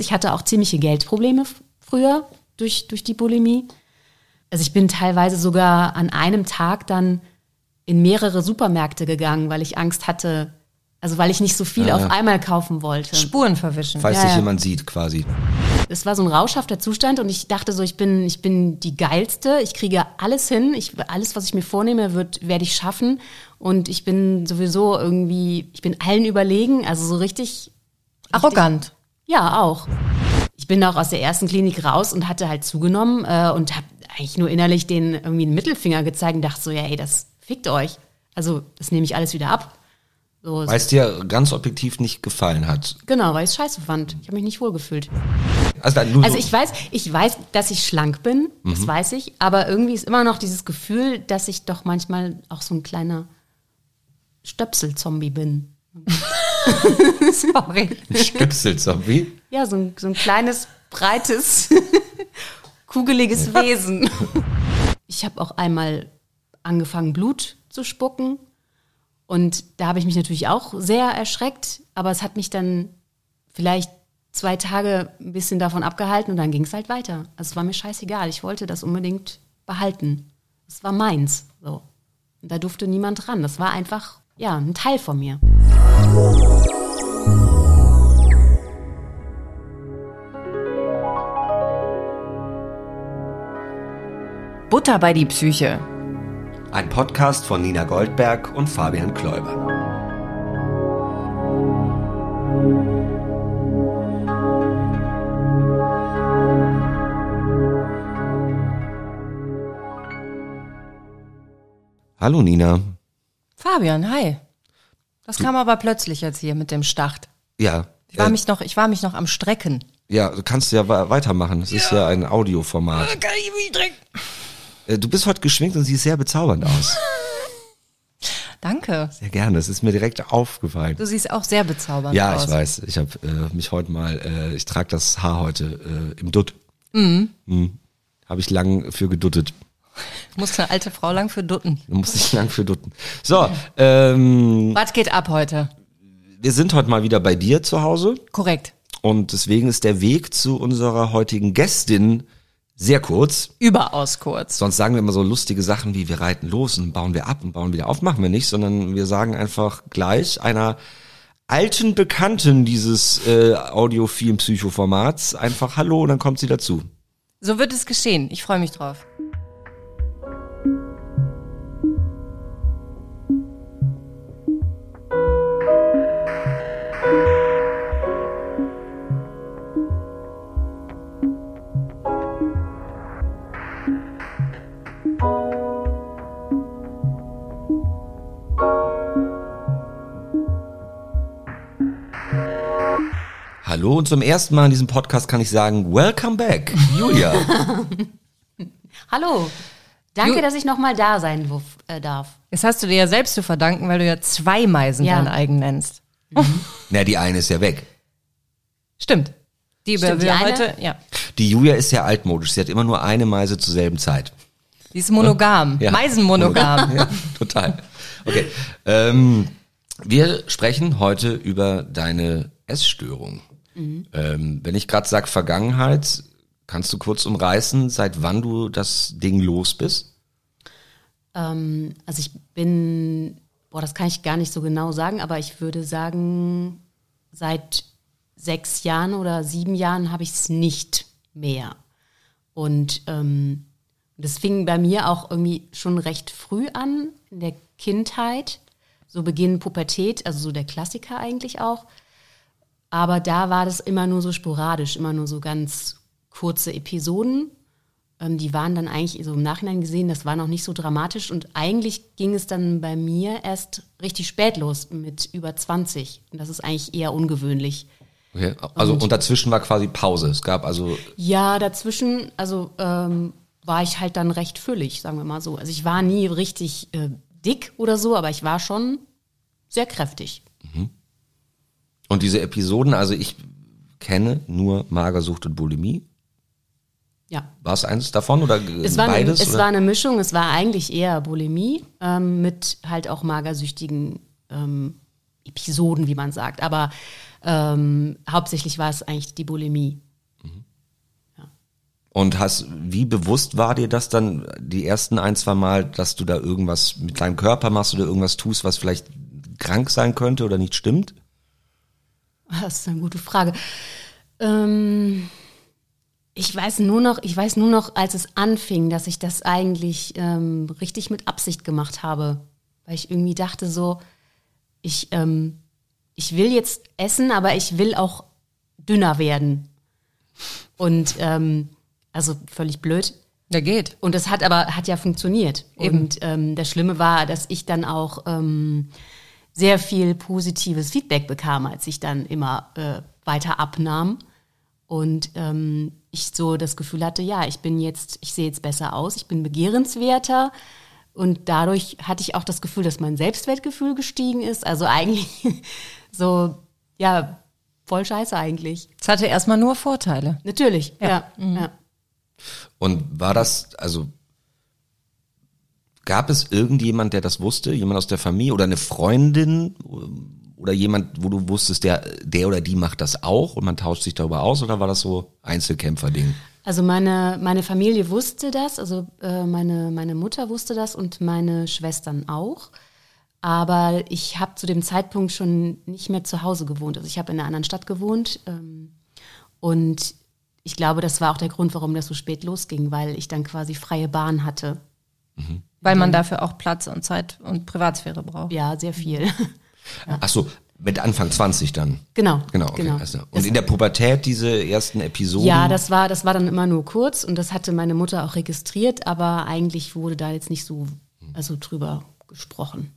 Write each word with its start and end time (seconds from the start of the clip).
Ich 0.00 0.12
hatte 0.12 0.32
auch 0.32 0.42
ziemliche 0.42 0.78
Geldprobleme 0.78 1.44
früher 1.78 2.26
durch, 2.56 2.88
durch 2.88 3.04
die 3.04 3.14
Bulimie. 3.14 3.68
Also 4.50 4.62
ich 4.62 4.72
bin 4.72 4.88
teilweise 4.88 5.36
sogar 5.36 5.94
an 5.94 6.10
einem 6.10 6.44
Tag 6.44 6.86
dann 6.86 7.20
in 7.86 8.02
mehrere 8.02 8.42
Supermärkte 8.42 9.06
gegangen, 9.06 9.50
weil 9.50 9.62
ich 9.62 9.78
Angst 9.78 10.06
hatte, 10.06 10.54
also 11.00 11.18
weil 11.18 11.30
ich 11.30 11.40
nicht 11.40 11.56
so 11.56 11.64
viel 11.64 11.90
auf 11.90 12.10
einmal 12.10 12.40
kaufen 12.40 12.82
wollte. 12.82 13.16
Spuren 13.16 13.56
verwischen. 13.56 14.00
Falls 14.00 14.16
Ja, 14.18 14.22
dich 14.22 14.30
ja. 14.32 14.36
jemand 14.36 14.60
sieht, 14.60 14.86
quasi. 14.86 15.24
Es 15.88 16.06
war 16.06 16.14
so 16.14 16.22
ein 16.22 16.28
rauschhafter 16.28 16.78
Zustand 16.78 17.18
und 17.18 17.28
ich 17.28 17.48
dachte 17.48 17.72
so, 17.72 17.82
ich 17.82 17.96
bin, 17.96 18.24
ich 18.24 18.42
bin 18.42 18.78
die 18.80 18.96
geilste, 18.96 19.58
ich 19.62 19.74
kriege 19.74 20.04
alles 20.18 20.48
hin, 20.48 20.74
ich, 20.74 20.92
alles, 21.08 21.34
was 21.34 21.44
ich 21.46 21.54
mir 21.54 21.62
vornehme, 21.62 22.14
wird, 22.14 22.46
werde 22.46 22.64
ich 22.64 22.76
schaffen 22.76 23.20
und 23.58 23.88
ich 23.88 24.04
bin 24.04 24.46
sowieso 24.46 24.96
irgendwie, 24.98 25.70
ich 25.72 25.82
bin 25.82 25.96
allen 26.00 26.24
überlegen, 26.24 26.86
also 26.86 27.04
so 27.04 27.16
richtig, 27.16 27.72
Arrogant. 28.30 28.92
Ja 29.30 29.60
auch. 29.60 29.88
Ich 30.56 30.66
bin 30.66 30.82
auch 30.84 30.96
aus 30.96 31.08
der 31.10 31.22
ersten 31.22 31.48
Klinik 31.48 31.84
raus 31.84 32.12
und 32.12 32.28
hatte 32.28 32.48
halt 32.48 32.64
zugenommen 32.64 33.24
äh, 33.24 33.50
und 33.54 33.74
habe 33.74 33.86
eigentlich 34.10 34.36
nur 34.36 34.50
innerlich 34.50 34.86
den 34.86 35.14
irgendwie 35.14 35.46
einen 35.46 35.54
Mittelfinger 35.54 36.02
gezeigt 36.02 36.36
und 36.36 36.42
dachte 36.42 36.60
so, 36.60 36.70
ja, 36.70 36.82
ey, 36.82 36.96
das 36.96 37.28
fickt 37.40 37.68
euch. 37.68 37.98
Also 38.34 38.62
das 38.76 38.92
nehme 38.92 39.04
ich 39.04 39.16
alles 39.16 39.32
wieder 39.32 39.48
ab. 39.48 39.78
So, 40.42 40.66
Weil 40.66 40.76
es 40.76 40.86
dir 40.86 41.22
ganz 41.28 41.52
objektiv 41.52 42.00
nicht 42.00 42.22
gefallen 42.22 42.66
hat. 42.66 42.96
genau, 43.06 43.34
weil 43.34 43.44
ich 43.44 43.50
es 43.50 43.56
scheiße 43.56 43.82
fand. 43.82 44.16
Ich 44.22 44.28
habe 44.28 44.36
mich 44.36 44.44
nicht 44.44 44.60
wohlgefühlt. 44.62 45.10
Also, 45.82 46.00
Also 46.00 46.30
so, 46.30 46.36
ich 46.38 46.50
weiß, 46.50 46.72
ich 46.90 47.12
weiß, 47.12 47.36
dass 47.52 47.70
ich 47.70 47.86
schlank 47.86 48.22
bin, 48.22 48.48
das 48.64 48.86
weiß 48.86 49.12
ich, 49.12 49.34
aber 49.38 49.68
irgendwie 49.68 49.92
ist 49.92 50.04
immer 50.04 50.24
noch 50.24 50.38
dieses 50.38 50.64
Gefühl, 50.64 51.18
dass 51.18 51.48
ich 51.48 51.64
doch 51.64 51.84
manchmal 51.84 52.38
auch 52.48 52.62
so 52.62 52.74
ein 52.74 52.82
kleiner 52.82 53.28
Stöpsel-Zombie 54.42 55.30
bin. 55.30 55.69
Sorry. 57.32 57.90
ein 58.08 58.16
Stöpselzombie. 58.16 59.32
Ja, 59.50 59.66
so 59.66 59.76
ein, 59.76 59.94
so 59.98 60.06
ein 60.06 60.14
kleines, 60.14 60.68
breites, 60.90 61.70
kugeliges 62.86 63.52
Wesen. 63.54 64.08
Ich 65.06 65.24
habe 65.24 65.40
auch 65.40 65.52
einmal 65.52 66.10
angefangen, 66.62 67.12
Blut 67.12 67.56
zu 67.68 67.84
spucken. 67.84 68.38
Und 69.26 69.80
da 69.80 69.86
habe 69.86 69.98
ich 69.98 70.04
mich 70.04 70.16
natürlich 70.16 70.48
auch 70.48 70.74
sehr 70.76 71.06
erschreckt, 71.06 71.82
aber 71.94 72.10
es 72.10 72.22
hat 72.22 72.36
mich 72.36 72.50
dann 72.50 72.88
vielleicht 73.52 73.90
zwei 74.32 74.56
Tage 74.56 75.12
ein 75.20 75.32
bisschen 75.32 75.58
davon 75.58 75.82
abgehalten 75.82 76.32
und 76.32 76.36
dann 76.36 76.50
ging 76.50 76.64
es 76.64 76.72
halt 76.72 76.88
weiter. 76.88 77.24
Also 77.36 77.50
es 77.50 77.56
war 77.56 77.64
mir 77.64 77.74
scheißegal. 77.74 78.28
Ich 78.28 78.42
wollte 78.42 78.66
das 78.66 78.82
unbedingt 78.82 79.40
behalten. 79.66 80.30
Es 80.68 80.82
war 80.84 80.92
meins. 80.92 81.46
So. 81.60 81.82
Und 82.42 82.50
da 82.50 82.58
durfte 82.58 82.86
niemand 82.86 83.28
ran. 83.28 83.42
Das 83.42 83.58
war 83.58 83.70
einfach, 83.70 84.20
ja, 84.36 84.56
ein 84.56 84.74
Teil 84.74 84.98
von 84.98 85.18
mir. 85.18 85.38
Butter 94.70 94.98
bei 94.98 95.12
die 95.12 95.26
Psyche. 95.26 95.78
Ein 96.72 96.88
Podcast 96.88 97.44
von 97.44 97.60
Nina 97.62 97.84
Goldberg 97.84 98.54
und 98.54 98.68
Fabian 98.68 99.12
Kläuber. 99.12 99.66
Hallo 112.20 112.42
Nina. 112.42 112.80
Fabian, 113.56 114.10
hi. 114.10 114.49
Das 115.30 115.38
kam 115.38 115.54
aber 115.54 115.76
plötzlich 115.76 116.20
jetzt 116.22 116.38
hier 116.38 116.54
mit 116.56 116.70
dem 116.72 116.82
Start. 116.82 117.28
Ja. 117.58 117.86
Ich 118.08 118.18
war 118.18 118.26
äh, 118.26 118.30
mich 118.30 118.48
noch, 118.48 118.60
ich 118.62 118.76
war 118.76 118.88
mich 118.88 119.02
noch 119.02 119.14
am 119.14 119.28
Strecken. 119.28 119.84
ja, 120.08 120.30
du 120.30 120.42
kannst 120.42 120.72
ja 120.72 120.88
weitermachen. 120.88 121.62
Es 121.62 121.70
ist 121.70 121.92
ja 121.92 122.08
ein 122.08 122.26
Audioformat. 122.26 123.20
Kann 123.20 123.30
ich 123.38 123.52
mich 123.56 123.72
direkt. 123.72 123.94
Äh, 124.88 124.98
Du 124.98 125.08
bist 125.08 125.26
heute 125.26 125.40
geschminkt 125.40 125.76
und 125.76 125.84
siehst 125.84 126.02
sehr 126.02 126.16
bezaubernd 126.16 126.64
aus. 126.64 126.96
Danke. 128.60 129.08
Sehr 129.18 129.28
gerne. 129.30 129.56
Es 129.58 129.68
ist 129.68 129.82
mir 129.82 129.92
direkt 129.92 130.32
aufgefallen. 130.32 130.96
Du 130.96 131.06
siehst 131.06 131.30
auch 131.30 131.44
sehr 131.44 131.64
bezaubernd 131.64 132.14
Ja, 132.16 132.34
aus. 132.34 132.44
ich 132.44 132.50
weiß. 132.50 132.82
Ich 132.86 132.98
habe 132.98 133.08
äh, 133.22 133.54
mich 133.54 133.70
heute 133.72 133.90
mal, 133.92 134.18
äh, 134.20 134.54
ich 134.54 134.64
trage 134.64 134.88
das 134.88 135.22
Haar 135.22 135.40
heute 135.40 136.14
äh, 136.16 136.20
im 136.20 136.30
Dutt. 136.32 136.54
Mhm. 136.92 137.30
Habe 138.28 138.40
ich 138.40 138.50
lang 138.50 138.90
für 138.92 139.08
geduttet. 139.08 139.54
Muss 140.36 140.58
eine 140.58 140.70
alte 140.70 140.90
Frau 140.90 141.12
lang 141.12 141.28
für 141.28 141.42
dutten. 141.42 141.80
Da 141.88 141.96
musste 141.96 142.16
ich 142.18 142.32
lang 142.32 142.48
für 142.48 142.64
dutten. 142.64 142.92
So, 143.22 143.48
ähm, 143.76 144.70
Was 144.74 144.92
geht 144.92 145.12
ab 145.12 145.28
heute? 145.28 145.68
wir 146.42 146.52
sind 146.52 146.72
heute 146.72 146.88
mal 146.88 147.02
wieder 147.02 147.20
bei 147.20 147.34
dir 147.34 147.62
zu 147.62 147.82
Hause 147.82 148.14
Korrekt. 148.32 148.72
und 149.02 149.32
deswegen 149.34 149.68
ist 149.68 149.84
der 149.84 150.00
Weg 150.00 150.32
zu 150.32 150.56
unserer 150.56 151.12
heutigen 151.12 151.52
Gästin 151.52 152.22
sehr 152.74 153.00
kurz. 153.00 153.50
Überaus 153.58 154.20
kurz. 154.20 154.56
Sonst 154.56 154.78
sagen 154.78 154.94
wir 154.94 155.00
immer 155.00 155.12
so 155.12 155.22
lustige 155.22 155.62
Sachen 155.62 155.92
wie 155.94 156.08
wir 156.08 156.22
reiten 156.22 156.48
los 156.48 156.78
und 156.78 156.92
bauen 156.92 157.12
wir 157.12 157.26
ab 157.26 157.44
und 157.44 157.52
bauen 157.52 157.74
wieder 157.74 157.90
auf. 157.90 158.00
Machen 158.00 158.22
wir 158.22 158.30
nicht, 158.30 158.46
sondern 158.46 158.94
wir 158.94 159.04
sagen 159.04 159.34
einfach 159.36 159.82
gleich 159.90 160.40
einer 160.40 160.78
alten 161.46 161.94
Bekannten 161.94 162.64
dieses 162.64 163.26
äh, 163.26 163.54
audiophilen 163.54 164.38
Psychoformats 164.38 165.34
einfach 165.34 165.76
Hallo 165.76 166.00
und 166.00 166.08
dann 166.08 166.18
kommt 166.18 166.38
sie 166.38 166.46
dazu. 166.46 166.82
So 167.42 167.58
wird 167.58 167.74
es 167.74 167.84
geschehen. 167.84 168.28
Ich 168.30 168.42
freue 168.44 168.58
mich 168.60 168.70
drauf. 168.70 169.04
Und 194.00 194.08
zum 194.08 194.22
ersten 194.22 194.54
Mal 194.54 194.64
in 194.64 194.70
diesem 194.70 194.86
Podcast 194.86 195.28
kann 195.28 195.42
ich 195.42 195.50
sagen, 195.50 195.92
welcome 195.94 196.38
back, 196.38 196.72
Julia. 196.98 197.34
Hallo. 199.10 199.50
Danke, 200.14 200.38
Ju- 200.38 200.40
dass 200.40 200.54
ich 200.54 200.64
nochmal 200.64 200.96
da 200.96 201.20
sein 201.20 201.50
äh, 201.86 202.00
darf. 202.00 202.28
Das 202.50 202.64
hast 202.64 202.82
du 202.82 202.86
dir 202.86 202.94
ja 202.96 203.06
selbst 203.06 203.34
zu 203.34 203.42
verdanken, 203.42 203.88
weil 203.88 203.98
du 203.98 204.06
ja 204.06 204.18
zwei 204.18 204.66
Meisen 204.66 205.04
Ja. 205.04 205.16
dein 205.16 205.28
eigen 205.28 205.56
nennst. 205.58 206.00
Na, 206.88 207.04
die 207.04 207.18
eine 207.18 207.40
ist 207.40 207.50
ja 207.50 207.60
weg. 207.60 207.84
Stimmt. 208.96 209.34
Die 209.86 209.96
über 209.96 210.06
Stimmt, 210.06 210.22
die 210.22 210.26
wir 210.28 210.34
eine- 210.34 210.44
heute, 210.46 210.74
ja. 210.80 210.96
Die 211.36 211.50
Julia 211.50 211.74
ist 211.74 211.92
ja 211.92 212.02
altmodisch. 212.04 212.52
Sie 212.52 212.60
hat 212.62 212.70
immer 212.70 212.84
nur 212.84 213.02
eine 213.02 213.26
Meise 213.26 213.58
zur 213.58 213.74
selben 213.74 213.98
Zeit. 213.98 214.32
Die 214.94 215.00
ist 215.00 215.10
monogam. 215.10 215.76
Ja. 215.78 215.90
Meisenmonogam. 215.90 216.90
Ja, 216.96 217.06
total. 217.38 217.82
Okay. 218.24 218.46
Ähm, 218.86 219.48
wir 220.02 220.44
sprechen 220.46 220.98
heute 221.00 221.34
über 221.34 221.82
deine 221.82 222.50
Essstörung. 222.66 223.42
Ähm, 224.12 224.60
wenn 224.62 224.74
ich 224.74 224.88
gerade 224.88 225.08
sag 225.08 225.28
Vergangenheit, 225.28 226.24
kannst 226.66 226.92
du 226.92 226.98
kurz 226.98 227.26
umreißen, 227.26 227.90
seit 227.90 228.22
wann 228.22 228.42
du 228.42 228.68
das 228.68 229.14
Ding 229.18 229.40
los 229.40 229.74
bist? 229.74 230.14
Ähm, 231.34 231.94
also 232.06 232.20
ich 232.20 232.32
bin, 232.54 233.40
boah, 233.70 233.80
das 233.80 233.94
kann 233.94 234.08
ich 234.08 234.22
gar 234.22 234.36
nicht 234.36 234.52
so 234.52 234.60
genau 234.60 234.92
sagen, 234.92 235.20
aber 235.20 235.38
ich 235.38 235.60
würde 235.60 235.84
sagen, 235.84 236.80
seit 237.32 237.84
sechs 238.36 238.84
Jahren 238.84 239.14
oder 239.14 239.44
sieben 239.44 239.74
Jahren 239.74 240.10
habe 240.10 240.22
ich 240.22 240.30
es 240.30 240.48
nicht 240.48 241.06
mehr. 241.34 241.76
Und 242.54 243.02
ähm, 243.06 243.66
das 244.16 244.38
fing 244.38 244.66
bei 244.66 244.78
mir 244.78 245.08
auch 245.08 245.30
irgendwie 245.30 245.68
schon 245.72 245.98
recht 245.98 246.30
früh 246.30 246.68
an, 246.72 247.10
in 247.30 247.40
der 247.40 247.54
Kindheit, 247.78 248.60
so 249.06 249.22
Beginn 249.22 249.58
Pubertät, 249.58 250.26
also 250.26 250.38
so 250.38 250.52
der 250.52 250.64
Klassiker 250.64 251.18
eigentlich 251.18 251.60
auch. 251.60 251.86
Aber 252.90 253.20
da 253.20 253.50
war 253.50 253.64
das 253.64 253.80
immer 253.80 254.06
nur 254.06 254.20
so 254.20 254.32
sporadisch, 254.32 254.96
immer 254.96 255.12
nur 255.12 255.26
so 255.26 255.40
ganz 255.40 255.96
kurze 256.28 256.74
Episoden. 256.74 257.50
Ähm, 258.20 258.36
die 258.36 258.52
waren 258.52 258.74
dann 258.74 258.88
eigentlich 258.88 259.24
so 259.24 259.32
im 259.32 259.42
Nachhinein 259.42 259.80
gesehen, 259.80 260.08
das 260.08 260.24
war 260.24 260.36
noch 260.36 260.48
nicht 260.48 260.64
so 260.64 260.72
dramatisch. 260.72 261.30
Und 261.30 261.48
eigentlich 261.54 262.16
ging 262.16 262.34
es 262.34 262.46
dann 262.46 262.80
bei 262.80 262.96
mir 262.96 263.44
erst 263.44 263.82
richtig 264.02 264.26
spät 264.28 264.56
los, 264.56 264.90
mit 264.90 265.28
über 265.32 265.54
20. 265.54 266.22
Und 266.32 266.40
das 266.40 266.48
ist 266.48 266.62
eigentlich 266.64 266.94
eher 266.94 267.14
ungewöhnlich. 267.14 267.86
Okay. 268.34 268.54
Also 268.74 268.92
und 268.92 269.10
dazwischen 269.10 269.50
war 269.50 269.60
quasi 269.60 269.88
Pause. 269.88 270.28
Es 270.28 270.42
gab 270.42 270.64
also 270.64 270.96
Ja, 271.16 271.58
dazwischen, 271.58 272.30
also 272.36 272.70
ähm, 272.78 273.32
war 273.64 273.82
ich 273.82 273.98
halt 273.98 274.16
dann 274.16 274.30
recht 274.30 274.58
füllig, 274.58 275.00
sagen 275.00 275.16
wir 275.16 275.24
mal 275.24 275.40
so. 275.40 275.56
Also 275.56 275.70
ich 275.70 275.84
war 275.84 276.02
nie 276.02 276.26
richtig 276.26 276.88
äh, 276.92 277.08
dick 277.44 277.72
oder 277.76 277.96
so, 277.96 278.16
aber 278.16 278.30
ich 278.30 278.42
war 278.42 278.58
schon 278.60 278.98
sehr 279.68 279.86
kräftig. 279.86 280.42
Und 282.10 282.22
diese 282.22 282.40
Episoden, 282.40 282.92
also 282.92 283.14
ich 283.14 283.36
kenne 284.00 284.40
nur 284.48 284.84
Magersucht 284.88 285.46
und 285.46 285.54
Bulimie. 285.54 286.04
Ja. 287.28 287.48
War 287.62 287.74
es 287.74 287.84
eins 287.84 288.10
davon 288.10 288.42
oder 288.42 288.60
Es 288.82 288.98
war, 288.98 289.04
eine, 289.04 289.12
beides? 289.14 289.40
es 289.40 289.50
oder? 289.50 289.58
war 289.58 289.66
eine 289.66 289.80
Mischung, 289.80 290.18
es 290.18 290.32
war 290.32 290.50
eigentlich 290.50 290.92
eher 290.92 291.20
Bulimie 291.20 291.84
ähm, 292.00 292.42
mit 292.42 292.78
halt 292.84 293.08
auch 293.08 293.22
magersüchtigen 293.22 294.18
ähm, 294.50 295.00
Episoden, 295.44 296.08
wie 296.08 296.16
man 296.16 296.32
sagt. 296.32 296.64
Aber 296.64 296.90
ähm, 297.44 298.18
hauptsächlich 298.28 298.78
war 298.78 298.90
es 298.90 299.04
eigentlich 299.04 299.34
die 299.34 299.44
Bulimie. 299.44 300.00
Und 302.12 302.40
hast, 302.40 302.66
wie 302.68 303.04
bewusst 303.04 303.56
war 303.56 303.76
dir 303.76 303.88
das 303.88 304.08
dann 304.08 304.48
die 304.58 304.84
ersten 304.84 305.20
ein, 305.20 305.36
zwei 305.36 305.54
Mal, 305.54 305.84
dass 305.84 306.16
du 306.16 306.24
da 306.24 306.34
irgendwas 306.34 306.96
mit 306.96 307.20
deinem 307.20 307.36
Körper 307.36 307.70
machst 307.70 307.94
oder 307.94 308.02
irgendwas 308.02 308.36
tust, 308.36 308.64
was 308.64 308.78
vielleicht 308.78 309.06
krank 309.58 309.90
sein 309.90 310.16
könnte 310.16 310.44
oder 310.44 310.58
nicht 310.58 310.74
stimmt? 310.74 311.14
Das 312.60 312.80
ist 312.80 312.88
eine 312.88 313.00
gute 313.00 313.18
Frage. 313.18 313.52
Ähm, 314.38 315.28
ich 316.34 316.54
weiß 316.54 316.80
nur 316.80 317.00
noch, 317.00 317.18
ich 317.22 317.36
weiß 317.36 317.56
nur 317.56 317.70
noch, 317.70 317.94
als 317.96 318.14
es 318.14 318.36
anfing, 318.36 318.90
dass 318.90 319.06
ich 319.06 319.18
das 319.18 319.42
eigentlich 319.42 320.14
ähm, 320.16 320.66
richtig 320.80 321.10
mit 321.10 321.28
Absicht 321.28 321.64
gemacht 321.64 322.02
habe, 322.02 322.40
weil 322.86 322.94
ich 322.94 323.10
irgendwie 323.10 323.34
dachte 323.34 323.68
so, 323.68 324.00
ich 324.82 325.08
ähm, 325.10 325.58
ich 326.14 326.36
will 326.36 326.52
jetzt 326.52 326.82
essen, 326.96 327.32
aber 327.32 327.54
ich 327.54 327.78
will 327.78 327.94
auch 327.94 328.24
dünner 328.78 329.18
werden 329.18 329.68
und 330.76 331.14
ähm, 331.18 331.70
also 332.12 332.36
völlig 332.50 332.80
blöd. 332.80 333.14
Der 333.52 333.62
geht. 333.62 333.96
Und 334.00 334.14
das 334.14 334.28
hat 334.28 334.44
aber 334.44 334.76
hat 334.76 334.86
ja 334.86 334.96
funktioniert. 334.96 335.64
Und 335.74 336.18
ähm, 336.20 336.54
das 336.54 336.70
Schlimme 336.70 337.00
war, 337.00 337.26
dass 337.26 337.46
ich 337.48 337.66
dann 337.66 337.84
auch 337.84 338.22
ähm, 338.26 338.90
sehr 339.60 339.78
viel 339.78 340.14
positives 340.14 340.90
Feedback 340.90 341.26
bekam, 341.26 341.66
als 341.66 341.86
ich 341.86 342.00
dann 342.00 342.24
immer 342.24 342.70
äh, 342.76 343.02
weiter 343.24 343.60
abnahm. 343.60 344.18
Und 344.86 345.30
ähm, 345.34 345.92
ich 346.10 346.28
so 346.34 346.56
das 346.56 346.76
Gefühl 346.76 347.04
hatte, 347.04 347.22
ja, 347.22 347.46
ich 347.46 347.60
bin 347.60 347.78
jetzt, 347.78 348.18
ich 348.22 348.32
sehe 348.32 348.46
jetzt 348.46 348.62
besser 348.62 348.94
aus, 348.94 349.16
ich 349.16 349.26
bin 349.26 349.42
begehrenswerter. 349.42 350.50
Und 351.12 351.48
dadurch 351.48 351.98
hatte 352.02 352.22
ich 352.22 352.34
auch 352.34 352.42
das 352.42 352.62
Gefühl, 352.62 352.84
dass 352.84 353.00
mein 353.00 353.18
Selbstwertgefühl 353.18 353.94
gestiegen 353.94 354.40
ist. 354.40 354.66
Also 354.66 354.86
eigentlich 354.86 355.28
so, 356.10 356.56
ja, 356.98 357.38
voll 357.84 358.04
scheiße 358.06 358.34
eigentlich. 358.36 358.88
Es 358.98 359.08
hatte 359.08 359.26
erstmal 359.26 359.58
nur 359.58 359.74
Vorteile. 359.74 360.38
Natürlich, 360.42 360.94
ja. 361.00 361.30
ja. 361.36 361.70
Und 362.78 363.20
war 363.20 363.34
das, 363.34 363.74
also 363.74 364.08
gab 366.10 366.28
es 366.28 366.50
irgendjemand, 366.50 367.12
der 367.12 367.20
das 367.20 367.38
wusste? 367.38 367.72
Jemand 367.72 367.96
aus 367.96 368.08
der 368.08 368.18
Familie 368.18 368.52
oder 368.52 368.64
eine 368.64 368.76
Freundin 368.76 369.76
oder 370.56 370.72
jemand, 370.72 371.22
wo 371.22 371.28
du 371.28 371.48
wusstest, 371.48 371.84
der, 371.84 372.04
der 372.24 372.48
oder 372.48 372.60
die 372.60 372.74
macht 372.74 373.00
das 373.00 373.22
auch 373.22 373.54
und 373.54 373.64
man 373.64 373.76
tauscht 373.76 374.02
sich 374.02 374.14
darüber 374.14 374.42
aus 374.42 374.60
oder 374.60 374.80
war 374.80 374.88
das 374.88 375.02
so 375.02 375.34
Einzelkämpfer-Ding? 375.42 376.34
Also 376.64 376.82
meine, 376.82 377.38
meine 377.40 377.62
Familie 377.62 378.10
wusste 378.10 378.50
das, 378.50 378.80
also 378.80 379.06
äh, 379.22 379.44
meine, 379.44 379.92
meine 379.92 380.16
Mutter 380.16 380.48
wusste 380.48 380.74
das 380.74 380.96
und 380.96 381.20
meine 381.20 381.68
Schwestern 381.68 382.28
auch. 382.28 382.70
Aber 383.40 384.02
ich 384.08 384.40
habe 384.40 384.56
zu 384.56 384.66
dem 384.66 384.82
Zeitpunkt 384.82 385.30
schon 385.30 385.78
nicht 385.86 386.10
mehr 386.10 386.24
zu 386.24 386.42
Hause 386.42 386.66
gewohnt. 386.66 386.96
Also 386.96 387.06
ich 387.06 387.20
habe 387.20 387.30
in 387.30 387.38
einer 387.38 387.46
anderen 387.46 387.62
Stadt 387.62 387.86
gewohnt. 387.86 388.40
Ähm, 388.46 388.96
und 389.60 390.16
ich 390.64 390.74
glaube, 390.74 391.02
das 391.02 391.20
war 391.20 391.30
auch 391.30 391.38
der 391.38 391.50
Grund, 391.50 391.72
warum 391.76 391.94
das 391.94 392.08
so 392.08 392.14
spät 392.14 392.42
losging, 392.42 392.90
weil 392.90 393.16
ich 393.16 393.28
dann 393.28 393.44
quasi 393.44 393.76
freie 393.76 394.08
Bahn 394.08 394.44
hatte. 394.44 394.80
Weil 395.80 395.96
man 395.96 396.12
dafür 396.12 396.42
auch 396.42 396.58
Platz 396.58 396.86
und 396.86 397.04
Zeit 397.04 397.38
und 397.42 397.64
Privatsphäre 397.64 398.22
braucht. 398.22 398.52
Ja, 398.52 398.78
sehr 398.78 398.92
viel. 398.92 399.26
Ach 400.20 400.28
so, 400.28 400.46
mit 400.78 400.98
Anfang 400.98 401.30
20 401.30 401.72
dann. 401.72 402.00
Genau. 402.14 402.42
Genau, 402.52 402.68
okay. 402.68 402.82
genau. 402.82 402.96
Also, 402.96 403.20
und 403.30 403.46
in 403.46 403.54
der 403.54 403.62
Pubertät 403.62 404.26
diese 404.26 404.64
ersten 404.64 405.00
Episoden? 405.00 405.46
Ja, 405.46 405.68
das 405.68 405.90
war, 405.90 406.08
das 406.08 406.24
war 406.24 406.34
dann 406.34 406.48
immer 406.48 406.66
nur 406.66 406.84
kurz 406.84 407.24
und 407.24 407.36
das 407.36 407.52
hatte 407.52 407.72
meine 407.72 407.94
Mutter 407.94 408.24
auch 408.24 408.34
registriert, 408.34 409.06
aber 409.06 409.46
eigentlich 409.46 409.94
wurde 409.94 410.16
da 410.16 410.30
jetzt 410.30 410.50
nicht 410.50 410.64
so 410.64 410.86
also 411.32 411.56
drüber 411.58 412.04
gesprochen. 412.28 412.92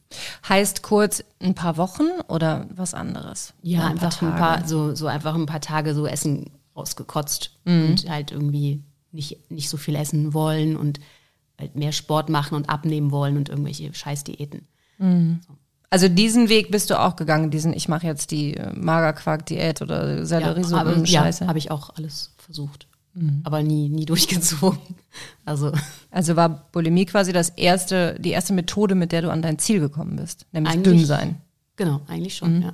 Heißt 0.48 0.84
kurz 0.84 1.24
ein 1.40 1.56
paar 1.56 1.78
Wochen 1.78 2.08
oder 2.28 2.68
was 2.74 2.94
anderes? 2.94 3.54
Ja, 3.62 3.80
Oder 3.80 3.90
einfach 3.90 4.22
ein 4.22 4.36
paar, 4.36 4.68
so, 4.68 4.96
so 4.96 5.08
einfach 5.08 5.36
ein 5.36 5.46
paar 5.46 5.62
Tage 5.62 5.94
so 5.94 6.06
Essen 6.06 6.52
rausgekotzt 6.76 7.58
und 7.66 8.10
halt 8.10 8.32
irgendwie 8.32 8.84
nicht, 9.12 9.52
nicht 9.52 9.70
so 9.70 9.78
viel 9.78 9.96
essen 9.96 10.34
wollen 10.34 10.76
und 10.76 11.00
halt 11.60 11.76
mehr 11.76 11.92
Sport 11.92 12.30
machen 12.30 12.56
und 12.56 12.70
abnehmen 12.70 13.12
wollen 13.12 13.38
und 13.38 13.50
irgendwelche 13.50 13.94
Scheißdiäten. 13.94 14.68
Also 15.90 16.08
diesen 16.08 16.50
Weg 16.50 16.72
bist 16.72 16.90
du 16.90 17.00
auch 17.00 17.16
gegangen, 17.16 17.52
diesen 17.52 17.74
ich 17.74 17.88
mache 17.90 18.06
jetzt 18.08 18.32
die 18.32 18.56
äh, 18.56 18.72
Magerquark-Diät 18.74 19.82
oder 19.82 20.02
aber- 20.02 20.16
ja, 20.18 20.26
Selleriesuppen-Scheiße. 20.26 21.48
habe 21.48 21.58
ich 21.60 21.72
auch 21.72 21.90
alles 21.96 22.34
versucht. 22.38 22.88
Aber 23.44 23.62
nie, 23.62 23.90
nie 23.90 24.06
durchgezogen. 24.08 24.80
Also, 25.46 25.72
Also 26.10 26.36
war 26.36 26.50
Bulimie 26.72 27.06
quasi 27.06 27.32
das 27.32 27.50
erste, 27.50 28.16
die 28.20 28.32
erste 28.32 28.54
Methode, 28.54 28.96
mit 28.96 29.12
der 29.12 29.22
du 29.22 29.32
an 29.32 29.44
dein 29.44 29.60
Ziel 29.60 29.80
gekommen 29.80 30.16
bist, 30.16 30.48
nämlich 30.52 30.74
Eigentlich- 30.74 30.98
dünn 30.98 31.06
sein. 31.06 31.42
genau, 31.76 32.02
eigentlich 32.08 32.36
schon, 32.38 32.62
ja. 32.64 32.74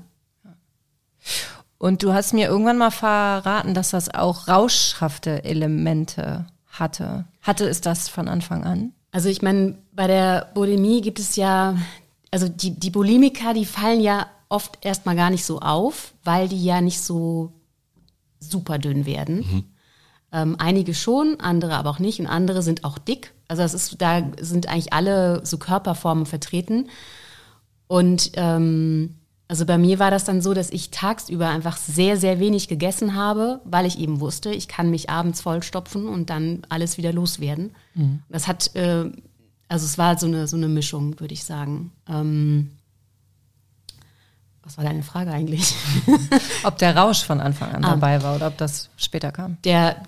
Und 1.77 2.03
du 2.03 2.13
hast 2.13 2.33
mir 2.33 2.47
irgendwann 2.47 2.77
mal 2.77 2.91
verraten, 2.91 3.73
dass 3.73 3.89
das 3.91 4.13
auch 4.13 4.47
rauschhafte 4.47 5.43
Elemente 5.43 6.45
hatte. 6.69 7.25
Hatte 7.41 7.67
es 7.67 7.81
das 7.81 8.09
von 8.09 8.27
Anfang 8.27 8.63
an? 8.63 8.93
Also 9.11 9.29
ich 9.29 9.41
meine, 9.41 9.77
bei 9.91 10.07
der 10.07 10.49
Bulimie 10.53 11.01
gibt 11.01 11.19
es 11.19 11.35
ja, 11.35 11.75
also 12.31 12.47
die, 12.47 12.71
die 12.79 12.91
Bulimiker, 12.91 13.53
die 13.53 13.65
fallen 13.65 14.01
ja 14.01 14.27
oft 14.49 14.77
erstmal 14.81 15.15
gar 15.15 15.29
nicht 15.29 15.45
so 15.45 15.59
auf, 15.59 16.13
weil 16.23 16.47
die 16.47 16.63
ja 16.63 16.81
nicht 16.81 17.01
so 17.01 17.53
super 18.39 18.77
dünn 18.77 19.05
werden. 19.05 19.65
Ähm, 20.31 20.55
einige 20.59 20.93
schon, 20.93 21.39
andere 21.39 21.75
aber 21.75 21.89
auch 21.89 21.99
nicht 21.99 22.19
und 22.19 22.27
andere 22.27 22.61
sind 22.61 22.83
auch 22.83 22.97
dick. 22.97 23.33
Also 23.47 23.63
das 23.63 23.73
ist, 23.73 23.99
da 23.99 24.21
sind 24.39 24.67
eigentlich 24.67 24.93
alle 24.93 25.45
so 25.45 25.57
Körperformen 25.57 26.25
vertreten. 26.25 26.89
Und 27.87 28.31
ähm, 28.35 29.18
also 29.49 29.65
bei 29.65 29.77
mir 29.77 29.99
war 29.99 30.11
das 30.11 30.23
dann 30.23 30.41
so, 30.41 30.53
dass 30.53 30.69
ich 30.69 30.91
tagsüber 30.91 31.49
einfach 31.49 31.75
sehr, 31.75 32.15
sehr 32.17 32.39
wenig 32.39 32.67
gegessen 32.69 33.15
habe, 33.15 33.59
weil 33.65 33.85
ich 33.87 33.97
eben 33.99 34.19
wusste, 34.21 34.51
ich 34.51 34.67
kann 34.69 34.89
mich 34.91 35.09
abends 35.09 35.41
vollstopfen 35.41 36.07
und 36.07 36.29
dann 36.29 36.61
alles 36.69 36.97
wieder 36.97 37.11
loswerden. 37.11 37.71
Das 38.29 38.47
hat, 38.47 38.73
äh, 38.75 39.11
also 39.67 39.85
es 39.85 39.97
war 39.97 40.17
so 40.17 40.27
eine, 40.27 40.47
so 40.47 40.55
eine 40.55 40.67
Mischung, 40.67 41.19
würde 41.19 41.33
ich 41.33 41.43
sagen. 41.43 41.91
Ähm, 42.07 42.69
was 44.61 44.77
war 44.77 44.83
deine 44.85 45.01
Frage 45.03 45.31
eigentlich? 45.31 45.73
Ob 46.63 46.77
der 46.77 46.95
Rausch 46.95 47.23
von 47.23 47.39
Anfang 47.41 47.71
an 47.73 47.83
Ah. 47.83 47.89
dabei 47.91 48.21
war 48.21 48.35
oder 48.35 48.47
ob 48.47 48.57
das 48.57 48.89
später 48.97 49.31
kam? 49.31 49.57
Der, 49.63 50.03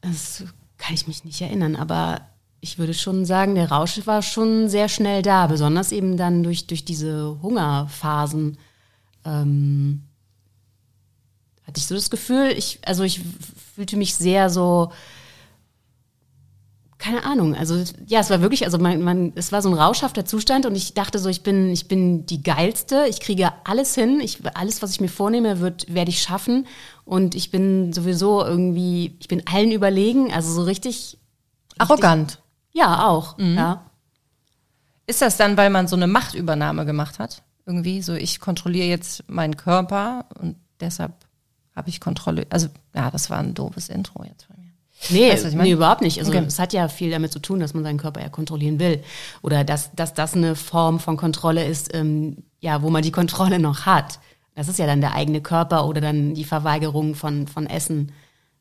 das 0.00 0.42
kann 0.78 0.94
ich 0.94 1.06
mich 1.06 1.24
nicht 1.24 1.40
erinnern, 1.40 1.76
aber 1.76 2.22
ich 2.60 2.78
würde 2.78 2.94
schon 2.94 3.24
sagen, 3.24 3.54
der 3.54 3.70
Rausch 3.70 4.00
war 4.06 4.22
schon 4.22 4.68
sehr 4.68 4.88
schnell 4.88 5.22
da, 5.22 5.46
besonders 5.46 5.92
eben 5.92 6.16
dann 6.16 6.42
durch, 6.42 6.66
durch 6.66 6.84
diese 6.84 7.38
Hungerphasen. 7.40 8.58
Ähm, 9.24 10.02
hatte 11.66 11.78
ich 11.78 11.86
so 11.86 11.94
das 11.94 12.10
Gefühl, 12.10 12.52
ich, 12.56 12.80
also 12.84 13.04
ich 13.04 13.20
fühlte 13.74 13.96
mich 13.96 14.14
sehr 14.14 14.50
so, 14.50 14.90
keine 16.96 17.24
Ahnung, 17.24 17.54
also 17.54 17.80
ja, 18.06 18.20
es 18.20 18.30
war 18.30 18.40
wirklich, 18.40 18.64
also 18.64 18.78
man, 18.78 19.02
man, 19.02 19.32
es 19.36 19.52
war 19.52 19.62
so 19.62 19.68
ein 19.68 19.78
rauschhafter 19.78 20.24
Zustand 20.24 20.66
und 20.66 20.74
ich 20.74 20.94
dachte 20.94 21.20
so, 21.20 21.28
ich 21.28 21.42
bin, 21.42 21.70
ich 21.70 21.86
bin 21.86 22.26
die 22.26 22.42
geilste, 22.42 23.04
ich 23.08 23.20
kriege 23.20 23.52
alles 23.64 23.94
hin, 23.94 24.18
ich, 24.20 24.38
alles, 24.54 24.82
was 24.82 24.90
ich 24.90 25.00
mir 25.00 25.08
vornehme, 25.08 25.60
wird, 25.60 25.94
werde 25.94 26.10
ich 26.10 26.22
schaffen 26.22 26.66
und 27.04 27.36
ich 27.36 27.52
bin 27.52 27.92
sowieso 27.92 28.44
irgendwie, 28.44 29.16
ich 29.20 29.28
bin 29.28 29.46
allen 29.46 29.70
überlegen, 29.70 30.32
also 30.32 30.52
so 30.52 30.62
richtig, 30.62 31.18
Arrogant. 31.78 32.40
Ja 32.72 33.06
auch, 33.08 33.38
ja. 33.38 33.84
Ist 35.06 35.22
das 35.22 35.36
dann, 35.38 35.56
weil 35.56 35.70
man 35.70 35.88
so 35.88 35.96
eine 35.96 36.06
Machtübernahme 36.06 36.84
gemacht 36.84 37.18
hat? 37.18 37.42
Irgendwie 37.64 38.02
so, 38.02 38.14
ich 38.14 38.40
kontrolliere 38.40 38.86
jetzt 38.86 39.28
meinen 39.28 39.56
Körper 39.56 40.26
und 40.38 40.56
deshalb 40.80 41.12
habe 41.74 41.88
ich 41.88 42.00
Kontrolle. 42.00 42.46
Also, 42.50 42.68
ja, 42.94 43.10
das 43.10 43.30
war 43.30 43.38
ein 43.38 43.54
doofes 43.54 43.88
Intro 43.88 44.24
jetzt 44.24 44.44
von 44.44 44.56
mir. 44.56 44.68
Nee, 45.10 45.30
Weißt 45.30 45.54
nee, 45.54 45.70
überhaupt 45.70 46.02
nicht. 46.02 46.18
Also 46.18 46.32
Okay. 46.32 46.44
es 46.46 46.58
hat 46.58 46.72
ja 46.72 46.88
viel 46.88 47.10
damit 47.10 47.32
zu 47.32 47.38
tun, 47.38 47.60
dass 47.60 47.72
man 47.72 47.84
seinen 47.84 47.98
Körper 47.98 48.20
ja 48.20 48.28
kontrollieren 48.28 48.80
will. 48.80 49.02
Oder 49.42 49.64
dass, 49.64 49.92
dass 49.94 50.12
das 50.12 50.34
eine 50.34 50.56
Form 50.56 50.98
von 50.98 51.16
Kontrolle 51.16 51.64
ist, 51.64 51.94
ähm, 51.94 52.38
ja, 52.60 52.82
wo 52.82 52.90
man 52.90 53.02
die 53.02 53.12
Kontrolle 53.12 53.60
noch 53.60 53.86
hat. 53.86 54.18
Das 54.56 54.68
ist 54.68 54.78
ja 54.78 54.86
dann 54.86 55.00
der 55.00 55.14
eigene 55.14 55.40
Körper 55.40 55.86
oder 55.86 56.00
dann 56.00 56.34
die 56.34 56.44
Verweigerung 56.44 57.14
von, 57.14 57.46
von 57.46 57.66
Essen. 57.66 58.10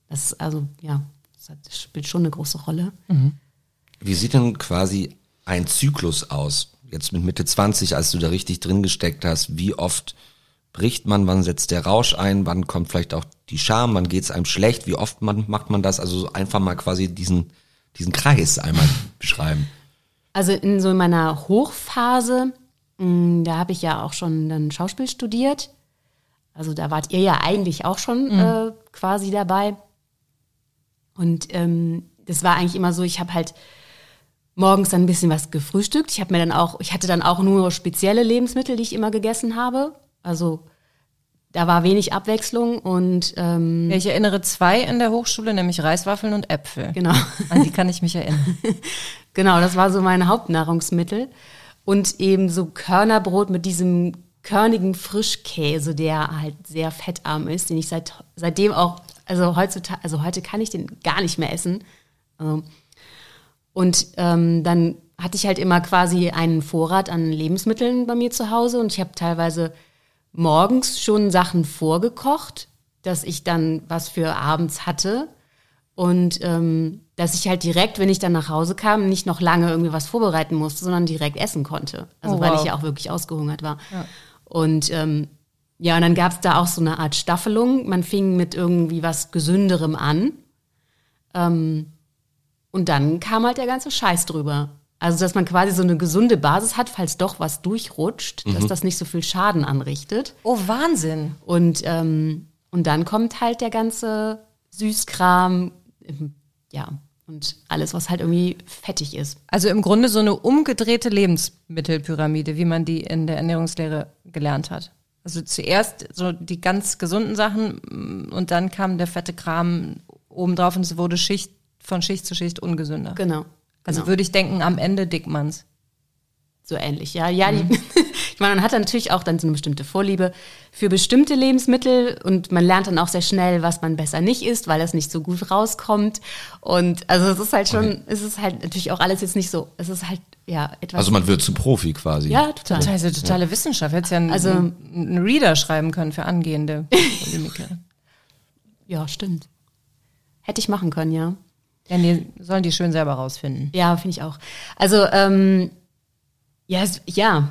Das 0.10 0.34
also, 0.40 0.68
ja, 0.80 1.02
das 1.36 1.50
hat, 1.50 1.58
spielt 1.74 2.08
schon 2.08 2.22
eine 2.22 2.30
große 2.30 2.62
Rolle. 2.62 2.94
Wie 4.00 4.13
sieht 4.13 4.34
denn 4.34 4.58
quasi 4.58 5.16
ein 5.46 5.68
Zyklus 5.68 6.30
aus? 6.30 6.74
Jetzt 6.92 7.12
mit 7.12 7.24
Mitte 7.24 7.46
20, 7.46 7.96
als 7.96 8.12
du 8.12 8.20
da 8.20 8.30
richtig 8.30 8.60
drin 8.60 8.84
gesteckt 8.84 9.25
hast, 9.25 9.58
wie 9.58 9.74
oft 9.74 10.16
bricht 10.74 11.08
man, 11.08 11.27
wann 11.27 11.44
setzt 11.44 11.72
der 11.72 11.86
Rausch 11.86 12.13
ein, 12.13 12.46
wann 12.46 12.68
kommt 12.68 12.89
vielleicht 12.89 13.13
auch 13.13 13.25
die 13.50 13.58
Scham, 13.58 13.96
wann 13.96 14.08
geht's 14.08 14.32
einem 14.32 14.46
schlecht, 14.46 14.88
wie 14.88 14.96
oft 14.96 15.22
man, 15.22 15.46
macht 15.48 15.70
man 15.70 15.82
das? 15.82 16.00
Also 16.00 16.20
so 16.20 16.34
einfach 16.34 16.60
mal 16.60 16.75
quasi 16.75 17.13
diesen, 17.13 17.51
diesen 17.98 18.13
Kreis 18.13 18.60
einmal 18.60 18.88
beschreiben. 19.20 19.68
Also 20.34 20.51
in 20.51 20.80
so 20.80 20.94
meiner 20.94 21.48
Hochphase, 21.48 22.54
mh, 22.98 23.44
da 23.44 23.58
habe 23.58 23.72
ich 23.72 23.82
ja 23.82 24.04
auch 24.04 24.13
schon 24.13 24.50
dann 24.50 24.72
Schauspiel 24.72 25.08
studiert. 25.08 25.72
Also 26.54 26.74
da 26.74 26.92
wart 26.92 27.12
ihr 27.12 27.20
ja 27.20 27.42
eigentlich 27.42 27.86
auch 27.86 27.98
schon 27.98 28.32
äh, 28.32 28.72
quasi 28.92 29.32
dabei. 29.32 29.75
Und 31.16 31.48
ähm, 31.56 32.10
das 32.25 32.44
war 32.44 32.56
eigentlich 32.56 32.75
immer 32.75 32.94
so, 32.94 33.04
ich 33.04 33.20
habe 33.20 33.34
halt 33.34 33.56
morgens 34.58 34.90
dann 34.90 35.04
ein 35.04 35.06
bisschen 35.06 35.30
was 35.30 35.52
gefrühstückt. 35.52 36.12
Ich 36.12 36.20
habe 36.20 36.34
mir 36.34 36.40
dann 36.40 36.52
auch, 36.52 36.80
ich 36.80 36.94
hatte 36.94 37.08
dann 37.08 37.22
auch 37.22 37.40
nur 37.40 37.72
spezielle 37.72 38.24
Lebensmittel, 38.24 38.76
die 38.76 38.84
ich 38.84 38.94
immer 38.94 39.12
gegessen 39.12 39.56
habe. 39.56 39.94
Also 40.24 40.66
da 41.52 41.68
war 41.68 41.84
wenig 41.84 42.12
Abwechslung 42.12 42.80
und 42.80 43.34
ähm, 43.38 43.90
Ja, 43.90 43.98
ich 43.98 44.08
erinnere 44.08 44.42
zwei 44.42 44.82
in 44.82 45.00
der 45.00 45.12
Hochschule, 45.12 45.54
nämlich 45.54 45.82
Reiswaffeln 45.82 46.34
und 46.34 46.50
Äpfel. 46.50 46.92
genau. 46.92 47.14
An 47.50 47.64
die 47.64 47.72
kann 47.72 47.88
ich 47.88 48.02
mich 48.02 48.16
erinnern. 48.16 48.58
Genau, 49.34 49.60
das 49.62 49.76
war 49.76 49.92
so 49.92 50.02
mein 50.02 50.28
Hauptnahrungsmittel. 50.28 51.30
Und 51.86 52.20
eben 52.20 52.50
so 52.50 52.66
Körnerbrot 52.66 53.52
mit 53.52 53.68
diesem 53.68 54.14
körnigen 54.42 54.96
Frischkäse, 54.96 55.94
der 55.94 56.42
halt 56.42 56.56
sehr 56.66 56.90
fettarm 56.90 57.48
ist, 57.48 57.70
den 57.70 57.78
ich 57.78 57.88
seit, 57.88 58.14
seitdem 58.36 58.72
auch, 58.72 59.02
also 59.26 59.56
heutzutage, 59.56 60.00
also 60.04 60.24
heute 60.24 60.42
kann 60.42 60.60
ich 60.60 60.72
den 60.72 60.88
gar 61.04 61.22
nicht 61.22 61.38
mehr 61.38 61.54
essen. 61.54 61.84
Ähm, 62.42 62.64
Und 63.77 64.07
ähm, 64.17 64.63
dann 64.63 64.96
hatte 65.22 65.36
ich 65.36 65.46
halt 65.46 65.60
immer 65.60 65.81
quasi 65.81 66.31
einen 66.31 66.63
Vorrat 66.63 67.12
an 67.12 67.31
Lebensmitteln 67.31 68.07
bei 68.07 68.15
mir 68.15 68.31
zu 68.31 68.50
Hause 68.50 68.79
und 68.79 68.91
ich 68.91 69.00
habe 69.00 69.12
teilweise 69.13 69.72
morgens 70.31 71.00
schon 71.00 71.29
Sachen 71.29 71.63
vorgekocht, 71.63 72.69
dass 73.03 73.24
ich 73.24 73.43
dann 73.43 73.84
was 73.88 74.10
für 74.10 74.36
abends 74.36 74.88
hatte. 74.88 75.27
Und 75.93 76.39
ähm, 76.41 77.01
dass 77.17 77.36
ich 77.36 77.48
halt 77.48 77.62
direkt, 77.62 78.00
wenn 78.00 78.10
ich 78.10 78.17
dann 78.17 78.31
nach 78.31 78.50
Hause 78.50 78.74
kam, 78.74 79.10
nicht 79.10 79.27
noch 79.27 79.41
lange 79.41 79.69
irgendwie 79.69 79.93
was 79.93 80.07
vorbereiten 80.07 80.55
musste, 80.55 80.84
sondern 80.84 81.05
direkt 81.05 81.38
essen 81.38 81.63
konnte. 81.63 82.07
Also 82.19 82.38
Oh, 82.38 82.39
weil 82.39 82.53
wow. 82.53 82.60
ich 82.60 82.65
ja 82.65 82.74
auch 82.74 82.81
wirklich 82.81 83.12
ausgehungert 83.12 83.62
war. 83.62 83.77
Und 84.43 84.91
ähm, 84.91 85.27
ja, 85.77 85.98
und 85.98 86.01
dann 86.01 86.15
gab 86.15 86.31
es 86.31 86.39
da 86.39 86.60
auch 86.60 86.67
so 86.67 86.81
eine 86.81 86.98
Art 86.98 87.13
Staffelung. 87.13 87.88
Man 87.88 88.01
fing 88.01 88.36
mit 88.38 88.55
irgendwie 88.55 89.03
was 89.03 89.29
Gesünderem 89.29 89.96
an. 89.96 90.31
Ähm, 91.36 91.91
und 92.72 92.90
dann 92.90 93.20
kam 93.20 93.46
halt 93.46 93.58
der 93.58 93.68
ganze 93.68 93.92
Scheiß 93.92 94.26
drüber. 94.26 94.70
Also, 95.00 95.20
dass 95.20 95.36
man 95.36 95.46
quasi 95.46 95.74
so 95.74 95.84
eine 95.84 95.98
gesunde 95.98 96.38
Basis 96.38 96.76
hat, 96.76 96.90
falls 96.90 97.18
doch 97.18 97.40
was 97.40 97.62
durchrutscht, 97.62 98.46
dass 98.48 98.66
das 98.66 98.84
nicht 98.84 98.98
so 98.98 99.06
viel 99.06 99.22
Schaden 99.22 99.64
anrichtet. 99.64 100.34
Oh, 100.42 100.58
Wahnsinn. 100.66 101.36
Und, 101.46 101.82
ähm, 101.86 102.48
und 102.72 102.88
dann 102.88 103.06
kommt 103.06 103.40
halt 103.40 103.62
der 103.62 103.70
ganze 103.70 104.40
Süßkram, 104.72 105.72
ähm, 106.04 106.34
ja, 106.72 106.90
und 107.28 107.58
alles, 107.68 107.94
was 107.94 108.10
halt 108.10 108.22
irgendwie 108.22 108.58
fettig 108.66 109.16
ist. 109.16 109.38
Also 109.48 109.68
im 109.68 109.82
Grunde 109.82 110.10
so 110.10 110.20
eine 110.20 110.36
umgedrehte 110.36 111.10
Lebensmittelpyramide, 111.10 112.56
wie 112.56 112.66
man 112.66 112.86
die 112.86 113.02
in 113.02 113.28
der 113.28 113.38
Ernährungslehre 113.38 114.14
gelernt 114.26 114.72
hat. 114.72 114.94
Also 115.24 115.42
zuerst 115.42 116.08
so 116.14 116.32
die 116.32 116.62
ganz 116.62 116.98
gesunden 116.98 117.36
Sachen 117.36 117.82
mm, 117.90 118.34
und 118.34 118.50
dann 118.52 118.72
kam 118.72 118.98
der 118.98 119.08
fette 119.08 119.34
Kram 119.34 119.98
obendrauf 120.30 120.78
und 120.78 120.84
es 120.84 120.96
wurde 120.96 121.18
Schicht 121.18 121.52
von 121.88 122.01
Schicht 122.01 122.25
zu 122.25 122.36
Schicht 122.36 122.60
ungesünder. 122.60 123.13
Genau. 123.15 123.46
Also 123.86 124.01
genau. 124.01 124.08
würde 124.08 124.22
ich 124.22 124.32
denken, 124.32 124.62
am 124.62 124.77
Ende 124.77 125.08
Dickmanns. 125.08 125.63
so 126.63 126.75
ähnlich, 126.75 127.13
ja. 127.13 127.29
Ja, 127.29 127.50
die, 127.53 127.63
ich 128.34 128.39
meine, 128.41 128.56
man 128.56 128.63
hat 128.63 128.74
dann 128.74 128.82
natürlich 128.82 129.12
auch 129.12 129.24
dann 129.24 129.39
so 129.39 129.48
eine 129.48 129.53
bestimmte 129.53 129.86
Vorliebe 129.86 130.34
für 130.74 130.89
bestimmte 130.89 131.34
Lebensmittel 131.34 132.20
und 132.25 132.51
man 132.51 132.65
lernt 132.65 132.88
dann 132.88 133.00
auch 133.00 133.08
sehr 133.08 133.22
schnell, 133.22 133.62
was 133.62 133.82
man 133.82 133.96
besser 133.96 134.20
nicht 134.20 134.41
isst, 134.44 134.67
weil 134.67 134.79
das 134.79 134.94
nicht 134.94 135.10
so 135.10 135.22
gut 135.22 135.50
rauskommt. 135.50 136.20
Und 136.60 137.10
also 137.10 137.29
es 137.29 137.39
ist 137.39 137.53
halt 137.53 137.70
schon, 137.70 138.01
es 138.08 138.22
ist 138.22 138.38
halt 138.41 138.62
natürlich 138.63 138.91
auch 138.91 139.00
alles 139.00 139.22
jetzt 139.22 139.38
nicht 139.38 139.50
so, 139.50 139.70
es 139.77 139.88
ist 139.88 140.10
halt, 140.10 140.20
ja, 140.46 140.74
etwas. 140.82 141.00
Also 141.00 141.12
man 141.12 141.25
wird 141.27 141.41
zu 141.41 141.53
Profi 141.53 141.94
quasi. 141.94 142.27
ja, 142.29 142.51
total. 142.51 142.79
Das 142.79 143.01
ist 143.01 143.03
ja 143.03 143.22
totale 143.22 143.50
Wissenschaft. 143.50 143.96
Hättest 143.96 144.12
ja 144.12 144.17
einen, 144.17 144.32
Also- 144.32 144.50
einen 144.50 145.20
Reader 145.24 145.56
schreiben 145.56 145.91
können 145.91 146.12
für 146.12 146.25
angehende 146.25 146.86
Polemiker. 147.24 147.70
Ja, 148.88 149.08
stimmt. 149.08 149.48
Hätte 150.41 150.60
ich 150.60 150.67
machen 150.70 150.89
können, 150.89 151.12
ja. 151.13 151.34
Ja, 151.89 151.98
nee, 151.98 152.25
sollen 152.39 152.63
die 152.63 152.72
schön 152.72 152.91
selber 152.91 153.13
rausfinden. 153.13 153.72
Ja, 153.74 153.96
finde 153.98 154.12
ich 154.17 154.24
auch. 154.24 154.38
Also, 154.75 155.06
ähm, 155.12 155.72
ja, 156.67 156.84
ja, 157.06 157.50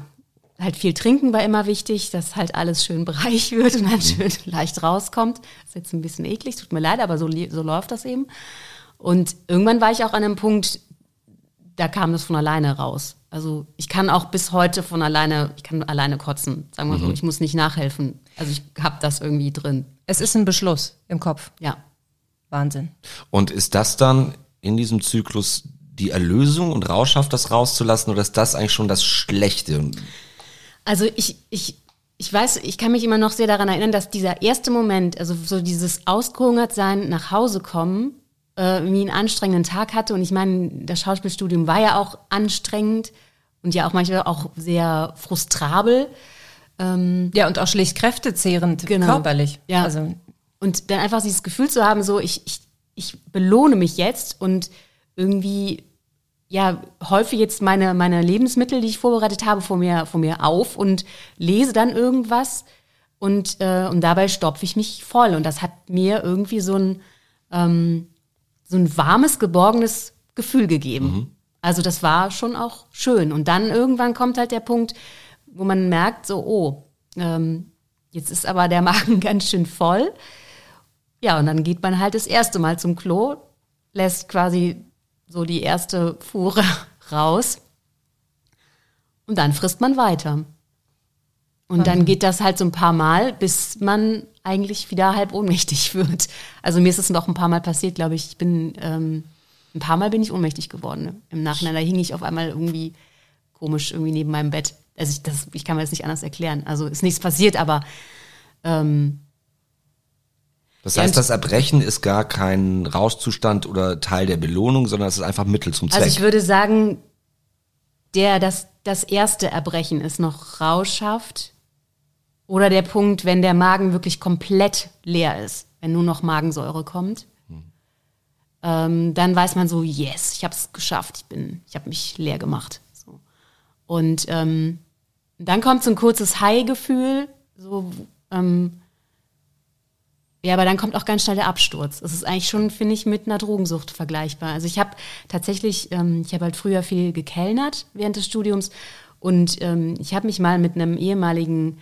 halt 0.59 0.77
viel 0.77 0.95
trinken 0.95 1.33
war 1.33 1.43
immer 1.43 1.67
wichtig, 1.67 2.11
dass 2.11 2.37
halt 2.37 2.55
alles 2.55 2.85
schön 2.85 3.05
bereich 3.05 3.53
wird 3.53 3.77
und 3.77 3.91
dann 3.91 4.01
schön 4.01 4.33
leicht 4.45 4.83
rauskommt. 4.83 5.41
ist 5.67 5.75
jetzt 5.75 5.93
ein 5.93 6.03
bisschen 6.03 6.25
eklig, 6.25 6.57
tut 6.57 6.73
mir 6.73 6.81
leid, 6.81 7.01
aber 7.01 7.19
so, 7.19 7.29
so 7.51 7.63
läuft 7.63 7.91
das 7.91 8.05
eben. 8.05 8.27
Und 8.99 9.37
irgendwann 9.49 9.81
war 9.81 9.93
ich 9.93 10.05
auch 10.05 10.13
an 10.13 10.25
einem 10.25 10.37
Punkt, 10.37 10.81
da 11.77 11.89
kam 11.89 12.13
das 12.13 12.25
von 12.25 12.37
alleine 12.37 12.77
raus. 12.77 13.17
Also 13.29 13.67
ich 13.77 13.89
kann 13.89 14.09
auch 14.09 14.27
bis 14.27 14.53
heute 14.53 14.83
von 14.83 15.03
alleine, 15.03 15.53
ich 15.57 15.63
kann 15.63 15.83
alleine 15.83 16.17
kotzen, 16.17 16.69
sagen 16.75 16.91
wir 16.91 16.99
so. 16.99 17.11
Ich 17.11 17.23
muss 17.23 17.41
nicht 17.41 17.55
nachhelfen. 17.55 18.19
Also 18.39 18.51
ich 18.51 18.63
habe 18.83 18.97
das 19.01 19.21
irgendwie 19.21 19.53
drin. 19.53 19.85
Es 20.07 20.23
ist 20.23 20.35
ein 20.37 20.47
Beschluss 20.47 20.99
im 21.09 21.21
Kopf. 21.21 21.51
Ja. 21.61 21.77
Wahnsinn. 22.51 22.91
Und 23.31 23.51
ist 23.51 23.75
das 23.75 23.97
dann 23.97 24.35
in 24.61 24.77
diesem 24.77 25.03
Zyklus 25.03 25.65
die 25.95 26.11
Erlösung 26.11 26.73
und 26.73 26.89
rauschhaft 26.89 27.33
das 27.33 27.51
rauszulassen 27.51 28.13
oder 28.13 28.23
ist 28.23 28.37
das 28.37 28.55
eigentlich 28.55 28.73
schon 28.73 28.89
das 28.89 29.03
Schlechte? 29.05 29.91
Also 30.85 31.07
ich, 31.17 31.37
ich, 31.51 31.79
ich 32.19 32.33
weiß, 32.33 32.59
ich 32.59 32.79
kann 32.79 32.93
mich 32.93 33.03
immer 33.05 33.19
noch 33.19 33.33
sehr 33.33 33.47
daran 33.47 33.69
erinnern, 33.69 33.93
dass 33.93 34.11
dieser 34.11 34.43
erste 34.43 34.71
Moment, 34.71 35.19
also 35.19 35.35
so 35.35 35.61
dieses 35.61 36.07
ausgehungert 36.07 36.75
sein, 36.75 37.09
nach 37.09 37.31
Hause 37.31 37.61
kommen, 37.61 38.13
äh, 38.59 38.79
irgendwie 38.79 39.01
einen 39.03 39.11
anstrengenden 39.11 39.65
Tag 39.65 39.95
hatte. 39.95 40.15
Und 40.15 40.23
ich 40.23 40.31
meine, 40.33 40.71
das 40.85 41.01
Schauspielstudium 41.01 41.67
war 41.67 41.81
ja 41.81 41.99
auch 41.99 42.19
anstrengend 42.29 43.13
und 43.63 43.75
ja 43.75 43.89
auch 43.89 43.93
manchmal 43.93 44.23
auch 44.23 44.51
sehr 44.57 45.15
frustrabel. 45.17 46.09
Ja, 46.79 47.47
und 47.47 47.59
auch 47.59 47.67
schlicht 47.67 47.97
kräftezehrend 47.97 48.85
Genau. 48.85 49.07
körperlich. 49.07 49.61
Ja. 49.67 49.85
Also 49.85 50.15
Und 50.59 50.91
dann 50.91 51.01
einfach 51.01 51.23
dieses 51.23 51.43
Gefühl 51.43 51.69
zu 51.69 51.85
haben, 51.85 52.03
so 52.03 52.19
ich, 52.19 52.47
ich, 52.47 52.61
ich 52.95 53.25
belohne 53.25 53.77
mich 53.77 53.97
jetzt 53.97 54.41
und 54.41 54.71
irgendwie 55.17 55.85
ja 56.49 56.83
häufig 57.09 57.39
jetzt 57.39 57.63
meine 57.63 57.95
meine 57.95 58.23
Lebensmittel, 58.23 58.81
die 58.81 58.89
ich 58.89 58.99
vorbereitet 58.99 59.45
habe, 59.45 59.61
vor 59.61 59.77
mir 59.77 60.07
vor 60.07 60.21
mir 60.21 60.45
auf 60.45 60.77
und 60.77 61.05
lese 61.37 61.73
dann 61.73 61.91
irgendwas 61.91 62.65
und 63.19 63.57
äh, 63.61 63.89
und 63.91 64.01
dabei 64.01 64.29
stopfe 64.29 64.65
ich 64.65 64.77
mich 64.77 65.05
voll 65.05 65.35
und 65.35 65.45
das 65.45 65.63
hat 65.63 65.73
mir 65.89 66.23
irgendwie 66.23 66.61
so 66.61 66.77
ein 66.77 67.01
ähm, 67.51 68.09
so 68.63 68.77
ein 68.77 68.97
warmes 68.97 69.39
geborgenes 69.39 70.15
Gefühl 70.35 70.67
gegeben. 70.67 71.37
Also 71.61 71.83
das 71.83 72.03
war 72.03 72.31
schon 72.31 72.55
auch 72.55 72.87
schön 72.93 73.33
und 73.33 73.49
dann 73.49 73.69
irgendwann 73.71 74.15
kommt 74.15 74.39
halt 74.39 74.53
der 74.53 74.61
Punkt, 74.61 74.95
wo 75.47 75.65
man 75.65 75.89
merkt 75.89 76.27
so 76.27 76.45
oh 76.45 76.91
ähm, 77.17 77.73
jetzt 78.11 78.31
ist 78.31 78.47
aber 78.47 78.69
der 78.69 78.83
Magen 78.83 79.19
ganz 79.21 79.51
schön 79.51 79.67
voll. 79.67 80.13
Ja, 81.27 81.41
und 81.41 81.47
dann 81.47 81.65
geht 81.65 81.83
man 81.83 81.99
halt 81.99 82.15
das 82.15 82.29
erste 82.29 82.61
Mal 82.61 82.79
zum 82.79 82.95
Klo, 82.95 83.35
lässt 83.93 84.29
quasi 84.29 84.85
so 85.27 85.45
die 85.45 85.61
erste 85.61 86.17
Fuhre 86.21 86.63
raus 87.11 87.59
und 89.27 89.37
dann 89.37 89.53
frisst 89.53 89.81
man 89.81 89.97
weiter. 89.97 90.45
Und 91.67 91.89
dann 91.89 92.05
geht 92.05 92.23
das 92.23 92.41
halt 92.41 92.59
so 92.59 92.65
ein 92.65 92.71
paar 92.71 92.93
Mal, 92.93 93.33
bis 93.33 93.81
man 93.81 94.23
eigentlich 94.45 94.93
wieder 94.93 95.17
halb 95.17 95.35
ohnmächtig 95.35 95.95
wird. 95.97 96.29
Also 96.63 96.81
mir 96.81 96.91
ist 96.91 97.01
es 97.01 97.11
noch 97.11 97.27
ein 97.27 97.35
paar 97.35 97.49
Mal 97.49 97.61
passiert, 97.61 97.97
glaube 97.97 98.15
ich. 98.15 98.29
Ich 98.29 98.39
bin 98.39 98.75
ähm, 98.81 99.25
ein 99.75 99.81
paar 99.81 99.97
Mal 99.97 100.11
bin 100.11 100.23
ich 100.23 100.31
ohnmächtig 100.31 100.69
geworden. 100.69 101.03
Ne? 101.03 101.17
Im 101.31 101.43
Nachhinein, 101.43 101.75
da 101.75 101.81
hing 101.81 101.99
ich 101.99 102.15
auf 102.15 102.23
einmal 102.23 102.51
irgendwie 102.51 102.93
komisch 103.53 103.91
irgendwie 103.91 104.13
neben 104.13 104.31
meinem 104.31 104.51
Bett. 104.51 104.77
Also 104.97 105.11
ich, 105.11 105.25
das, 105.25 105.49
ich 105.55 105.65
kann 105.65 105.75
mir 105.75 105.83
das 105.83 105.91
nicht 105.91 106.05
anders 106.05 106.23
erklären. 106.23 106.63
Also 106.67 106.87
ist 106.87 107.03
nichts 107.03 107.19
passiert, 107.19 107.57
aber 107.57 107.81
ähm, 108.63 109.26
das 110.87 110.99
heißt, 110.99 111.17
das 111.17 111.31
Erbrechen 111.31 111.81
ist 111.81 112.01
gar 112.01 112.25
kein 112.25 112.87
Rauschzustand 112.87 113.67
oder 113.67 114.01
Teil 114.01 114.27
der 114.27 114.37
Belohnung, 114.37 114.87
sondern 114.87 115.09
es 115.09 115.17
ist 115.17 115.25
einfach 115.25 115.45
Mittel 115.45 115.75
zum 115.75 115.91
Zweck. 115.91 116.03
Also 116.03 116.17
ich 116.17 116.21
würde 116.21 116.41
sagen, 116.41 116.99
der, 118.15 118.39
das, 118.39 118.69
das 118.85 119.03
erste 119.03 119.51
Erbrechen 119.51 120.01
ist 120.01 120.21
noch 120.21 120.61
rauschhaft. 120.61 121.55
Oder 122.47 122.71
der 122.71 122.83
Punkt, 122.83 123.25
wenn 123.25 123.43
der 123.43 123.55
Magen 123.55 123.91
wirklich 123.91 124.21
komplett 124.21 124.91
leer 125.03 125.43
ist, 125.45 125.67
wenn 125.81 125.91
nur 125.91 126.05
noch 126.05 126.23
Magensäure 126.23 126.85
kommt. 126.85 127.27
Ähm, 128.63 129.13
dann 129.15 129.35
weiß 129.35 129.57
man 129.57 129.67
so, 129.67 129.83
yes, 129.83 130.35
ich 130.35 130.45
habe 130.45 130.55
es 130.55 130.73
geschafft, 130.73 131.19
ich 131.19 131.25
bin, 131.25 131.63
ich 131.67 131.75
habe 131.75 131.89
mich 131.89 132.17
leer 132.19 132.39
gemacht. 132.39 132.81
So. 132.93 133.19
Und 133.87 134.27
ähm, 134.29 134.79
dann 135.39 135.61
kommt 135.61 135.83
so 135.83 135.91
ein 135.91 135.97
kurzes 135.97 136.41
High-Gefühl, 136.41 137.29
so 137.57 137.91
ähm, 138.31 138.83
ja, 140.47 140.55
aber 140.55 140.65
dann 140.65 140.77
kommt 140.77 140.95
auch 140.95 141.05
ganz 141.05 141.25
schnell 141.25 141.35
der 141.35 141.49
Absturz. 141.49 142.01
Es 142.01 142.13
ist 142.13 142.25
eigentlich 142.25 142.49
schon, 142.49 142.71
finde 142.71 142.95
ich, 142.95 143.05
mit 143.05 143.27
einer 143.27 143.37
Drogensucht 143.37 143.91
vergleichbar. 143.91 144.53
Also 144.53 144.69
ich 144.69 144.79
habe 144.79 144.91
tatsächlich, 145.27 145.91
ähm, 145.91 146.23
ich 146.25 146.33
habe 146.35 146.45
halt 146.45 146.55
früher 146.55 146.85
viel 146.85 147.13
gekellnert 147.13 147.87
während 147.95 148.15
des 148.15 148.27
Studiums 148.27 148.71
und 149.19 149.61
ähm, 149.61 149.95
ich 149.99 150.15
habe 150.15 150.27
mich 150.27 150.39
mal 150.39 150.59
mit 150.59 150.77
einem 150.77 150.97
ehemaligen 150.97 151.79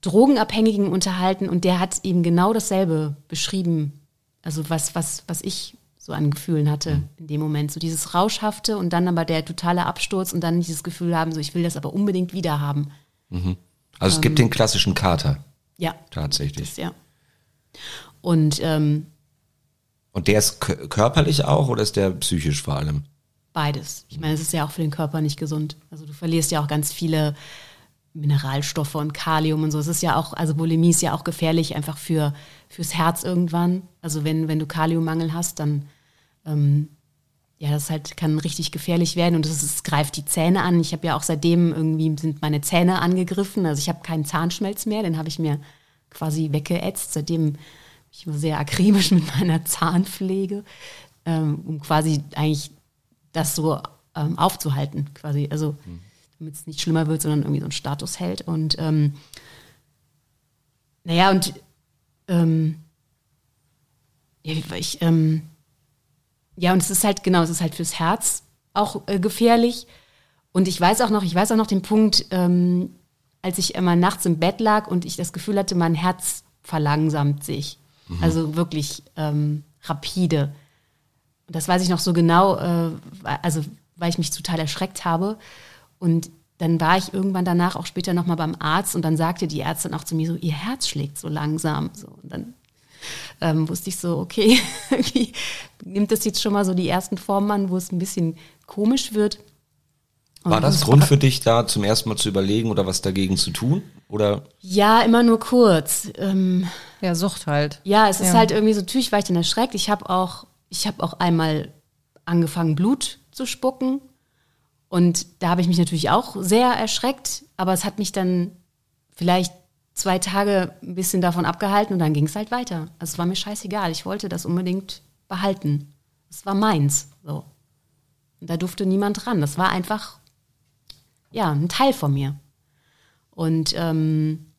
Drogenabhängigen 0.00 0.88
unterhalten 0.88 1.48
und 1.48 1.62
der 1.62 1.78
hat 1.78 2.00
eben 2.02 2.24
genau 2.24 2.52
dasselbe 2.52 3.14
beschrieben. 3.28 3.92
Also 4.42 4.68
was, 4.68 4.96
was, 4.96 5.22
was 5.28 5.40
ich 5.40 5.76
so 5.96 6.12
an 6.12 6.32
Gefühlen 6.32 6.68
hatte 6.68 7.02
in 7.18 7.28
dem 7.28 7.40
Moment. 7.40 7.70
So 7.70 7.78
dieses 7.78 8.14
Rauschhafte 8.14 8.78
und 8.78 8.92
dann 8.92 9.06
aber 9.06 9.24
der 9.24 9.44
totale 9.44 9.86
Absturz 9.86 10.32
und 10.32 10.40
dann 10.40 10.60
dieses 10.60 10.82
Gefühl 10.82 11.16
haben, 11.16 11.30
so 11.30 11.38
ich 11.38 11.54
will 11.54 11.62
das 11.62 11.76
aber 11.76 11.92
unbedingt 11.94 12.32
wieder 12.32 12.58
haben. 12.58 12.88
also 14.00 14.16
es 14.16 14.20
gibt 14.20 14.40
ähm, 14.40 14.46
den 14.46 14.50
klassischen 14.50 14.94
Kater, 14.94 15.44
Ja, 15.78 15.94
tatsächlich. 16.10 16.70
das, 16.70 16.76
ja. 16.78 16.90
Und 18.20 18.60
ähm, 18.62 19.06
Und 20.12 20.28
der 20.28 20.38
ist 20.38 20.62
kö- 20.62 20.88
körperlich 20.88 21.44
auch 21.44 21.68
oder 21.68 21.82
ist 21.82 21.96
der 21.96 22.10
psychisch 22.10 22.62
vor 22.62 22.76
allem? 22.76 23.04
beides. 23.54 24.06
Ich 24.08 24.18
meine, 24.18 24.32
es 24.32 24.40
ist 24.40 24.54
ja 24.54 24.64
auch 24.64 24.70
für 24.70 24.80
den 24.80 24.90
Körper 24.90 25.20
nicht 25.20 25.38
gesund. 25.38 25.76
Also 25.90 26.06
du 26.06 26.14
verlierst 26.14 26.50
ja 26.52 26.62
auch 26.62 26.68
ganz 26.68 26.90
viele 26.90 27.34
Mineralstoffe 28.14 28.94
und 28.94 29.12
Kalium 29.12 29.62
und 29.62 29.70
so. 29.70 29.78
Es 29.78 29.88
ist 29.88 30.02
ja 30.02 30.16
auch, 30.16 30.32
also 30.32 30.54
Bulimie 30.54 30.88
ist 30.88 31.02
ja 31.02 31.12
auch 31.14 31.22
gefährlich 31.22 31.76
einfach 31.76 31.98
für 31.98 32.32
fürs 32.70 32.94
Herz 32.94 33.24
irgendwann. 33.24 33.82
Also 34.00 34.24
wenn 34.24 34.48
wenn 34.48 34.58
du 34.58 34.64
Kaliummangel 34.66 35.34
hast, 35.34 35.58
dann 35.58 35.86
ähm, 36.46 36.88
ja, 37.58 37.70
das 37.70 37.90
halt 37.90 38.16
kann 38.16 38.38
richtig 38.38 38.72
gefährlich 38.72 39.16
werden 39.16 39.36
und 39.36 39.44
es 39.46 39.82
greift 39.82 40.16
die 40.16 40.24
Zähne 40.24 40.62
an. 40.62 40.80
Ich 40.80 40.92
habe 40.94 41.06
ja 41.06 41.14
auch 41.16 41.22
seitdem 41.22 41.72
irgendwie 41.74 42.14
sind 42.18 42.40
meine 42.42 42.62
Zähne 42.62 43.00
angegriffen. 43.02 43.66
Also 43.66 43.80
ich 43.80 43.88
habe 43.90 44.02
keinen 44.02 44.24
Zahnschmelz 44.24 44.86
mehr, 44.86 45.02
den 45.02 45.16
habe 45.18 45.28
ich 45.28 45.38
mir 45.38 45.60
quasi 46.12 46.52
weggeätzt. 46.52 47.12
Seitdem 47.12 47.52
bin 47.52 47.58
ich 48.12 48.26
immer 48.26 48.38
sehr 48.38 48.58
akribisch 48.58 49.10
mit 49.12 49.26
meiner 49.34 49.64
Zahnpflege, 49.64 50.64
ähm, 51.24 51.62
um 51.66 51.80
quasi 51.80 52.22
eigentlich 52.34 52.70
das 53.32 53.54
so 53.54 53.80
ähm, 54.14 54.38
aufzuhalten, 54.38 55.12
quasi. 55.14 55.48
Also 55.50 55.76
mhm 55.84 56.00
damit 56.42 56.56
es 56.56 56.66
nicht 56.66 56.80
schlimmer 56.80 57.06
wird, 57.06 57.22
sondern 57.22 57.42
irgendwie 57.42 57.60
so 57.60 57.66
einen 57.66 57.72
Status 57.72 58.18
hält. 58.18 58.42
Und 58.42 58.76
ähm, 58.78 59.14
naja, 61.04 61.30
und 61.30 61.54
ähm, 62.26 62.80
ja, 64.42 64.54
ich, 64.76 65.00
ähm, 65.02 65.42
ja, 66.56 66.72
und 66.72 66.82
es 66.82 66.90
ist 66.90 67.04
halt, 67.04 67.22
genau, 67.22 67.42
es 67.42 67.50
ist 67.50 67.60
halt 67.60 67.76
fürs 67.76 67.98
Herz 67.98 68.42
auch 68.74 69.06
äh, 69.06 69.20
gefährlich. 69.20 69.86
Und 70.50 70.66
ich 70.66 70.80
weiß 70.80 71.00
auch 71.02 71.10
noch, 71.10 71.22
ich 71.22 71.34
weiß 71.34 71.52
auch 71.52 71.56
noch 71.56 71.68
den 71.68 71.82
Punkt, 71.82 72.26
ähm, 72.30 72.96
als 73.42 73.58
ich 73.58 73.74
immer 73.74 73.96
nachts 73.96 74.24
im 74.24 74.38
Bett 74.38 74.60
lag 74.60 74.86
und 74.86 75.04
ich 75.04 75.16
das 75.16 75.32
Gefühl 75.32 75.58
hatte, 75.58 75.74
mein 75.74 75.94
Herz 75.94 76.44
verlangsamt 76.62 77.44
sich. 77.44 77.78
Mhm. 78.08 78.22
Also 78.22 78.56
wirklich 78.56 79.02
ähm, 79.16 79.64
rapide. 79.82 80.54
Und 81.48 81.56
das 81.56 81.68
weiß 81.68 81.82
ich 81.82 81.88
noch 81.88 81.98
so 81.98 82.12
genau, 82.12 82.56
äh, 82.56 82.90
also 83.42 83.64
weil 83.96 84.10
ich 84.10 84.18
mich 84.18 84.30
total 84.30 84.60
erschreckt 84.60 85.04
habe. 85.04 85.38
Und 85.98 86.30
dann 86.58 86.80
war 86.80 86.96
ich 86.96 87.12
irgendwann 87.12 87.44
danach 87.44 87.74
auch 87.74 87.86
später 87.86 88.14
nochmal 88.14 88.36
beim 88.36 88.54
Arzt 88.58 88.94
und 88.94 89.02
dann 89.02 89.16
sagte 89.16 89.48
die 89.48 89.60
Ärztin 89.60 89.94
auch 89.94 90.04
zu 90.04 90.14
mir 90.14 90.28
so, 90.28 90.36
ihr 90.36 90.52
Herz 90.52 90.86
schlägt 90.86 91.18
so 91.18 91.28
langsam. 91.28 91.90
So, 91.92 92.06
und 92.22 92.32
dann 92.32 92.54
ähm, 93.40 93.68
wusste 93.68 93.88
ich 93.88 93.96
so, 93.96 94.18
okay, 94.18 94.58
nimmt 95.84 96.12
das 96.12 96.24
jetzt 96.24 96.40
schon 96.40 96.52
mal 96.52 96.64
so 96.64 96.74
die 96.74 96.88
ersten 96.88 97.18
Formen 97.18 97.50
an, 97.50 97.70
wo 97.70 97.76
es 97.76 97.90
ein 97.90 97.98
bisschen 97.98 98.36
komisch 98.66 99.12
wird. 99.12 99.40
War 100.44 100.60
das 100.60 100.82
Grund 100.82 101.04
für 101.04 101.16
dich, 101.16 101.40
da 101.40 101.66
zum 101.66 101.84
ersten 101.84 102.08
Mal 102.08 102.16
zu 102.16 102.28
überlegen 102.28 102.70
oder 102.70 102.86
was 102.86 103.02
dagegen 103.02 103.36
zu 103.36 103.50
tun? 103.50 103.82
Oder? 104.08 104.44
Ja, 104.60 105.02
immer 105.02 105.22
nur 105.22 105.38
kurz. 105.38 106.10
Ähm, 106.16 106.66
ja, 107.00 107.14
Sucht 107.14 107.46
halt. 107.46 107.80
Ja, 107.84 108.08
es 108.08 108.20
ist 108.20 108.34
halt 108.34 108.50
irgendwie 108.50 108.74
so, 108.74 108.80
natürlich 108.80 109.12
war 109.12 109.18
ich 109.18 109.24
dann 109.24 109.36
erschreckt. 109.36 109.74
Ich 109.74 109.88
habe 109.88 110.08
auch, 110.10 110.46
ich 110.68 110.86
habe 110.86 111.02
auch 111.02 111.14
einmal 111.14 111.72
angefangen, 112.24 112.74
Blut 112.74 113.18
zu 113.30 113.46
spucken. 113.46 114.00
Und 114.88 115.42
da 115.42 115.48
habe 115.48 115.60
ich 115.60 115.68
mich 115.68 115.78
natürlich 115.78 116.10
auch 116.10 116.36
sehr 116.38 116.68
erschreckt, 116.68 117.44
aber 117.56 117.72
es 117.72 117.84
hat 117.84 117.98
mich 117.98 118.12
dann 118.12 118.52
vielleicht 119.14 119.52
zwei 119.94 120.18
Tage 120.18 120.74
ein 120.82 120.94
bisschen 120.94 121.22
davon 121.22 121.44
abgehalten 121.44 121.94
und 121.94 121.98
dann 121.98 122.12
ging 122.12 122.26
es 122.26 122.36
halt 122.36 122.50
weiter. 122.50 122.88
Also 122.98 123.12
es 123.12 123.18
war 123.18 123.26
mir 123.26 123.36
scheißegal. 123.36 123.90
Ich 123.90 124.04
wollte 124.04 124.28
das 124.28 124.46
unbedingt 124.46 125.02
behalten. 125.28 125.94
Es 126.30 126.44
war 126.44 126.54
meins. 126.54 127.08
So. 127.24 127.44
Und 128.40 128.50
da 128.50 128.56
durfte 128.56 128.86
niemand 128.86 129.26
ran. 129.26 129.40
Das 129.40 129.58
war 129.58 129.70
einfach, 129.70 130.18
ja, 131.32 131.50
ein 131.50 131.68
Teil 131.68 131.92
von 131.92 132.12
mir. 132.12 132.38
Und 133.30 133.74
ähm, 133.76 134.52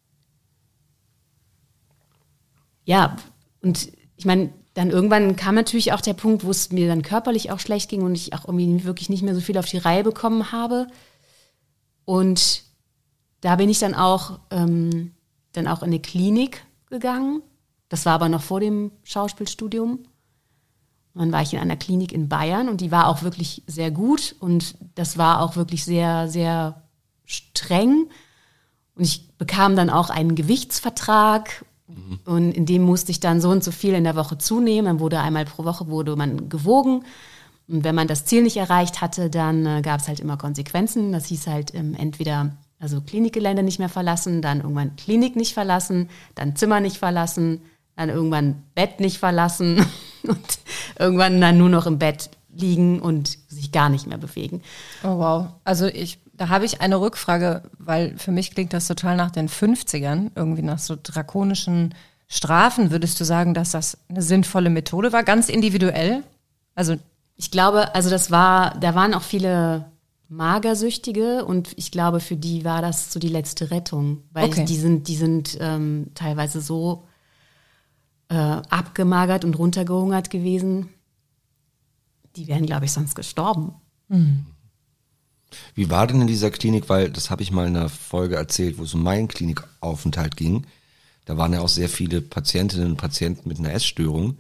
ja, 2.85 3.15
und 3.61 3.91
ich 4.17 4.25
meine, 4.25 4.51
dann 4.73 4.89
irgendwann 4.89 5.35
kam 5.35 5.55
natürlich 5.55 5.93
auch 5.93 6.01
der 6.01 6.13
Punkt, 6.13 6.43
wo 6.43 6.49
es 6.49 6.71
mir 6.71 6.87
dann 6.87 7.03
körperlich 7.03 7.51
auch 7.51 7.59
schlecht 7.59 7.89
ging 7.89 8.01
und 8.01 8.15
ich 8.15 8.33
auch 8.33 8.45
irgendwie 8.45 8.83
wirklich 8.83 9.09
nicht 9.09 9.21
mehr 9.21 9.35
so 9.35 9.41
viel 9.41 9.57
auf 9.57 9.67
die 9.67 9.77
Reihe 9.77 10.03
bekommen 10.03 10.51
habe. 10.51 10.87
Und 12.05 12.63
da 13.41 13.55
bin 13.55 13.69
ich 13.69 13.79
dann 13.79 13.93
auch, 13.93 14.39
ähm, 14.49 15.13
dann 15.51 15.67
auch 15.67 15.83
in 15.83 15.89
eine 15.89 15.99
Klinik 15.99 16.65
gegangen. 16.89 17.41
Das 17.89 18.05
war 18.05 18.13
aber 18.13 18.29
noch 18.29 18.41
vor 18.41 18.59
dem 18.59 18.91
Schauspielstudium. 19.03 19.99
Dann 21.15 21.31
war 21.31 21.41
ich 21.41 21.53
in 21.53 21.59
einer 21.59 21.77
Klinik 21.77 22.11
in 22.11 22.27
Bayern 22.27 22.69
und 22.69 22.81
die 22.81 22.91
war 22.91 23.07
auch 23.07 23.21
wirklich 23.21 23.63
sehr 23.67 23.91
gut 23.91 24.35
und 24.39 24.75
das 24.95 25.17
war 25.17 25.41
auch 25.41 25.55
wirklich 25.55 25.85
sehr, 25.85 26.27
sehr 26.27 26.81
streng. 27.25 28.07
Und 28.95 29.03
ich 29.03 29.29
bekam 29.37 29.75
dann 29.75 29.89
auch 29.89 30.09
einen 30.09 30.35
Gewichtsvertrag 30.35 31.63
Mhm. 31.87 32.19
Und 32.25 32.51
in 32.51 32.65
dem 32.65 32.83
musste 32.83 33.11
ich 33.11 33.19
dann 33.19 33.41
so 33.41 33.49
und 33.49 33.63
so 33.63 33.71
viel 33.71 33.93
in 33.93 34.03
der 34.03 34.15
Woche 34.15 34.37
zunehmen. 34.37 34.85
Dann 34.85 34.99
wurde 34.99 35.19
einmal 35.19 35.45
pro 35.45 35.65
Woche 35.65 35.87
wurde 35.87 36.15
man 36.15 36.49
gewogen. 36.49 37.03
Und 37.67 37.83
wenn 37.83 37.95
man 37.95 38.07
das 38.07 38.25
Ziel 38.25 38.43
nicht 38.43 38.57
erreicht 38.57 39.01
hatte, 39.01 39.29
dann 39.29 39.65
äh, 39.65 39.81
gab 39.81 40.01
es 40.01 40.07
halt 40.07 40.19
immer 40.19 40.37
Konsequenzen. 40.37 41.11
Das 41.11 41.25
hieß 41.27 41.47
halt 41.47 41.73
ähm, 41.73 41.95
entweder 41.95 42.57
also 42.79 42.99
Klinikgelände 42.99 43.63
nicht 43.63 43.79
mehr 43.79 43.89
verlassen, 43.89 44.41
dann 44.41 44.59
irgendwann 44.59 44.97
Klinik 44.97 45.37
nicht 45.37 45.53
verlassen, 45.53 46.09
dann 46.35 46.57
Zimmer 46.57 46.81
nicht 46.81 46.97
verlassen, 46.97 47.61
dann 47.95 48.09
irgendwann 48.09 48.63
Bett 48.75 48.99
nicht 48.99 49.17
verlassen 49.17 49.85
und 50.23 50.59
irgendwann 50.99 51.39
dann 51.41 51.57
nur 51.57 51.69
noch 51.69 51.85
im 51.85 51.99
Bett 51.99 52.29
liegen 52.55 53.01
und 53.01 53.37
sich 53.47 53.71
gar 53.71 53.89
nicht 53.89 54.05
mehr 54.05 54.17
bewegen. 54.17 54.61
Oh 55.03 55.17
wow. 55.17 55.47
Also 55.63 55.87
ich 55.87 56.19
da 56.33 56.49
habe 56.49 56.65
ich 56.65 56.81
eine 56.81 56.99
Rückfrage, 56.99 57.63
weil 57.77 58.17
für 58.17 58.31
mich 58.31 58.51
klingt 58.51 58.73
das 58.73 58.87
total 58.87 59.15
nach 59.15 59.31
den 59.31 59.47
50ern, 59.47 60.31
irgendwie 60.35 60.63
nach 60.63 60.79
so 60.79 60.97
drakonischen 61.01 61.93
Strafen. 62.27 62.91
Würdest 62.91 63.19
du 63.19 63.23
sagen, 63.23 63.53
dass 63.53 63.71
das 63.71 63.97
eine 64.09 64.21
sinnvolle 64.21 64.69
Methode 64.69 65.13
war, 65.13 65.23
ganz 65.23 65.49
individuell? 65.49 66.23
Also 66.73 66.95
ich 67.35 67.51
glaube, 67.51 67.93
also 67.93 68.09
das 68.09 68.31
war, 68.31 68.77
da 68.79 68.95
waren 68.95 69.13
auch 69.13 69.21
viele 69.21 69.85
Magersüchtige 70.27 71.45
und 71.45 71.69
ich 71.77 71.91
glaube, 71.91 72.19
für 72.19 72.35
die 72.35 72.65
war 72.65 72.81
das 72.81 73.13
so 73.13 73.19
die 73.19 73.29
letzte 73.29 73.69
Rettung, 73.69 74.23
weil 74.31 74.45
okay. 74.45 74.65
die 74.65 74.77
sind, 74.77 75.07
die 75.07 75.15
sind 75.15 75.57
ähm, 75.61 76.07
teilweise 76.15 76.61
so 76.61 77.03
äh, 78.29 78.35
abgemagert 78.35 79.45
und 79.45 79.57
runtergehungert 79.57 80.29
gewesen. 80.29 80.89
Die 82.35 82.47
wären, 82.47 82.65
glaube 82.65 82.85
ich, 82.85 82.91
sonst 82.91 83.15
gestorben. 83.15 83.73
Mhm. 84.07 84.45
Wie 85.75 85.89
war 85.89 86.07
denn 86.07 86.21
in 86.21 86.27
dieser 86.27 86.51
Klinik, 86.51 86.89
weil 86.89 87.09
das 87.09 87.29
habe 87.29 87.43
ich 87.43 87.51
mal 87.51 87.67
in 87.67 87.77
einer 87.77 87.89
Folge 87.89 88.35
erzählt, 88.35 88.77
wo 88.77 88.83
es 88.83 88.93
um 88.93 89.03
meinen 89.03 89.27
Klinikaufenthalt 89.27 90.35
ging. 90.35 90.65
Da 91.25 91.37
waren 91.37 91.53
ja 91.53 91.61
auch 91.61 91.69
sehr 91.69 91.89
viele 91.89 92.21
Patientinnen 92.21 92.91
und 92.91 92.97
Patienten 92.97 93.47
mit 93.47 93.59
einer 93.59 93.73
Essstörung. 93.73 94.37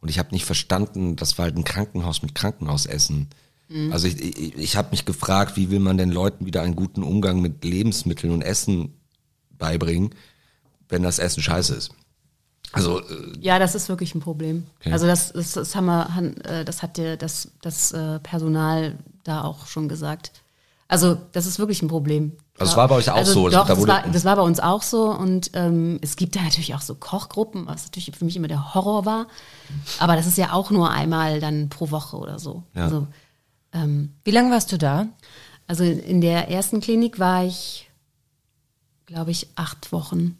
Und 0.00 0.08
ich 0.08 0.18
habe 0.18 0.32
nicht 0.32 0.44
verstanden, 0.44 1.16
das 1.16 1.38
war 1.38 1.44
halt 1.44 1.56
ein 1.56 1.64
Krankenhaus 1.64 2.22
mit 2.22 2.34
Krankenhausessen. 2.34 3.28
Mhm. 3.68 3.92
Also 3.92 4.08
ich, 4.08 4.20
ich, 4.20 4.56
ich 4.56 4.76
habe 4.76 4.90
mich 4.90 5.04
gefragt, 5.04 5.56
wie 5.56 5.70
will 5.70 5.80
man 5.80 5.96
denn 5.96 6.10
Leuten 6.10 6.46
wieder 6.46 6.62
einen 6.62 6.76
guten 6.76 7.02
Umgang 7.02 7.40
mit 7.40 7.64
Lebensmitteln 7.64 8.32
und 8.32 8.42
Essen 8.42 8.94
beibringen, 9.58 10.10
wenn 10.88 11.02
das 11.02 11.18
Essen 11.18 11.42
scheiße 11.42 11.74
ist. 11.74 11.92
Also 12.72 13.00
äh, 13.00 13.04
ja, 13.40 13.58
das 13.58 13.74
ist 13.74 13.88
wirklich 13.88 14.14
ein 14.14 14.20
Problem. 14.20 14.66
Okay. 14.80 14.92
Also 14.92 15.06
das, 15.06 15.32
das, 15.32 15.52
das 15.52 15.74
haben 15.74 15.86
wir, 15.86 16.34
äh, 16.44 16.64
das 16.64 16.82
hat 16.82 16.96
der, 16.96 17.16
das, 17.16 17.50
das 17.62 17.92
äh, 17.92 18.18
Personal 18.20 18.98
da 19.24 19.42
auch 19.42 19.66
schon 19.66 19.88
gesagt. 19.88 20.32
Also 20.88 21.18
das 21.32 21.46
ist 21.46 21.58
wirklich 21.58 21.82
ein 21.82 21.88
Problem. 21.88 22.32
Also 22.58 22.72
es 22.72 22.76
war 22.76 22.88
bei 22.88 22.96
euch 22.96 23.10
auch 23.10 23.16
also 23.16 23.32
so. 23.32 23.48
Doch, 23.50 23.66
da 23.66 23.74
das, 23.74 23.86
war, 23.86 24.02
das 24.02 24.24
war 24.24 24.36
bei 24.36 24.42
uns 24.42 24.58
auch 24.58 24.82
so. 24.82 25.10
Und 25.10 25.50
ähm, 25.54 25.98
es 26.02 26.16
gibt 26.16 26.34
da 26.34 26.42
natürlich 26.42 26.74
auch 26.74 26.80
so 26.80 26.94
Kochgruppen, 26.94 27.66
was 27.66 27.84
natürlich 27.84 28.10
für 28.16 28.24
mich 28.24 28.36
immer 28.36 28.48
der 28.48 28.74
Horror 28.74 29.04
war. 29.04 29.26
Aber 29.98 30.16
das 30.16 30.26
ist 30.26 30.38
ja 30.38 30.52
auch 30.52 30.70
nur 30.70 30.90
einmal 30.90 31.40
dann 31.40 31.68
pro 31.68 31.90
Woche 31.90 32.16
oder 32.16 32.38
so. 32.38 32.64
Ja. 32.74 32.84
Also, 32.84 33.06
ähm, 33.72 34.14
Wie 34.24 34.30
lange 34.30 34.50
warst 34.50 34.72
du 34.72 34.78
da? 34.78 35.06
Also 35.66 35.84
in 35.84 36.22
der 36.22 36.48
ersten 36.48 36.80
Klinik 36.80 37.18
war 37.18 37.44
ich, 37.44 37.90
glaube 39.04 39.30
ich, 39.30 39.48
acht 39.54 39.92
Wochen. 39.92 40.38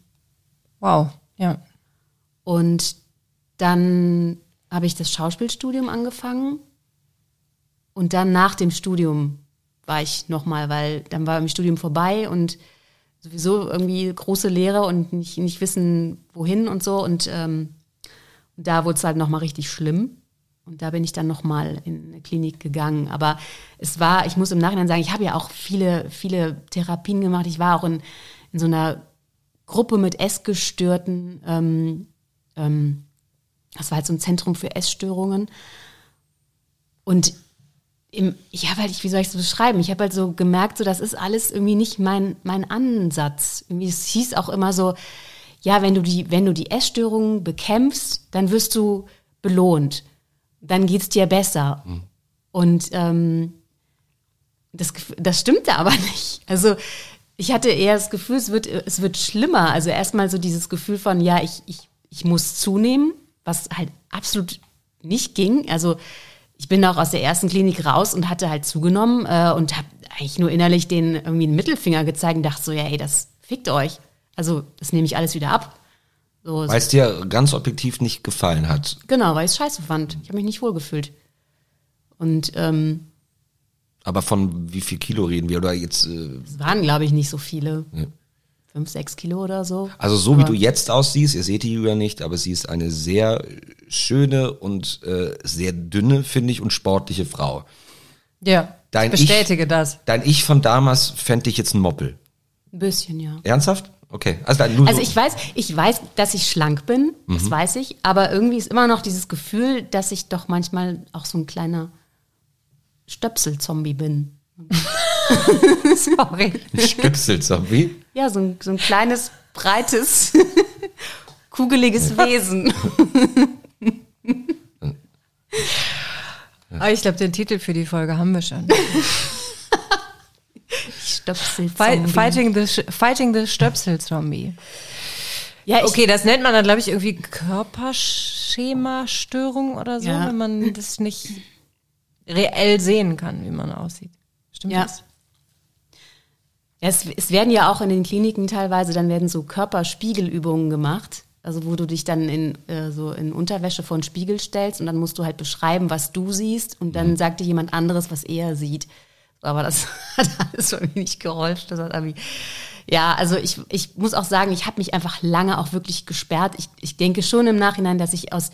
Wow, 0.79 1.09
ja. 1.37 1.59
Und 2.49 2.95
dann 3.57 4.37
habe 4.71 4.87
ich 4.87 4.95
das 4.95 5.11
Schauspielstudium 5.11 5.87
angefangen. 5.87 6.57
Und 7.93 8.13
dann 8.13 8.31
nach 8.31 8.55
dem 8.55 8.71
Studium 8.71 9.37
war 9.85 10.01
ich 10.01 10.29
nochmal, 10.29 10.67
weil 10.67 11.01
dann 11.01 11.27
war 11.27 11.37
im 11.37 11.47
Studium 11.47 11.77
vorbei 11.77 12.27
und 12.27 12.57
sowieso 13.19 13.69
irgendwie 13.69 14.11
große 14.11 14.47
Lehre 14.47 14.81
und 14.81 15.13
nicht, 15.13 15.37
nicht 15.37 15.61
wissen, 15.61 16.25
wohin 16.33 16.67
und 16.67 16.81
so. 16.81 17.03
Und 17.03 17.29
ähm, 17.31 17.75
da 18.57 18.83
wurde 18.83 18.97
es 18.97 19.03
halt 19.03 19.17
nochmal 19.17 19.41
richtig 19.41 19.69
schlimm. 19.69 20.17
Und 20.65 20.81
da 20.81 20.89
bin 20.89 21.03
ich 21.03 21.11
dann 21.11 21.27
nochmal 21.27 21.83
in 21.85 22.07
eine 22.07 22.21
Klinik 22.21 22.59
gegangen. 22.59 23.09
Aber 23.09 23.37
es 23.77 23.99
war, 23.99 24.25
ich 24.25 24.37
muss 24.37 24.49
im 24.49 24.57
Nachhinein 24.57 24.87
sagen, 24.87 25.01
ich 25.01 25.13
habe 25.13 25.23
ja 25.23 25.35
auch 25.35 25.51
viele, 25.51 26.09
viele 26.09 26.65
Therapien 26.71 27.21
gemacht. 27.21 27.45
Ich 27.45 27.59
war 27.59 27.79
auch 27.79 27.83
in, 27.83 28.01
in 28.51 28.57
so 28.57 28.65
einer 28.65 29.03
Gruppe 29.67 29.99
mit 29.99 30.19
Essgestörten. 30.19 31.43
Ähm, 31.45 32.07
ähm, 32.59 33.05
das 33.75 33.91
war 33.91 33.97
halt 33.97 34.05
so 34.05 34.13
ein 34.13 34.19
Zentrum 34.19 34.55
für 34.55 34.75
Essstörungen. 34.75 35.49
Und 37.03 37.33
im, 38.11 38.35
ich 38.51 38.69
habe 38.69 38.81
halt, 38.81 39.03
wie 39.03 39.09
soll 39.09 39.21
ich 39.21 39.27
es 39.27 39.35
beschreiben? 39.35 39.79
Ich 39.79 39.89
habe 39.91 40.03
halt 40.03 40.13
so 40.13 40.31
gemerkt, 40.31 40.77
so 40.77 40.83
das 40.83 40.99
ist 40.99 41.15
alles 41.15 41.51
irgendwie 41.51 41.75
nicht 41.75 41.99
mein, 41.99 42.35
mein 42.43 42.69
Ansatz. 42.69 43.65
Irgendwie, 43.67 43.87
es 43.87 44.05
hieß 44.05 44.33
auch 44.33 44.49
immer 44.49 44.73
so, 44.73 44.95
ja, 45.61 45.81
wenn 45.81 45.95
du 45.95 46.01
die, 46.01 46.31
wenn 46.31 46.45
du 46.45 46.53
die 46.53 46.71
Essstörungen 46.71 47.43
bekämpfst, 47.43 48.27
dann 48.31 48.49
wirst 48.49 48.75
du 48.75 49.07
belohnt. 49.41 50.03
Dann 50.61 50.87
geht's 50.87 51.09
dir 51.09 51.25
besser. 51.25 51.83
Mhm. 51.85 52.03
Und 52.51 52.89
ähm, 52.91 53.53
das, 54.71 54.93
das 55.17 55.39
stimmte 55.39 55.75
aber 55.75 55.91
nicht. 56.11 56.41
Also 56.47 56.75
ich 57.37 57.51
hatte 57.51 57.69
eher 57.69 57.93
das 57.93 58.09
Gefühl, 58.09 58.37
es 58.37 58.51
wird, 58.51 58.67
es 58.67 59.01
wird 59.01 59.17
schlimmer. 59.17 59.71
Also 59.71 59.89
erstmal 59.89 60.29
so 60.29 60.37
dieses 60.37 60.69
Gefühl 60.69 60.97
von, 60.97 61.21
ja, 61.21 61.41
ich, 61.41 61.61
ich, 61.67 61.88
ich 62.09 62.25
muss 62.25 62.55
zunehmen, 62.55 63.13
was 63.43 63.69
halt 63.75 63.89
absolut 64.09 64.59
nicht 65.01 65.35
ging. 65.35 65.69
Also 65.69 65.97
ich 66.57 66.67
bin 66.67 66.83
auch 66.85 66.97
aus 66.97 67.11
der 67.11 67.23
ersten 67.23 67.47
Klinik 67.49 67.85
raus 67.85 68.13
und 68.13 68.29
hatte 68.29 68.49
halt 68.49 68.65
zugenommen 68.65 69.25
äh, 69.25 69.53
und 69.55 69.77
habe 69.77 69.87
eigentlich 70.11 70.39
nur 70.39 70.51
innerlich 70.51 70.87
den 70.87 71.15
irgendwie 71.15 71.45
einen 71.45 71.55
Mittelfinger 71.55 72.03
gezeigt 72.03 72.37
und 72.37 72.43
dachte 72.43 72.63
so, 72.63 72.71
ja, 72.71 72.83
ey, 72.83 72.97
das 72.97 73.29
fickt 73.41 73.69
euch. 73.69 73.99
Also 74.35 74.63
das 74.77 74.91
nehme 74.91 75.05
ich 75.05 75.15
alles 75.15 75.35
wieder 75.35 75.51
ab. 75.51 75.79
So, 76.43 76.67
Weil 76.67 76.77
es 76.77 76.87
dir 76.87 77.25
ganz 77.27 77.53
objektiv 77.53 78.01
nicht 78.01 78.23
gefallen 78.23 78.67
hat. 78.67 78.97
Genau, 79.07 79.35
weil 79.35 79.45
ich 79.45 79.51
es 79.51 79.57
scheiße 79.57 79.81
fand. 79.81 80.17
Ich 80.23 80.29
habe 80.29 80.37
mich 80.37 80.45
nicht 80.45 80.61
wohlgefühlt. 80.61 81.13
Und 82.17 82.51
ähm, 82.55 83.07
Aber 84.03 84.21
von 84.21 84.73
wie 84.73 84.81
viel 84.81 84.97
Kilo 84.97 85.25
reden 85.25 85.49
wir? 85.49 85.57
Oder 85.57 85.73
jetzt, 85.73 86.05
äh, 86.05 86.39
es 86.45 86.59
waren, 86.59 86.81
glaube 86.81 87.05
ich, 87.05 87.11
nicht 87.11 87.29
so 87.29 87.37
viele. 87.37 87.85
Fünf, 88.71 88.89
sechs 88.89 89.15
Kilo 89.15 89.43
oder 89.43 89.65
so. 89.65 89.89
also 89.97 90.15
so 90.15 90.37
wie 90.37 90.41
Aber- 90.43 90.51
du 90.51 90.53
jetzt 90.53 90.91
aussiehst, 90.91 91.33
ihr 91.35 91.43
seht 91.43 91.63
die 91.63 91.73
Julia 91.73 91.95
nicht, 91.95 92.21
aber 92.21 92.37
sie 92.37 92.51
ist 92.51 92.69
eine 92.69 92.91
sehr 92.91 93.43
schöne 93.87 94.53
und 94.53 95.01
äh, 95.03 95.35
sehr 95.43 95.71
dünne, 95.73 96.23
finde 96.23 96.51
ich, 96.51 96.61
und 96.61 96.71
sportliche 96.71 97.25
Frau. 97.25 97.65
Ja, 98.41 98.75
Dein 98.91 99.11
ich 99.13 99.21
bestätige 99.21 99.63
ich, 99.63 99.69
das. 99.69 99.99
Dein 100.05 100.21
Ich 100.25 100.43
von 100.43 100.61
damals 100.61 101.09
fände 101.09 101.49
ich 101.49 101.57
jetzt 101.57 101.73
ein 101.73 101.79
Moppel. 101.79 102.17
Ein 102.71 102.79
bisschen, 102.79 103.19
ja. 103.19 103.39
Ernsthaft? 103.43 103.91
Okay. 104.11 104.39
Also, 104.45 104.63
Also 104.63 104.83
so- 104.93 104.99
ich 105.01 105.15
weiß, 105.15 105.33
ich 105.55 105.75
weiß, 105.75 106.01
dass 106.15 106.33
ich 106.35 106.47
schlank 106.49 106.85
bin, 106.85 107.13
das 107.27 107.49
weiß 107.49 107.75
ich, 107.77 107.95
aber 108.03 108.31
irgendwie 108.31 108.57
ist 108.57 108.67
immer 108.67 108.87
noch 108.87 109.01
dieses 109.01 109.27
Gefühl, 109.27 109.81
dass 109.83 110.11
ich 110.11 110.29
doch 110.29 110.47
manchmal 110.47 111.05
auch 111.11 111.25
so 111.25 111.37
ein 111.39 111.45
kleiner 111.47 111.91
Stöpselzombie 113.07 113.93
bin. 113.95 114.37
Sorry. 115.95 116.53
ein 116.73 116.79
Stöpselzombie. 116.79 117.95
Ja, 118.13 118.29
so 118.29 118.39
ein, 118.39 118.57
so 118.61 118.71
ein 118.71 118.77
kleines, 118.77 119.31
breites, 119.53 120.33
kugeliges 121.49 122.17
Wesen. 122.17 122.73
Aber 126.71 126.91
ich 126.91 127.01
glaube, 127.01 127.17
den 127.17 127.31
Titel 127.33 127.57
für 127.59 127.73
die 127.73 127.85
Folge 127.85 128.17
haben 128.17 128.33
wir 128.33 128.41
schon. 128.41 128.67
Stöpselzombie. 131.03 131.69
Fight, 131.69 132.09
fighting, 132.09 132.53
the, 132.53 132.65
fighting 132.91 133.33
the 133.33 133.47
Stöpsel-Zombie. 133.47 134.53
ja, 135.65 135.83
Okay, 135.85 136.05
das 136.05 136.23
nennt 136.25 136.43
man 136.43 136.53
dann, 136.53 136.63
glaube 136.63 136.79
ich, 136.79 136.87
irgendwie 136.89 137.15
Körperschema-Störung 137.15 139.77
oder 139.77 139.99
so, 139.99 140.09
Ja. 140.09 140.27
wenn 140.27 140.37
man 140.37 140.73
das 140.73 140.99
nicht 140.99 141.29
reell 142.27 142.79
sehen 142.79 143.17
kann, 143.17 143.43
wie 143.43 143.49
man 143.51 143.71
aussieht. 143.71 144.11
Stimmt 144.51 144.73
Ja. 144.73 144.83
das? 144.83 145.03
Ja, 146.81 146.89
es, 146.89 147.05
es 147.05 147.31
werden 147.31 147.51
ja 147.51 147.71
auch 147.71 147.81
in 147.81 147.89
den 147.89 148.03
Kliniken 148.03 148.47
teilweise, 148.47 148.93
dann 148.93 149.09
werden 149.09 149.27
so 149.27 149.43
Körperspiegelübungen 149.43 150.69
gemacht. 150.69 151.23
Also 151.41 151.65
wo 151.65 151.75
du 151.75 151.87
dich 151.87 152.03
dann 152.03 152.27
in 152.27 152.57
äh, 152.67 152.91
so 152.91 153.13
in 153.13 153.31
Unterwäsche 153.31 153.81
vor 153.81 153.95
einen 153.95 154.03
Spiegel 154.03 154.39
stellst 154.39 154.81
und 154.81 154.85
dann 154.87 154.97
musst 154.97 155.17
du 155.17 155.23
halt 155.23 155.37
beschreiben, 155.37 155.89
was 155.89 156.11
du 156.11 156.33
siehst 156.33 156.79
und 156.81 156.97
dann 156.97 157.15
sagt 157.15 157.39
dir 157.39 157.45
jemand 157.45 157.73
anderes, 157.73 158.11
was 158.11 158.25
er 158.25 158.57
sieht. 158.57 158.87
Aber 159.41 159.63
das 159.63 159.87
hat 160.17 160.29
alles 160.51 160.71
bei 160.71 160.81
mir 160.81 161.01
nicht 161.01 161.21
geholfen. 161.21 161.65
Das 161.69 161.79
hat 161.79 161.93
irgendwie 161.93 162.15
ja, 162.91 163.13
also 163.13 163.37
ich, 163.37 163.59
ich 163.69 163.97
muss 163.97 164.15
auch 164.15 164.23
sagen, 164.23 164.51
ich 164.51 164.65
habe 164.65 164.79
mich 164.79 164.93
einfach 164.93 165.21
lange 165.21 165.59
auch 165.59 165.73
wirklich 165.73 166.05
gesperrt. 166.07 166.55
Ich, 166.57 166.69
ich 166.81 166.97
denke 166.97 167.21
schon 167.21 167.45
im 167.45 167.55
Nachhinein, 167.55 167.99
dass 167.99 168.13
ich 168.13 168.33
aus, 168.33 168.51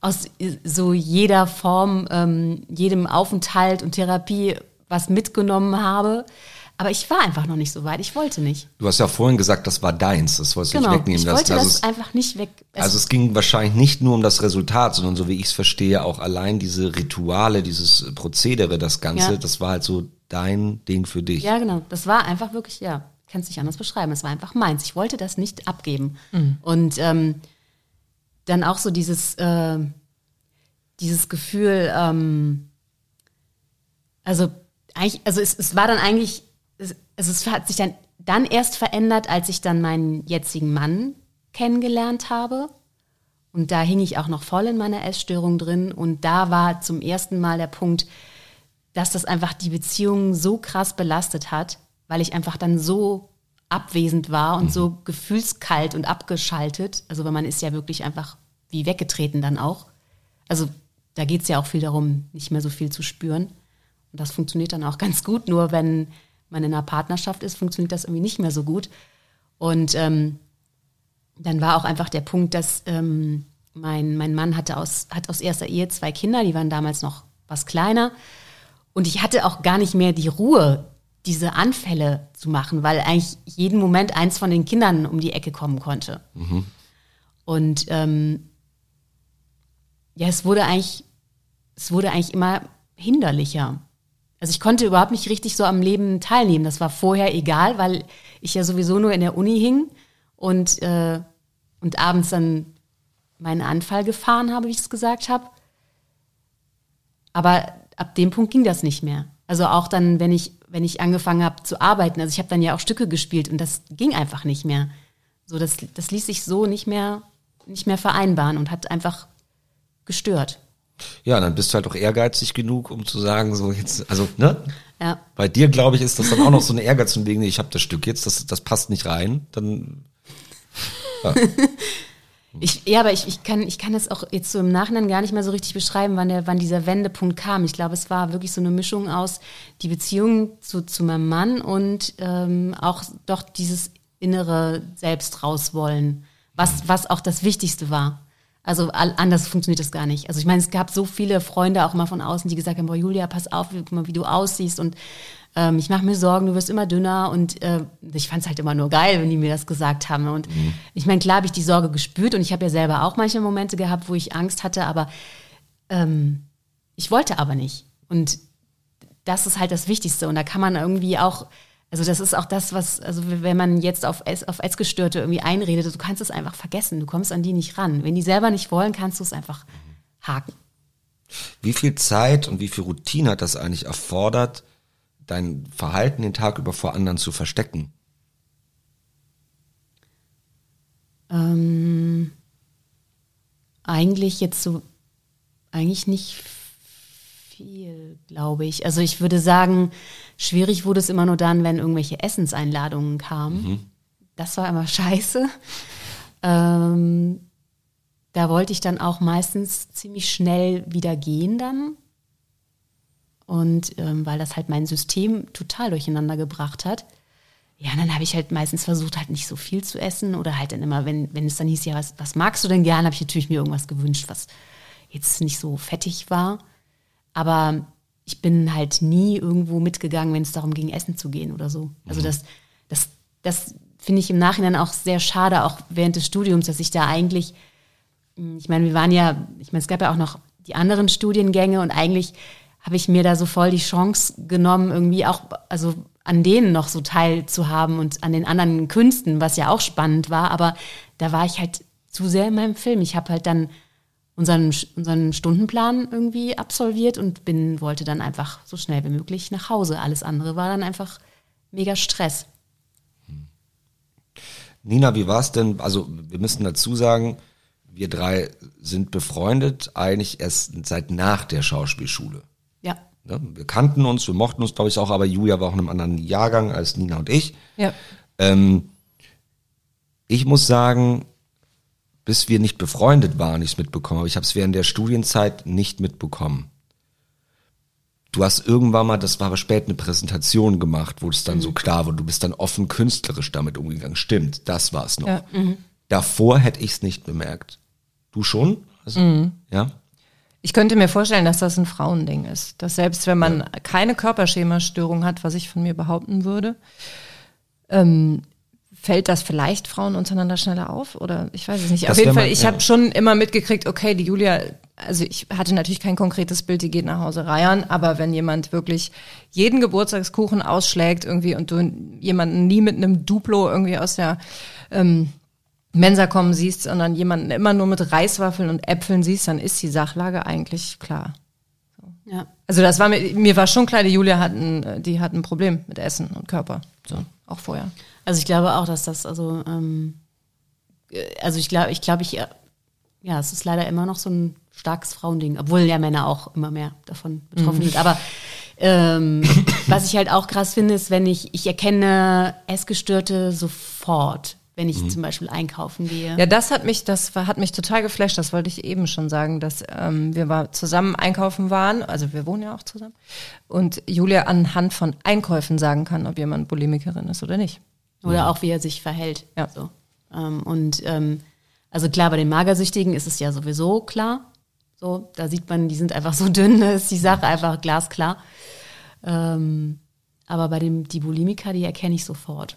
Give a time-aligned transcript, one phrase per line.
[0.00, 0.30] aus
[0.64, 4.56] so jeder Form, ähm, jedem Aufenthalt und Therapie
[4.88, 6.24] was mitgenommen habe.
[6.78, 8.00] Aber ich war einfach noch nicht so weit.
[8.00, 8.68] Ich wollte nicht.
[8.78, 10.36] Du hast ja vorhin gesagt, das war deins.
[10.36, 10.90] Das wolltest du Genau.
[10.90, 11.20] nicht wegnehmen.
[11.22, 12.50] Ich wollte also das es- einfach nicht weg.
[12.74, 15.52] Es- Also es ging wahrscheinlich nicht nur um das Resultat, sondern so wie ich es
[15.52, 19.36] verstehe, auch allein diese Rituale, dieses Prozedere, das Ganze, Ja.
[19.38, 21.44] das war halt so dein Ding für dich.
[21.44, 21.80] Ja, genau.
[21.88, 24.12] Das war einfach wirklich, ja, kann es nicht anders beschreiben.
[24.12, 24.84] Es war einfach meins.
[24.84, 26.16] Ich wollte das nicht abgeben.
[26.62, 27.36] Und ähm,
[28.44, 29.78] dann auch so dieses, äh,
[31.00, 32.68] dieses Gefühl, ähm,
[34.24, 34.50] also
[34.94, 36.42] eigentlich, also es, es war dann eigentlich,
[37.16, 41.14] also es hat sich dann, dann erst verändert, als ich dann meinen jetzigen Mann
[41.52, 42.68] kennengelernt habe.
[43.52, 45.90] Und da hing ich auch noch voll in meiner Essstörung drin.
[45.90, 48.06] Und da war zum ersten Mal der Punkt,
[48.92, 53.30] dass das einfach die Beziehung so krass belastet hat, weil ich einfach dann so
[53.68, 57.04] abwesend war und so gefühlskalt und abgeschaltet.
[57.08, 58.36] Also weil man ist ja wirklich einfach
[58.68, 59.86] wie weggetreten dann auch.
[60.48, 60.68] Also
[61.14, 63.46] da geht es ja auch viel darum, nicht mehr so viel zu spüren.
[64.12, 65.48] Und das funktioniert dann auch ganz gut.
[65.48, 66.08] Nur wenn
[66.50, 68.88] man in einer Partnerschaft ist, funktioniert das irgendwie nicht mehr so gut.
[69.58, 70.38] Und ähm,
[71.38, 75.40] dann war auch einfach der Punkt, dass ähm, mein, mein Mann hatte aus, hat aus
[75.40, 78.12] erster Ehe zwei Kinder, die waren damals noch was kleiner.
[78.92, 80.90] Und ich hatte auch gar nicht mehr die Ruhe,
[81.26, 85.52] diese Anfälle zu machen, weil eigentlich jeden Moment eins von den Kindern um die Ecke
[85.52, 86.20] kommen konnte.
[87.44, 88.48] Und ähm,
[90.14, 91.04] ja, es wurde eigentlich,
[91.74, 92.62] es wurde eigentlich immer
[92.94, 93.80] hinderlicher.
[94.38, 96.64] Also ich konnte überhaupt nicht richtig so am Leben teilnehmen.
[96.64, 98.04] Das war vorher egal, weil
[98.40, 99.88] ich ja sowieso nur in der Uni hing
[100.36, 101.20] und, äh,
[101.80, 102.66] und abends dann
[103.38, 105.48] meinen Anfall gefahren habe, wie ich es gesagt habe.
[107.32, 109.26] Aber ab dem Punkt ging das nicht mehr.
[109.46, 112.62] Also auch dann, wenn ich, wenn ich angefangen habe zu arbeiten, also ich habe dann
[112.62, 114.88] ja auch Stücke gespielt und das ging einfach nicht mehr.
[115.46, 117.22] So, das, das ließ sich so nicht mehr,
[117.66, 119.28] nicht mehr vereinbaren und hat einfach
[120.04, 120.58] gestört.
[121.24, 124.62] Ja, dann bist du halt auch ehrgeizig genug, um zu sagen, so jetzt, also, ne?
[125.00, 125.20] Ja.
[125.34, 127.48] Bei dir, glaube ich, ist das dann auch noch so eine Ehrgeiz von wegen, nee,
[127.48, 130.04] ich habe das Stück jetzt, das, das passt nicht rein, dann
[132.60, 135.20] Ich, ja, aber ich, ich, kann, ich kann das auch jetzt so im Nachhinein gar
[135.20, 137.64] nicht mehr so richtig beschreiben, wann, der, wann dieser Wendepunkt kam.
[137.64, 139.40] Ich glaube, es war wirklich so eine Mischung aus
[139.82, 146.88] die Beziehung zu, zu meinem Mann und ähm, auch doch dieses innere Selbst rauswollen, was,
[146.88, 148.25] was auch das Wichtigste war.
[148.66, 150.28] Also anders funktioniert das gar nicht.
[150.28, 152.86] Also ich meine, es gab so viele Freunde auch mal von außen, die gesagt haben,
[152.86, 154.96] boah, Julia, pass auf, mal, wie du aussiehst und
[155.54, 158.58] ähm, ich mache mir Sorgen, du wirst immer dünner und äh, ich fand es halt
[158.58, 160.26] immer nur geil, wenn die mir das gesagt haben.
[160.26, 160.48] Und
[160.94, 163.40] ich meine, klar habe ich die Sorge gespürt und ich habe ja selber auch manche
[163.40, 165.08] Momente gehabt, wo ich Angst hatte, aber
[165.88, 166.46] ähm,
[166.96, 167.86] ich wollte aber nicht.
[168.08, 168.38] Und
[169.24, 170.28] das ist halt das Wichtigste.
[170.28, 171.46] Und da kann man irgendwie auch,
[171.90, 175.86] also das ist auch das, was, also wenn man jetzt auf, auf Essgestörte irgendwie einredet,
[175.86, 177.00] du kannst es einfach vergessen.
[177.00, 178.02] Du kommst an die nicht ran.
[178.02, 179.64] Wenn die selber nicht wollen, kannst du es einfach
[180.20, 180.52] haken.
[181.62, 184.64] Wie viel Zeit und wie viel Routine hat das eigentlich erfordert,
[185.26, 187.92] dein Verhalten den Tag über vor anderen zu verstecken?
[191.30, 192.32] Ähm,
[193.82, 194.82] eigentlich jetzt so,
[195.70, 196.42] eigentlich nicht
[197.56, 198.84] viel, glaube ich.
[198.84, 199.90] Also ich würde sagen,
[200.36, 203.64] schwierig wurde es immer nur dann, wenn irgendwelche Essenseinladungen kamen.
[204.36, 205.48] Das war immer scheiße.
[206.42, 207.40] Ähm,
[208.32, 211.96] da wollte ich dann auch meistens ziemlich schnell wieder gehen dann.
[213.46, 217.06] Und ähm, weil das halt mein System total durcheinander gebracht hat.
[217.78, 220.72] Ja, dann habe ich halt meistens versucht, halt nicht so viel zu essen oder halt
[220.72, 223.14] dann immer, wenn, wenn es dann hieß, ja, was, was magst du denn gern, habe
[223.14, 224.46] ich natürlich mir irgendwas gewünscht, was
[225.10, 226.58] jetzt nicht so fettig war.
[227.34, 227.86] Aber
[228.26, 231.90] ich bin halt nie irgendwo mitgegangen, wenn es darum ging, essen zu gehen oder so.
[232.06, 232.42] Also das,
[232.88, 233.08] das,
[233.42, 237.06] das finde ich im Nachhinein auch sehr schade, auch während des Studiums, dass ich da
[237.06, 237.54] eigentlich,
[238.36, 241.08] hm, ich meine, wir waren ja, ich meine, es gab ja auch noch die anderen
[241.08, 242.34] Studiengänge und eigentlich
[242.80, 246.88] habe ich mir da so voll die Chance genommen, irgendwie auch, also an denen noch
[246.88, 250.74] so teilzuhaben und an den anderen Künsten, was ja auch spannend war, aber
[251.18, 253.00] da war ich halt zu sehr in meinem Film.
[253.00, 253.68] Ich habe halt dann
[254.36, 259.70] unseren, unseren Stundenplan irgendwie absolviert und bin, wollte dann einfach so schnell wie möglich nach
[259.70, 259.98] Hause.
[259.98, 261.18] Alles andere war dann einfach
[261.72, 262.46] mega Stress.
[264.82, 265.80] Nina, wie war es denn?
[265.80, 267.38] Also wir müssen dazu sagen,
[267.84, 272.42] wir drei sind befreundet, eigentlich erst seit nach der Schauspielschule.
[272.82, 272.96] Ja.
[273.24, 273.40] Ne?
[273.54, 275.88] Wir kannten uns, wir mochten uns, glaube ich, auch, aber Julia war auch in einem
[275.88, 277.54] anderen Jahrgang als Nina und ich.
[277.78, 277.94] Ja.
[278.38, 278.90] Ähm,
[280.28, 281.24] ich muss sagen,
[282.26, 284.28] bis wir nicht befreundet waren, ich es mitbekommen habe.
[284.28, 286.70] Ich habe es während der Studienzeit nicht mitbekommen.
[288.32, 291.72] Du hast irgendwann mal, das war aber spät, eine Präsentation gemacht, wo es dann so
[291.72, 294.16] klar war, du bist dann offen künstlerisch damit umgegangen.
[294.16, 295.28] Stimmt, das war es noch.
[295.28, 295.44] Ja.
[296.08, 297.78] Davor hätte ich es nicht bemerkt.
[298.32, 298.84] Du schon?
[299.06, 299.92] Also, Ja?
[300.60, 302.82] Ich könnte mir vorstellen, dass das ein Frauending ist.
[302.82, 306.74] Dass selbst wenn man keine Körperschemastörung hat, was ich von mir behaupten würde,
[307.88, 308.42] ähm,
[309.00, 311.14] fällt das vielleicht Frauen untereinander schneller auf?
[311.14, 312.04] Oder ich weiß es nicht.
[312.04, 312.68] Das auf jeden wär Fall, ich ja.
[312.68, 314.60] habe schon immer mitgekriegt, okay, die Julia,
[314.96, 318.72] also ich hatte natürlich kein konkretes Bild, die geht nach Hause reiern, aber wenn jemand
[318.72, 319.12] wirklich
[319.52, 324.38] jeden Geburtstagskuchen ausschlägt irgendwie und du jemanden nie mit einem Duplo irgendwie aus der
[324.90, 325.32] ähm,
[325.92, 329.88] Mensa kommen siehst, sondern jemanden immer nur mit Reiswaffeln und Äpfeln siehst, dann ist die
[329.88, 331.34] Sachlage eigentlich klar.
[332.24, 332.46] Ja.
[332.66, 335.42] Also das war mir, mir war schon klar, die Julia hat ein, die hat ein
[335.42, 336.80] Problem mit Essen und Körper.
[337.06, 337.90] So, auch vorher.
[338.26, 340.20] Also ich glaube auch, dass das, also, ähm,
[341.10, 342.46] äh, also ich glaube, ich glaube, ich, äh,
[343.22, 346.70] ja, es ist leider immer noch so ein starkes Frauending, obwohl ja Männer auch immer
[346.70, 347.96] mehr davon betroffen sind.
[347.96, 348.18] Aber
[348.78, 349.42] ähm,
[349.86, 355.08] was ich halt auch krass finde, ist, wenn ich, ich erkenne Essgestörte sofort, wenn ich
[355.08, 356.36] zum Beispiel einkaufen gehe.
[356.36, 358.36] Ja, das hat mich, das war, hat mich total geflasht.
[358.36, 362.02] Das wollte ich eben schon sagen, dass ähm, wir war, zusammen einkaufen waren.
[362.02, 363.14] Also wir wohnen ja auch zusammen.
[363.68, 367.80] Und Julia anhand von Einkäufen sagen kann, ob jemand Bulimikerin ist oder nicht.
[368.22, 369.46] Oder auch wie er sich verhält.
[369.56, 369.68] Ja.
[369.68, 369.90] So.
[370.34, 371.40] Ähm, und ähm,
[371.90, 374.52] also klar, bei den Magersüchtigen ist es ja sowieso klar.
[374.98, 378.38] So, da sieht man, die sind einfach so dünn, da ist die Sache einfach glasklar.
[379.22, 380.00] Ähm,
[380.46, 382.76] aber bei dem die Bulimiker, die erkenne ich sofort.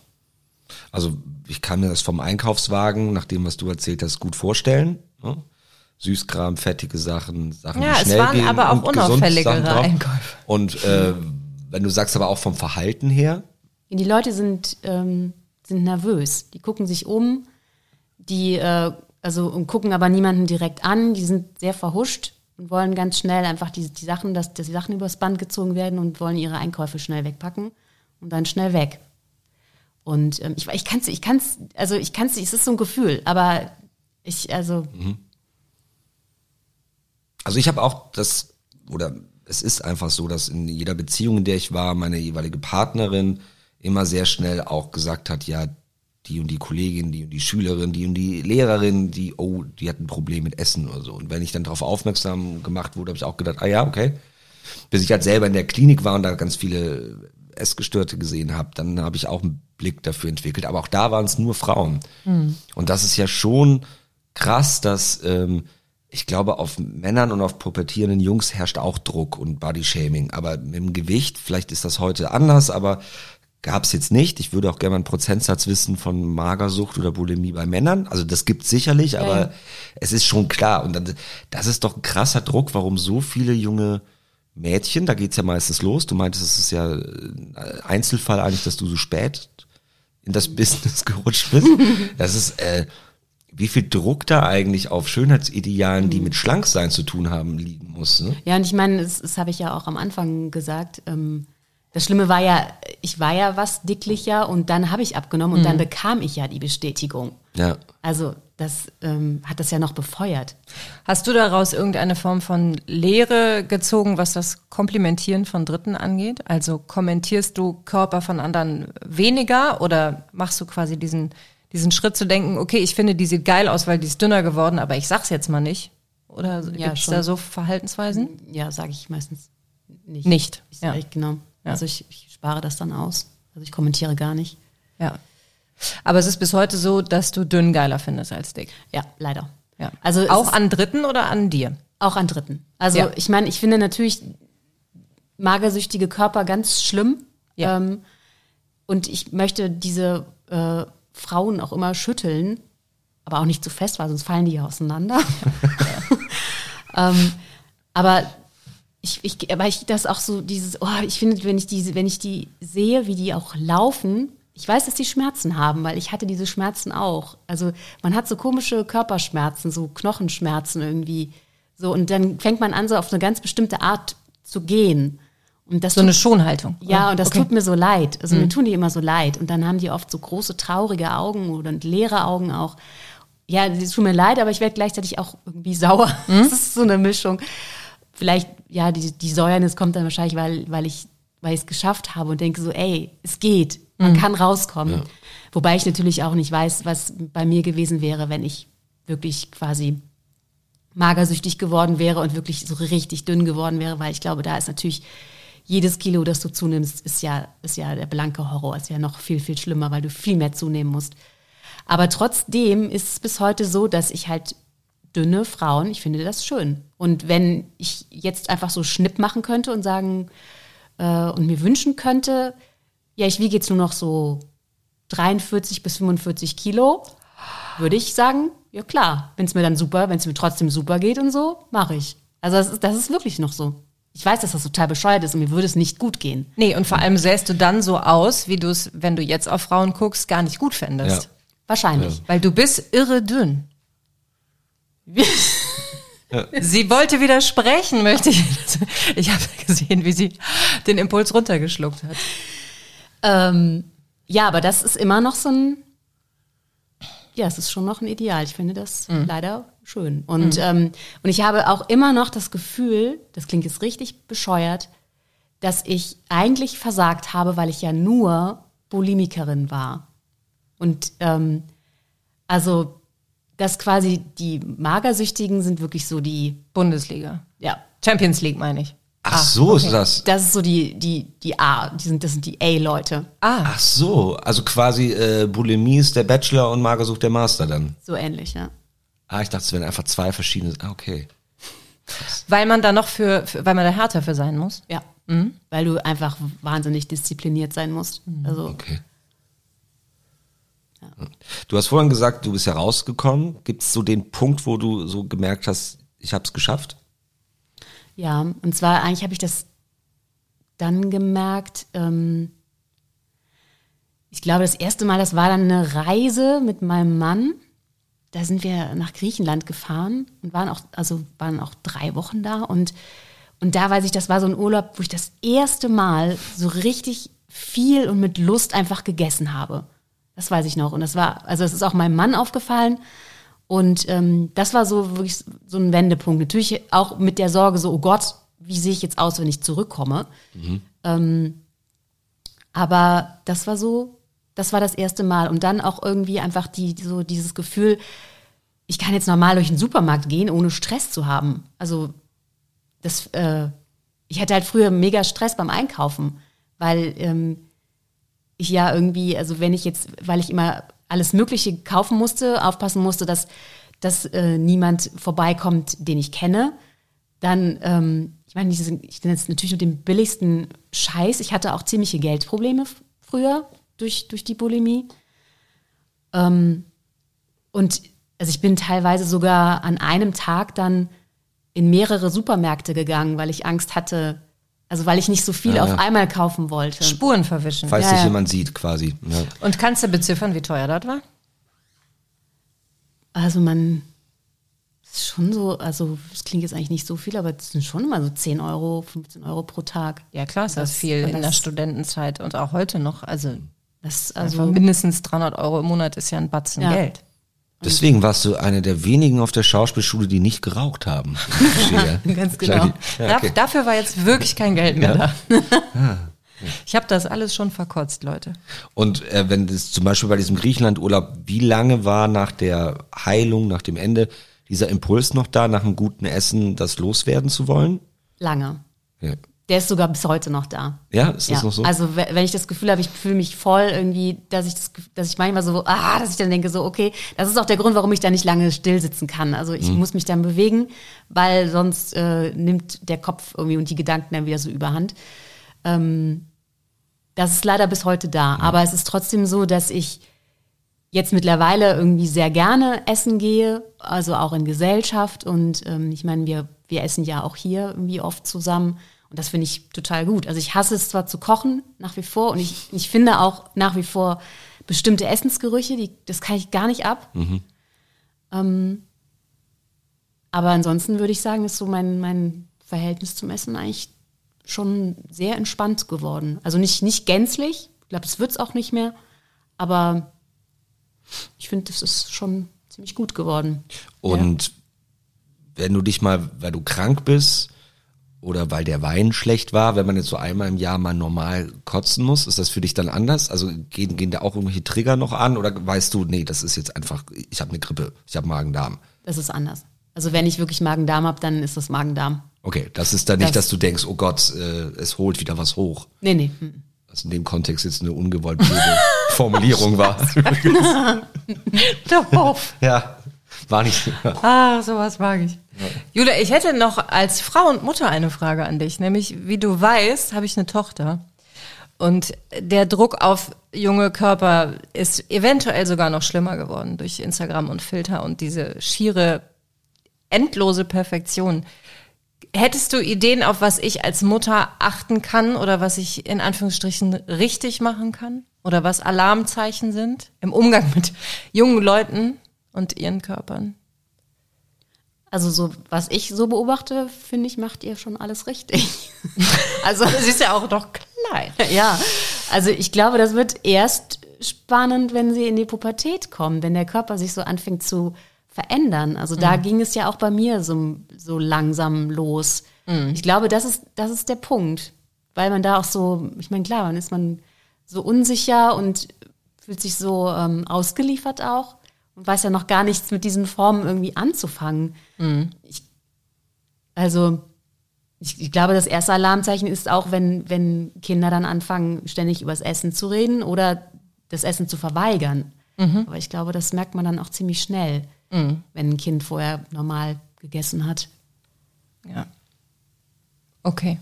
[0.91, 4.99] Also ich kann mir das vom Einkaufswagen, nach dem, was du erzählt hast, gut vorstellen.
[5.23, 5.38] Ne?
[5.97, 9.62] Süßkram, fettige Sachen, Sachen, Ja, die es schnell waren gehen aber auch und gesund, unauffälligere
[9.62, 9.84] Sachen drauf.
[9.84, 10.38] Einkäufe.
[10.45, 11.13] Und äh,
[11.69, 13.43] wenn du sagst aber auch vom Verhalten her,
[13.89, 15.34] Die Leute sind, ähm,
[15.65, 16.52] sind nervös.
[16.52, 17.47] Die gucken sich um,
[18.17, 21.13] die äh, also und gucken aber niemanden direkt an.
[21.13, 24.95] Die sind sehr verhuscht und wollen ganz schnell einfach die, die Sachen, dass, die Sachen
[24.95, 27.71] übers Band gezogen werden und wollen ihre Einkäufe schnell wegpacken
[28.21, 28.99] und dann schnell weg.
[30.04, 32.71] Und ähm, ich, ich kann es, ich kann's, also ich kann es, es ist so
[32.71, 33.71] ein Gefühl, aber
[34.23, 34.88] ich, also
[37.43, 38.54] Also ich habe auch das,
[38.89, 42.58] oder es ist einfach so, dass in jeder Beziehung, in der ich war, meine jeweilige
[42.58, 43.39] Partnerin
[43.79, 45.67] immer sehr schnell auch gesagt hat, ja,
[46.25, 49.89] die und die Kollegin, die und die Schülerin, die und die Lehrerin, die, oh, die
[49.89, 51.13] hat ein Problem mit Essen oder so.
[51.13, 54.13] Und wenn ich dann darauf aufmerksam gemacht wurde, habe ich auch gedacht, ah ja, okay.
[54.89, 58.71] Bis ich halt selber in der Klinik war und da ganz viele Essgestörte gesehen habe,
[58.75, 60.65] dann habe ich auch einen Blick dafür entwickelt.
[60.65, 61.99] Aber auch da waren es nur Frauen.
[62.75, 63.85] Und das ist ja schon
[64.33, 65.63] krass, dass ähm,
[66.09, 70.31] ich glaube, auf Männern und auf pubertierenden Jungs herrscht auch Druck und Bodyshaming.
[70.31, 72.99] Aber mit dem Gewicht, vielleicht ist das heute anders, aber
[73.62, 74.39] gab es jetzt nicht.
[74.39, 78.08] Ich würde auch gerne mal einen Prozentsatz wissen von Magersucht oder Bulimie bei Männern.
[78.08, 79.52] Also das gibt sicherlich, aber ja.
[79.95, 80.84] es ist schon klar.
[80.84, 81.13] Und dann,
[81.50, 84.02] das ist doch ein krasser Druck, warum so viele junge
[84.56, 86.06] Mädchen, da geht's ja meistens los.
[86.06, 89.50] Du meintest, es ist ja ein Einzelfall eigentlich, dass du so spät
[90.24, 91.67] in das Business gerutscht bist.
[92.17, 92.86] Das ist, äh,
[93.52, 98.22] wie viel Druck da eigentlich auf Schönheitsidealen, die mit Schlanksein zu tun haben, liegen muss.
[98.22, 98.36] Ne?
[98.45, 101.02] Ja, und ich meine, das, das habe ich ja auch am Anfang gesagt.
[101.08, 101.48] Ähm,
[101.91, 102.67] das Schlimme war ja,
[103.02, 106.47] ich war ja was dicklicher und dann habe ich abgenommen und dann bekam ich ja
[106.47, 107.32] die Bestätigung.
[107.56, 107.78] Ja.
[108.02, 110.56] Also das ähm, hat das ja noch befeuert.
[111.06, 116.47] Hast du daraus irgendeine Form von Lehre gezogen, was das Komplimentieren von Dritten angeht?
[116.47, 121.32] Also kommentierst du Körper von anderen weniger oder machst du quasi diesen,
[121.71, 124.43] diesen Schritt zu denken, okay, ich finde, die sieht geil aus, weil die ist dünner
[124.43, 125.91] geworden, aber ich sag's jetzt mal nicht?
[126.28, 127.13] Oder Ja, gibt's schon.
[127.15, 128.30] da so Verhaltensweisen?
[128.52, 129.49] Ja, sage ich meistens
[130.06, 130.28] nicht.
[130.28, 130.93] Nicht, Ich, ja.
[131.10, 131.38] genau.
[131.69, 131.73] Ja.
[131.73, 133.27] Also ich, ich spare das dann aus.
[133.55, 134.58] Also ich kommentiere gar nicht.
[134.99, 135.17] Ja.
[136.03, 138.69] Aber es ist bis heute so, dass du dünn geiler findest als dick.
[138.93, 139.49] Ja, leider.
[139.77, 139.91] Ja.
[140.01, 141.77] Also auch an Dritten oder an dir?
[141.99, 142.65] Auch an Dritten.
[142.77, 143.12] Also Ja.
[143.15, 144.21] ich meine, ich finde natürlich
[145.38, 147.23] magersüchtige Körper ganz schlimm.
[147.55, 147.77] Ja.
[147.77, 148.01] Ähm,
[148.86, 152.60] und ich möchte diese äh, Frauen auch immer schütteln,
[153.23, 155.19] aber auch nicht zu fest, weil sonst fallen die ja auseinander.
[156.95, 157.32] ähm,
[157.93, 158.23] aber
[159.01, 162.05] ich, ich, weil ich das auch so dieses, oh, ich finde, wenn ich diese, wenn
[162.07, 166.12] ich die sehe, wie die auch laufen, ich weiß, dass die Schmerzen haben, weil ich
[166.12, 167.38] hatte diese Schmerzen auch.
[167.47, 167.71] Also
[168.03, 171.31] man hat so komische Körperschmerzen, so Knochenschmerzen irgendwie.
[171.77, 175.19] So, und dann fängt man an, so auf eine ganz bestimmte Art zu gehen.
[175.65, 176.75] Und das So eine Schonhaltung.
[176.81, 177.39] ja, und das Okay.
[177.39, 177.43] Mhm.
[177.43, 178.19] tut mir so leid.
[178.21, 179.38] Also mir tun die immer so leid.
[179.38, 182.75] Und dann haben die oft so große, traurige Augen oder leere Augen auch.
[183.47, 186.07] Ja, es tut mir leid, aber ich werde gleichzeitig auch irgendwie sauer.
[186.27, 186.43] Mhm.
[186.43, 187.39] Das ist so eine Mischung.
[188.19, 191.08] Vielleicht, ja, die, die Säuernis kommt dann wahrscheinlich, weil, weil ich
[191.41, 194.17] weil ich es geschafft habe und denke so, ey, es geht, man Mhm.
[194.17, 195.03] kann rauskommen.
[195.53, 198.67] Wobei ich natürlich auch nicht weiß, was bei mir gewesen wäre, wenn ich
[199.08, 200.01] wirklich quasi
[200.93, 204.67] magersüchtig geworden wäre und wirklich so richtig dünn geworden wäre, weil ich glaube, da ist
[204.67, 205.03] natürlich
[205.63, 209.17] jedes Kilo, das du zunimmst, ist ja, ist ja der blanke Horror, ist ja noch
[209.19, 211.13] viel, viel schlimmer, weil du viel mehr zunehmen musst.
[211.86, 214.55] Aber trotzdem ist es bis heute so, dass ich halt
[215.15, 216.84] dünne Frauen, ich finde das schön.
[216.98, 220.30] Und wenn ich jetzt einfach so Schnipp machen könnte und sagen
[220.98, 222.54] äh, und mir wünschen könnte,
[223.15, 224.39] ja, ich wiege jetzt nur noch so
[225.10, 227.04] 43 bis 45 Kilo,
[227.78, 231.00] würde ich sagen, ja klar, wenn es mir dann super, wenn es mir trotzdem super
[231.00, 232.17] geht und so, mache ich.
[232.41, 233.76] Also das ist, das ist wirklich noch so.
[234.13, 236.48] Ich weiß, dass das total bescheuert ist und mir würde es nicht gut gehen.
[236.56, 239.48] Nee, und vor allem sähst du dann so aus, wie du es, wenn du jetzt
[239.48, 241.24] auf Frauen guckst, gar nicht gut fändest.
[241.24, 241.30] Ja.
[241.67, 242.24] Wahrscheinlich.
[242.26, 243.68] Weil du bist irre dünn.
[246.62, 248.43] Sie wollte widersprechen, möchte ich.
[249.15, 250.34] Ich habe gesehen, wie sie
[250.86, 252.15] den Impuls runtergeschluckt hat.
[253.24, 253.86] Ähm,
[254.28, 255.78] ja, aber das ist immer noch so ein,
[257.34, 258.43] ja, es ist schon noch ein Ideal.
[258.43, 260.24] Ich finde das leider schön.
[260.28, 260.91] Und, ähm,
[261.24, 264.89] und ich habe auch immer noch das Gefühl, das klingt jetzt richtig bescheuert,
[265.60, 270.08] dass ich eigentlich versagt habe, weil ich ja nur Bulimikerin war.
[270.78, 271.63] Und ähm,
[272.48, 272.98] also,
[273.60, 277.41] dass quasi die Magersüchtigen sind wirklich so die, Bundesliga.
[277.60, 278.95] ja, Champions League meine ich.
[279.22, 280.24] Ach so ist das.
[280.24, 283.26] das ist so die, die, die A, die sind, das sind die A-Leute.
[283.41, 287.95] Ah, Ach so, also quasi äh, Bulimie ist der Bachelor und Magersucht der Master dann.
[288.02, 288.69] So ähnlich, ja.
[289.28, 290.74] Ah, ich dachte, es wären einfach zwei verschiedene.
[290.80, 291.28] Ah, okay.
[292.48, 294.82] weil man da noch für, für weil man da härter für sein muss.
[294.89, 295.04] Ja.
[295.69, 298.24] Weil du einfach wahnsinnig diszipliniert sein musst.
[298.45, 299.00] Also, Okay.
[301.67, 303.63] Du hast vorhin gesagt, du bist ja rausgekommen.
[303.63, 306.97] Gibt es so den Punkt, wo du so gemerkt hast, ich habe es geschafft?
[308.19, 308.41] ja.
[308.41, 309.65] Und zwar, eigentlich habe ich das
[310.77, 312.51] dann gemerkt, ähm,
[314.29, 317.53] ich glaube, das erste Mal, das war dann eine Reise mit meinem Mann.
[318.31, 322.62] Da sind wir nach Griechenland gefahren und waren auch, also waren auch drei Wochen da.
[322.62, 322.93] Und,
[323.59, 326.67] und da weiß ich, das war so ein Urlaub, wo ich das erste Mal so
[326.67, 329.88] richtig viel und mit Lust einfach gegessen habe.
[330.39, 330.93] Das weiß ich noch.
[330.93, 332.99] Und das war, also es ist auch meinem Mann aufgefallen.
[333.67, 336.39] Und ähm, das war so wirklich so ein Wendepunkt.
[336.39, 339.62] Natürlich auch mit der Sorge, so, oh Gott, wie sehe ich jetzt aus, wenn ich
[339.62, 340.28] zurückkomme?
[341.04, 341.65] Ähm,
[342.71, 344.17] aber das war so,
[344.56, 345.49] das war das erste Mal.
[345.49, 347.97] Und dann auch irgendwie einfach die, so dieses Gefühl,
[348.88, 351.65] ich kann jetzt normal durch den Supermarkt gehen, ohne Stress zu haben.
[351.78, 352.13] Also
[353.02, 353.67] das, äh,
[354.30, 356.39] ich hatte halt früher mega Stress beim Einkaufen,
[356.78, 357.68] weil ähm,
[358.60, 363.01] ich ja irgendwie, also wenn ich jetzt, weil ich immer alles Mögliche kaufen musste, aufpassen
[363.01, 363.47] musste, dass,
[364.01, 366.74] dass äh, niemand vorbeikommt, den ich kenne,
[367.39, 371.39] dann, ähm, ich meine, ich bin jetzt natürlich mit dem billigsten Scheiß.
[371.39, 372.84] Ich hatte auch ziemliche Geldprobleme
[373.22, 375.07] früher durch, durch die Bulimie.
[376.34, 376.84] Ähm,
[377.72, 378.01] und
[378.39, 381.10] also ich bin teilweise sogar an einem Tag dann
[381.74, 384.41] in mehrere Supermärkte gegangen, weil ich Angst hatte,
[384.89, 385.95] also weil ich nicht so viel Ja, auf ja.
[385.95, 387.03] einmal kaufen wollte.
[387.03, 387.87] Spuren verwischen.
[387.89, 388.25] Falls Ja, dich ja.
[388.25, 389.15] jemand sieht, quasi.
[389.27, 389.43] Ja.
[389.61, 391.21] Und kannst du beziffern, wie teuer das war?
[393.33, 394.01] Also man
[395.03, 398.03] ist schon so, also es klingt jetzt eigentlich nicht so viel, aber es sind schon
[398.03, 400.21] immer so 10 Euro, 15 Euro pro Tag.
[400.31, 403.23] Ja, klar ist das, Das- viel in das- der Studentenzeit und auch heute noch.
[403.23, 403.57] Also,
[404.01, 406.93] Das also also mindestens 300 Euro im Monat ist ja ein Batzen Ja.
[406.93, 407.23] Geld.
[407.84, 411.38] Deswegen warst du eine der wenigen auf der Schauspielschule, die nicht geraucht haben.
[412.36, 412.88] Ganz genau.
[413.17, 413.51] Ja, okay.
[413.55, 415.34] Da- Dafür war jetzt wirklich kein Geld mehr da.
[416.86, 418.51] Ich habe das alles schon verkotzt, Leute.
[418.93, 423.69] Und äh, wenn es zum Beispiel bei diesem Griechenland-Urlaub, wie lange war nach der Heilung,
[423.69, 424.27] nach dem Ende,
[424.67, 428.01] dieser Impuls noch da, nach einem guten Essen das loswerden zu wollen?
[428.39, 428.82] lange.
[429.21, 429.36] Ja,
[429.70, 430.99] Der ist sogar bis heute noch da.
[431.11, 431.63] ja ist das ja.
[431.63, 431.84] noch so?
[431.84, 434.91] Also we- wenn ich das Gefühl habe, ich fühle mich voll irgendwie, dass ich das,
[435.13, 437.78] dass ich manchmal so, ah, dass ich dann denke so, okay, das ist auch der
[437.78, 439.53] Grund, warum ich da nicht lange still sitzen kann.
[439.53, 440.88] Also ich muss mich dann bewegen,
[441.30, 445.13] weil sonst äh, nimmt der Kopf irgendwie und die Gedanken dann wieder so überhand.
[445.84, 446.47] Ähm,
[447.36, 448.57] das ist leider bis heute da.
[448.59, 450.20] Aber es ist trotzdem so, dass ich
[451.11, 455.43] jetzt mittlerweile irgendwie sehr gerne essen gehe, also auch in Gesellschaft.
[455.45, 458.97] Und ähm, ich meine, wir, wir essen ja auch hier irgendwie oft zusammen.
[459.30, 460.47] Und das finde ich total gut.
[460.47, 463.75] Also ich hasse es zwar zu kochen, nach wie vor, und ich, ich finde auch
[463.75, 464.41] nach wie vor
[464.88, 467.30] bestimmte Essensgerüche, die, das kann ich gar nicht ab.
[468.51, 469.03] Ähm,
[470.51, 474.09] aber ansonsten würde ich sagen, ist so mein, mein Verhältnis zum Essen eigentlich
[474.65, 476.59] schon sehr entspannt geworden.
[476.63, 479.13] Also nicht, nicht gänzlich, ich glaube, es wird es auch nicht mehr,
[479.77, 480.32] aber
[481.59, 483.84] ich finde, das ist schon ziemlich gut geworden.
[484.21, 484.71] Und
[485.75, 487.69] wenn du dich mal, weil du krank bist
[488.41, 491.71] oder weil der Wein schlecht war, wenn man jetzt so einmal im Jahr mal normal
[491.85, 493.49] kotzen muss, ist das für dich dann anders?
[493.49, 496.75] Also gehen, gehen da auch irgendwelche Trigger noch an oder weißt du, nee, das ist
[496.77, 498.99] jetzt einfach, ich habe eine Grippe, ich habe Magen-Darm.
[499.25, 499.83] Das ist anders.
[500.15, 502.41] Also wenn ich wirklich Magen-Darm habe, dann ist das Magen-Darm.
[502.61, 505.57] Okay, das ist dann nicht, Das- dass du denkst, oh Gott, äh, es holt wieder
[505.57, 506.07] was hoch.
[506.21, 506.51] Nee, nee.
[506.59, 506.83] hm.
[507.09, 508.97] Was in dem Kontext jetzt eine ungewollt blöde
[509.31, 510.15] Formulierung war.
[512.31, 512.75] Doof.
[512.81, 513.17] ja,
[513.68, 514.12] war nicht.
[514.41, 515.57] Ah, sowas mag ich.
[516.14, 518.99] Julia, ich hätte noch als Frau und Mutter eine Frage an dich.
[518.99, 521.20] Nämlich, wie du weißt, habe ich eine Tochter.
[521.97, 527.82] Und der Druck auf junge Körper ist eventuell sogar noch schlimmer geworden durch Instagram und
[527.82, 529.41] Filter und diese schiere,
[530.30, 531.66] endlose Perfektion.
[532.55, 537.14] Hättest du Ideen, auf was ich als Mutter achten kann oder was ich in Anführungsstrichen
[537.14, 538.43] richtig machen kann?
[538.64, 541.14] Oder was Alarmzeichen sind im Umgang mit
[541.51, 542.38] jungen Leuten
[542.80, 543.75] und ihren Körpern?
[545.32, 549.11] Also so, was ich so beobachte, finde ich, macht ihr schon alles richtig.
[549.86, 551.53] also Sie ist ja auch noch klein.
[551.71, 551.99] ja,
[552.51, 556.86] also ich glaube, das wird erst spannend, wenn sie in die Pubertät kommen, wenn der
[556.86, 558.15] Körper sich so anfängt zu
[558.47, 559.17] verändern.
[559.17, 562.63] Also da ging es ja auch bei mir so, so langsam los.
[563.13, 564.93] Ich glaube, das ist, das ist der Punkt.
[565.36, 567.39] Weil man da auch so, ich meine, klar, dann ist man
[567.86, 569.09] so unsicher und
[569.61, 571.75] fühlt sich so ähm, ausgeliefert auch
[572.20, 574.95] und weiß ja noch gar nichts mit diesen Formen irgendwie anzufangen.
[575.63, 575.84] Ich,
[576.95, 577.41] also
[578.20, 582.61] ich, ich glaube, das erste Alarmzeichen ist auch, wenn, wenn Kinder dann anfangen, ständig übers
[582.61, 583.89] Essen zu reden oder
[584.28, 585.53] das Essen zu verweigern.
[586.07, 588.01] Aber ich glaube, das merkt man dann auch ziemlich schnell,
[588.74, 591.07] wenn ein Kind vorher normal gegessen hat.
[592.05, 592.28] Ja.
[593.63, 593.97] Okay.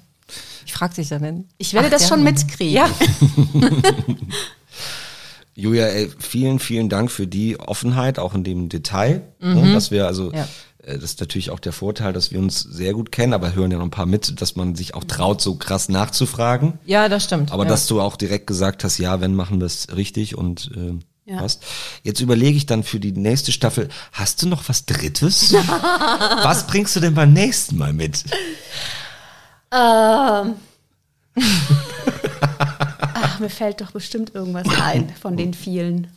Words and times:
Ich 0.65 0.73
frage 0.73 0.95
dich 0.95 1.09
dann. 1.09 1.45
Ich 1.57 1.73
werde 1.73 1.87
acht 1.87 1.93
das 1.93 2.07
schon 2.07 2.23
mitkriegen. 2.23 2.73
Ja. 2.73 2.89
Julia, 5.59 5.87
ey, 5.87 6.11
vielen, 6.19 6.59
vielen 6.59 6.87
Dank 6.87 7.09
für 7.09 7.25
die 7.25 7.59
Offenheit, 7.59 8.19
auch 8.19 8.35
in 8.35 8.43
dem 8.43 8.69
Detail, 8.69 9.23
ne, 9.39 9.73
dass 9.73 9.89
wir 9.89 10.05
also, 10.05 10.31
Ja. 10.31 10.47
äh, 10.83 10.93
das 10.99 11.03
ist 11.05 11.19
natürlich 11.19 11.49
auch 11.49 11.59
der 11.59 11.73
Vorteil, 11.73 12.13
dass 12.13 12.31
wir 12.31 12.37
uns 12.37 12.59
sehr 12.59 12.93
gut 12.93 13.11
kennen, 13.11 13.33
aber 13.33 13.55
hören 13.55 13.71
ja 13.71 13.77
noch 13.79 13.85
ein 13.85 13.89
paar 13.89 14.05
mit, 14.05 14.39
dass 14.39 14.55
man 14.55 14.75
sich 14.75 14.93
auch 14.93 15.03
traut, 15.03 15.41
so 15.41 15.55
krass 15.55 15.89
nachzufragen. 15.89 16.77
ja, 16.85 17.09
das 17.09 17.23
stimmt. 17.23 17.51
Aber 17.51 17.63
ja. 17.63 17.69
dass 17.69 17.87
du 17.87 17.99
auch 18.01 18.17
direkt 18.17 18.45
gesagt 18.45 18.83
hast, 18.83 18.99
ja, 18.99 19.19
wenn 19.19 19.33
machen 19.33 19.59
wir 19.59 19.65
es 19.65 19.87
richtig 19.95 20.37
und 20.37 20.69
äh, 20.75 20.93
Ja. 21.31 21.39
passt. 21.39 21.63
Jetzt 22.03 22.21
überlege 22.21 22.55
ich 22.55 22.67
dann 22.67 22.83
für 22.83 22.99
die 22.99 23.11
nächste 23.11 23.51
Staffel, 23.51 23.89
hast 24.11 24.43
du 24.43 24.47
noch 24.47 24.69
was 24.69 24.85
Drittes? 24.85 25.53
was 26.43 26.67
bringst 26.67 26.95
du 26.95 26.99
denn 26.99 27.15
beim 27.15 27.33
nächsten 27.33 27.77
Mal 27.77 27.93
mit? 27.93 28.23
Ähm. 29.73 30.53
Ach, 33.37 33.39
mir 33.41 33.49
fällt 33.49 33.81
doch 33.81 33.91
bestimmt 33.91 34.33
irgendwas 34.33 34.67
ein 34.81 35.09
von 35.21 35.37
den 35.37 35.53
vielen. 35.53 36.07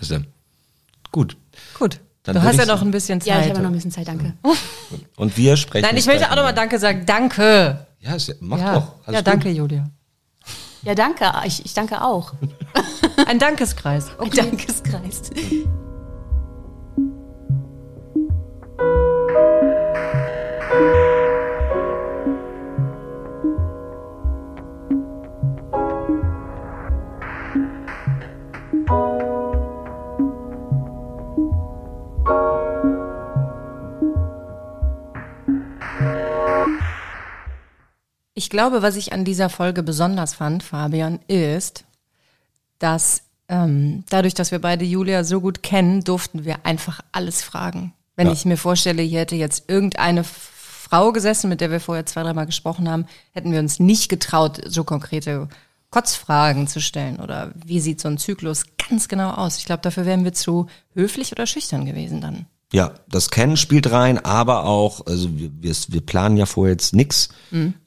Also, 0.00 0.18
gut. 1.12 1.36
Gut. 1.78 2.00
Dann 2.24 2.34
du 2.34 2.42
hast 2.42 2.58
ja 2.58 2.66
noch 2.66 2.82
ein 2.82 2.90
bisschen 2.90 3.20
Zeit. 3.20 3.28
Ja, 3.28 3.40
ich 3.40 3.50
habe 3.50 3.60
noch 3.60 3.70
ein 3.70 3.74
bisschen 3.74 3.92
Zeit, 3.92 4.08
danke. 4.08 4.34
Und 5.16 5.36
wir 5.36 5.56
sprechen. 5.56 5.86
Nein, 5.86 5.96
ich 5.96 6.06
möchte 6.06 6.30
auch 6.30 6.34
nochmal. 6.36 6.54
Danke 6.54 6.78
sagen. 6.78 7.06
Danke. 7.06 7.86
Ja, 8.00 8.16
mach 8.40 8.58
Ja, 8.58 8.74
doch. 8.74 8.94
Alles 9.06 9.14
ja 9.14 9.18
gut. 9.20 9.26
danke, 9.26 9.50
Julia. 9.50 9.88
Ja, 10.82 10.94
danke. 10.94 11.32
Ich, 11.44 11.64
ich 11.64 11.72
danke 11.72 12.02
auch. 12.02 12.34
Ein 13.26 13.38
Dankeskreis. 13.38 14.10
Ein 14.18 14.30
Dankeskreis. 14.30 15.30
Ich 38.38 38.50
glaube, 38.50 38.82
was 38.82 38.96
ich 38.96 39.14
an 39.14 39.24
dieser 39.24 39.48
Folge 39.48 39.82
besonders 39.82 40.34
fand, 40.34 40.62
Fabian, 40.62 41.20
ist, 41.26 41.84
dass 42.78 43.22
ähm, 43.48 44.04
dadurch, 44.10 44.34
dass 44.34 44.50
wir 44.50 44.58
beide 44.58 44.84
Julia 44.84 45.24
so 45.24 45.40
gut 45.40 45.62
kennen, 45.62 46.04
durften 46.04 46.44
wir 46.44 46.66
einfach 46.66 47.00
alles 47.12 47.42
fragen. 47.42 47.94
Wenn 48.14 48.26
Ja. 48.26 48.32
ich 48.34 48.44
mir 48.44 48.58
vorstelle, 48.58 49.00
hier 49.02 49.20
hätte 49.20 49.36
jetzt 49.36 49.70
irgendeine 49.70 50.22
Frau 50.22 51.12
gesessen, 51.12 51.48
mit 51.48 51.62
der 51.62 51.70
wir 51.70 51.80
vorher 51.80 52.04
zwei, 52.04 52.22
dreimal 52.24 52.44
gesprochen 52.44 52.90
haben, 52.90 53.06
hätten 53.32 53.52
wir 53.52 53.58
uns 53.58 53.80
nicht 53.80 54.10
getraut, 54.10 54.60
so 54.66 54.84
konkrete 54.84 55.48
Kotzfragen 55.88 56.68
zu 56.68 56.80
stellen 56.82 57.20
oder 57.20 57.52
wie 57.54 57.80
sieht 57.80 58.02
so 58.02 58.08
ein 58.08 58.18
Zyklus 58.18 58.64
ganz 58.90 59.08
genau 59.08 59.30
aus. 59.30 59.56
Ich 59.56 59.64
glaube, 59.64 59.80
dafür 59.82 60.04
wären 60.04 60.24
wir 60.24 60.34
zu 60.34 60.66
höflich 60.92 61.32
oder 61.32 61.46
schüchtern 61.46 61.86
gewesen 61.86 62.20
dann. 62.20 62.44
Ja, 62.72 62.94
das 63.08 63.30
Kennen 63.30 63.56
spielt 63.56 63.90
rein, 63.92 64.18
aber 64.18 64.64
auch, 64.64 65.06
also 65.06 65.28
wir, 65.32 65.50
wir, 65.88 66.00
planen 66.00 66.36
ja 66.36 66.46
vorher 66.46 66.72
jetzt 66.72 66.94
nix. 66.94 67.28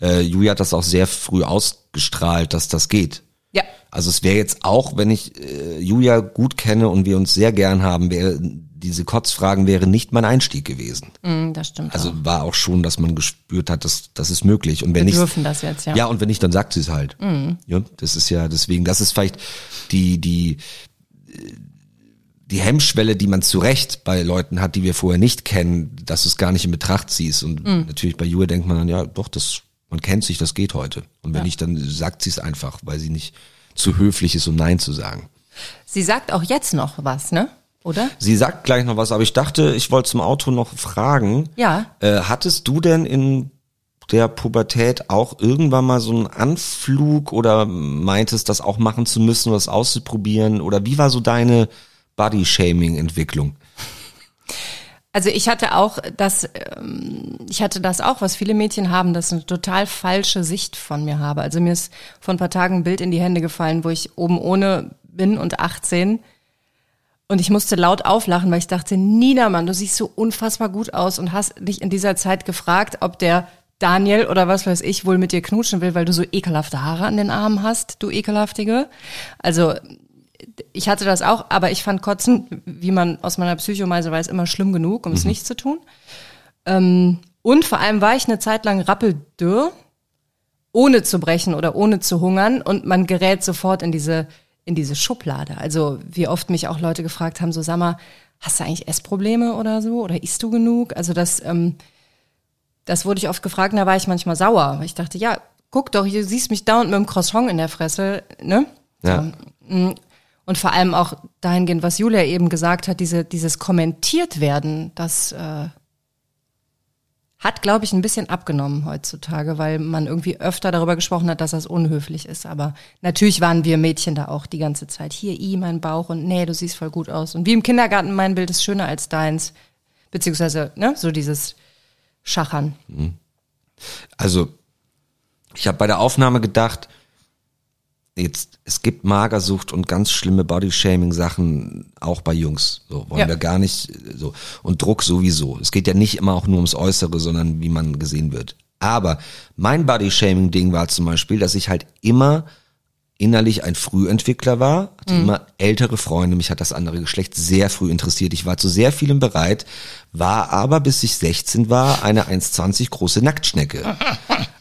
Äh, 0.02 0.22
Julia 0.22 0.52
hat 0.52 0.62
das 0.62 0.74
auch 0.74 0.84
sehr 0.84 1.06
früh 1.06 1.44
ausgestrahlt, 1.44 2.54
dass 2.54 2.70
das 2.70 2.88
geht. 2.88 3.24
Ja. 3.52 3.64
Also 3.92 4.10
es 4.10 4.24
wäre 4.24 4.38
jetzt 4.38 4.60
auch, 4.64 4.96
wenn 4.96 5.12
ich 5.12 5.38
äh, 5.38 5.80
Julia 5.80 6.20
gut 6.20 6.56
kenne 6.56 6.88
und 6.88 7.06
wir 7.06 7.18
uns 7.18 7.34
sehr 7.34 7.52
gern 7.52 7.84
haben, 7.84 8.10
wäre 8.10 8.40
diese 8.42 9.04
Kotzfragen 9.04 9.68
wäre 9.68 9.88
nicht 9.88 10.14
mein 10.14 10.24
Einstieg 10.24 10.64
gewesen. 10.64 11.12
Mm, 11.22 11.52
das 11.52 11.68
stimmt. 11.68 11.94
Also 11.94 12.12
auch. 12.12 12.14
war 12.24 12.44
auch 12.44 12.54
schon, 12.54 12.82
dass 12.82 12.98
man 12.98 13.14
gespürt 13.14 13.70
hat, 13.70 13.84
dass 13.84 14.14
das 14.14 14.30
ist 14.30 14.46
möglich. 14.46 14.84
Und 14.84 14.96
wenn 14.96 15.06
wir 15.06 15.14
dürfen 15.14 15.44
das 15.44 15.62
jetzt, 15.62 15.86
ja. 15.86 15.96
ja, 15.96 16.06
und 16.06 16.22
wenn 16.22 16.30
nicht, 16.30 16.42
dann 16.42 16.54
sagt 16.54 16.74
sie 16.74 16.80
es 16.80 16.90
halt. 16.90 17.18
Ja, 17.66 17.82
das 17.98 18.16
ist 18.16 18.30
ja 18.30 18.48
deswegen, 18.48 18.86
das 18.86 19.02
ist 19.02 19.12
vielleicht 19.12 19.38
die 19.92 20.22
die 20.22 20.58
die 22.52 22.60
Hemmschwelle, 22.60 23.16
die 23.16 23.28
man 23.28 23.42
zu 23.42 23.60
Recht 23.60 24.04
bei 24.04 24.24
Leuten 24.24 24.60
hat, 24.60 24.76
die 24.76 24.84
wir 24.84 24.96
vorher 24.96 25.20
nicht 25.20 25.46
kennen, 25.46 25.96
dass 26.06 26.24
du 26.24 26.30
es 26.30 26.38
gar 26.38 26.52
nicht 26.52 26.66
in 26.66 26.72
Betracht 26.72 27.10
ziehst. 27.10 27.44
Und 27.44 27.64
natürlich 27.64 28.18
bei 28.18 28.26
Julia 28.26 28.48
denkt 28.48 28.68
man 28.68 28.78
dann, 28.78 28.90
ja, 28.90 29.06
doch, 29.06 29.28
das, 29.28 29.62
man 29.90 30.02
kennt 30.02 30.24
sich, 30.24 30.38
das 30.38 30.56
geht 30.56 30.74
heute. 30.74 31.04
Und 31.22 31.34
wenn 31.34 31.44
nicht, 31.44 31.62
dann 31.62 31.78
sagt 31.78 32.24
sie 32.24 32.32
es 32.32 32.40
einfach, 32.40 32.80
weil 32.84 33.00
sie 33.00 33.10
nicht 33.10 33.36
zu 33.76 33.98
höflich 33.98 34.36
ist, 34.36 34.48
um 34.48 34.56
Nein 34.56 34.80
zu 34.80 34.94
sagen. 34.94 35.30
Sie 35.86 36.02
sagt 36.02 36.34
auch 36.34 36.44
jetzt 36.44 36.74
noch 36.74 36.94
was, 36.98 37.32
ne? 37.32 37.50
Oder? 37.84 38.10
Sie 38.18 38.36
sagt 38.36 38.66
gleich 38.66 38.84
noch 38.84 38.98
was, 38.98 39.12
aber 39.12 39.24
ich 39.24 39.34
dachte, 39.34 39.74
ich 39.76 39.90
wollte 39.92 40.10
zum 40.10 40.22
Auto 40.22 40.52
noch 40.52 40.74
fragen. 40.74 41.50
Ja. 41.56 41.86
Äh, 42.00 42.22
hattest 42.22 42.68
du 42.68 42.82
denn 42.82 43.06
in 43.06 43.52
der 44.12 44.28
Pubertät 44.28 45.10
auch 45.10 45.40
irgendwann 45.40 45.86
mal 45.86 46.00
so 46.00 46.12
einen 46.12 46.28
Anflug 46.28 47.32
oder 47.32 47.66
meintest, 47.66 48.50
das 48.50 48.60
auch 48.60 48.80
machen 48.80 49.06
zu 49.06 49.20
müssen 49.20 49.50
oder 49.50 49.58
das 49.58 49.68
auszuprobieren? 49.68 50.62
Oder 50.62 50.86
wie 50.86 50.98
war 50.98 51.10
so 51.10 51.20
deine 51.20 51.70
Body-Shaming-Entwicklung? 52.20 53.56
Also 55.14 55.30
ich 55.30 55.48
hatte 55.48 55.74
auch 55.74 56.00
das, 56.18 56.50
ähm, 56.78 57.38
ich 57.50 57.64
hatte 57.64 57.80
das 57.80 58.02
auch, 58.02 58.20
was 58.20 58.36
viele 58.36 58.54
Mädchen 58.54 58.92
haben, 58.92 59.14
dass 59.14 59.32
eine 59.32 59.46
total 59.46 59.88
falsche 59.88 60.44
Sicht 60.44 60.76
von 60.76 61.06
mir 61.06 61.18
habe. 61.18 61.42
Also 61.42 61.62
mir 61.62 61.72
ist 61.72 61.94
vor 62.20 62.34
ein 62.34 62.38
paar 62.38 62.50
Tagen 62.50 62.76
ein 62.76 62.84
Bild 62.84 63.00
in 63.00 63.10
die 63.10 63.22
Hände 63.22 63.40
gefallen, 63.40 63.86
wo 63.86 63.90
ich 63.90 64.18
oben 64.18 64.38
ohne 64.38 64.92
bin 65.04 65.38
und 65.38 65.60
18 65.60 66.20
und 67.30 67.40
ich 67.40 67.50
musste 67.50 67.76
laut 67.76 68.06
auflachen, 68.06 68.52
weil 68.52 68.58
ich 68.58 68.68
dachte, 68.68 68.98
Nina, 68.98 69.50
Mann, 69.50 69.68
du 69.68 69.74
siehst 69.74 69.96
so 69.96 70.12
unfassbar 70.14 70.68
gut 70.68 70.94
aus 70.94 71.20
und 71.20 71.32
hast 71.32 71.54
dich 71.60 71.82
in 71.82 71.90
dieser 71.90 72.16
Zeit 72.16 72.44
gefragt, 72.44 72.98
ob 73.02 73.18
der 73.20 73.48
Daniel 73.78 74.28
oder 74.28 74.48
was 74.48 74.68
weiß 74.68 74.82
ich 74.82 75.06
wohl 75.06 75.18
mit 75.18 75.32
dir 75.32 75.42
knutschen 75.42 75.80
will, 75.80 75.96
weil 75.96 76.06
du 76.06 76.12
so 76.12 76.24
ekelhafte 76.32 76.84
Haare 76.84 77.06
an 77.06 77.18
den 77.18 77.30
Armen 77.30 77.64
hast, 77.64 77.98
du 78.04 78.10
ekelhaftige. 78.10 78.90
Also 79.38 79.74
ich 80.74 80.90
hatte 80.90 81.06
das 81.06 81.22
auch, 81.22 81.46
aber 81.50 81.72
ich 81.72 81.84
fand 81.84 82.02
Kotzen, 82.02 82.62
wie 82.66 82.92
man 82.92 83.22
aus 83.24 83.38
meiner 83.38 83.56
Psychomeise 83.56 84.12
weiß, 84.12 84.28
immer 84.28 84.48
schlimm 84.48 84.74
genug, 84.74 85.06
um 85.06 85.14
es 85.14 85.26
nicht 85.26 85.46
zu 85.46 85.56
tun. 85.56 85.80
Ähm, 86.66 87.20
und 87.42 87.66
vor 87.66 87.80
allem 87.80 88.02
war 88.02 88.16
ich 88.16 88.28
eine 88.28 88.40
Zeit 88.40 88.66
lang 88.66 88.82
rappeldürr, 88.82 89.72
ohne 90.72 91.04
zu 91.04 91.20
brechen 91.20 91.54
oder 91.56 91.76
ohne 91.76 92.00
zu 92.00 92.22
hungern 92.22 92.62
und 92.62 92.86
man 92.86 93.08
gerät 93.08 93.44
sofort 93.44 93.82
in 93.82 93.92
diese 93.92 94.28
in 94.66 94.76
diese 94.76 94.96
Schublade. 94.96 95.58
Also 95.58 95.98
wie 96.08 96.28
oft 96.28 96.52
mich 96.52 96.68
auch 96.68 96.80
Leute 96.80 97.02
gefragt 97.02 97.42
haben, 97.42 97.52
so 97.52 97.64
sag 97.64 97.78
mal, 97.78 97.98
hast 98.40 98.60
du 98.60 98.64
eigentlich 98.64 98.88
Essprobleme 98.88 99.56
oder 99.56 99.82
so 99.82 100.02
oder 100.02 100.22
isst 100.22 100.44
du 100.44 100.52
genug? 100.52 100.96
Also 100.96 101.14
das, 101.14 101.44
ähm, 101.44 101.76
das 102.86 103.04
wurde 103.04 103.18
ich 103.18 103.30
oft 103.30 103.42
gefragt, 103.42 103.74
und 103.74 103.78
da 103.78 103.88
war 103.88 103.96
ich 103.96 104.08
manchmal 104.08 104.36
sauer. 104.36 104.76
Weil 104.78 104.86
ich 104.86 104.94
dachte, 104.94 105.18
ja, 105.18 105.40
guck 105.72 105.92
doch, 105.92 106.06
du 106.06 106.24
siehst 106.24 106.52
mich 106.52 106.66
dauernd 106.66 106.92
mit 106.92 106.98
dem 106.98 107.08
Croissant 107.08 107.50
in 107.50 107.58
der 107.58 107.68
Fresse, 107.68 108.24
ne? 108.42 108.68
Ja. 109.04 109.32
Und 110.50 110.58
vor 110.58 110.74
allem 110.74 110.96
auch 110.96 111.14
dahingehend, 111.42 111.84
was 111.84 112.00
Julia 112.00 112.24
eben 112.24 112.50
gesagt 112.50 112.88
hat, 112.88 113.00
diese, 113.00 113.24
dieses 113.24 113.60
kommentiert 113.60 114.40
werden, 114.40 114.92
das 114.96 115.32
äh, 115.32 115.68
hat, 117.38 117.62
glaube 117.62 117.86
ich, 117.86 117.94
ein 117.94 118.02
bisschen 118.02 118.32
abgenommen 118.32 118.86
heutzutage, 118.86 119.60
weil 119.60 119.78
man 119.78 120.08
irgendwie 120.08 120.40
öfter 120.42 120.72
darüber 120.72 120.96
gesprochen 120.96 121.30
hat, 121.30 121.40
dass 121.40 121.52
das 121.52 121.68
unhöflich 121.68 122.26
ist. 122.26 122.48
Aber 122.48 122.74
natürlich 123.02 123.42
waren 123.42 123.64
wir 123.64 123.78
Mädchen 123.78 124.16
da 124.16 124.28
auch 124.28 124.48
die 124.48 124.58
ganze 124.58 124.88
Zeit. 124.88 125.14
Hier, 125.14 125.40
i, 125.40 125.56
mein 125.56 125.82
Bauch 125.82 126.10
und 126.10 126.24
nee, 126.24 126.48
du 126.48 126.56
siehst 126.56 126.78
voll 126.78 126.90
gut 126.90 127.12
aus. 127.12 127.36
Und 127.36 127.46
wie 127.46 127.54
im 127.54 127.62
Kindergarten, 127.62 128.12
mein 128.12 128.34
Bild 128.34 128.50
ist 128.50 128.64
schöner 128.64 128.88
als 128.88 129.08
deins. 129.08 129.54
Beziehungsweise, 130.10 130.72
ne, 130.74 130.96
so 130.98 131.12
dieses 131.12 131.58
Schachern. 132.24 132.74
Also, 134.18 134.48
ich 135.54 135.68
habe 135.68 135.78
bei 135.78 135.86
der 135.86 136.00
Aufnahme 136.00 136.42
gedacht, 136.42 136.90
jetzt, 138.20 138.60
es 138.66 138.82
gibt 138.82 139.04
Magersucht 139.04 139.72
und 139.74 139.88
ganz 139.88 140.12
schlimme 140.12 140.44
Body-Shaming-Sachen 140.44 141.92
auch 142.00 142.22
bei 142.22 142.34
Jungs. 142.34 142.82
So 142.90 143.06
wollen 143.10 143.22
Ja. 143.22 143.28
wir 143.28 143.38
gar 143.38 143.60
nicht 143.60 143.90
so. 144.16 144.34
Und 144.64 144.82
Druck 144.82 145.04
sowieso. 145.04 145.58
Es 145.60 145.72
geht 145.72 145.88
ja 145.88 145.94
nicht 145.94 146.18
immer 146.18 146.34
auch 146.34 146.48
nur 146.48 146.58
ums 146.58 146.76
Äußere, 146.76 147.20
sondern 147.20 147.62
wie 147.62 147.70
man 147.70 148.00
gesehen 148.00 148.32
wird. 148.32 148.56
Aber 148.80 149.20
mein 149.56 149.86
Body-Shaming-Ding 149.86 150.72
war 150.72 150.88
zum 150.88 151.06
Beispiel, 151.06 151.40
dass 151.40 151.56
ich 151.56 151.70
halt 151.70 151.86
immer 152.02 152.46
innerlich 153.18 153.64
ein 153.66 153.76
Frühentwickler 153.76 154.60
war, 154.60 154.96
hatte 155.10 155.22
immer 155.22 155.42
ältere 155.58 155.98
Freunde, 155.98 156.36
mich 156.36 156.50
hat 156.52 156.62
das 156.62 156.74
andere 156.74 157.00
Geschlecht 157.00 157.36
sehr 157.36 157.70
früh 157.70 157.92
interessiert. 157.92 158.34
Ich 158.34 158.46
war 158.46 158.58
zu 158.58 158.68
sehr 158.70 158.92
vielem 158.92 159.20
bereit, 159.20 159.66
war 160.12 160.52
aber 160.52 160.80
bis 160.80 161.04
ich 161.04 161.16
16 161.16 161.70
war 161.70 162.04
eine 162.04 162.24
1,20 162.26 162.90
große 162.90 163.22
Nacktschnecke. 163.24 163.96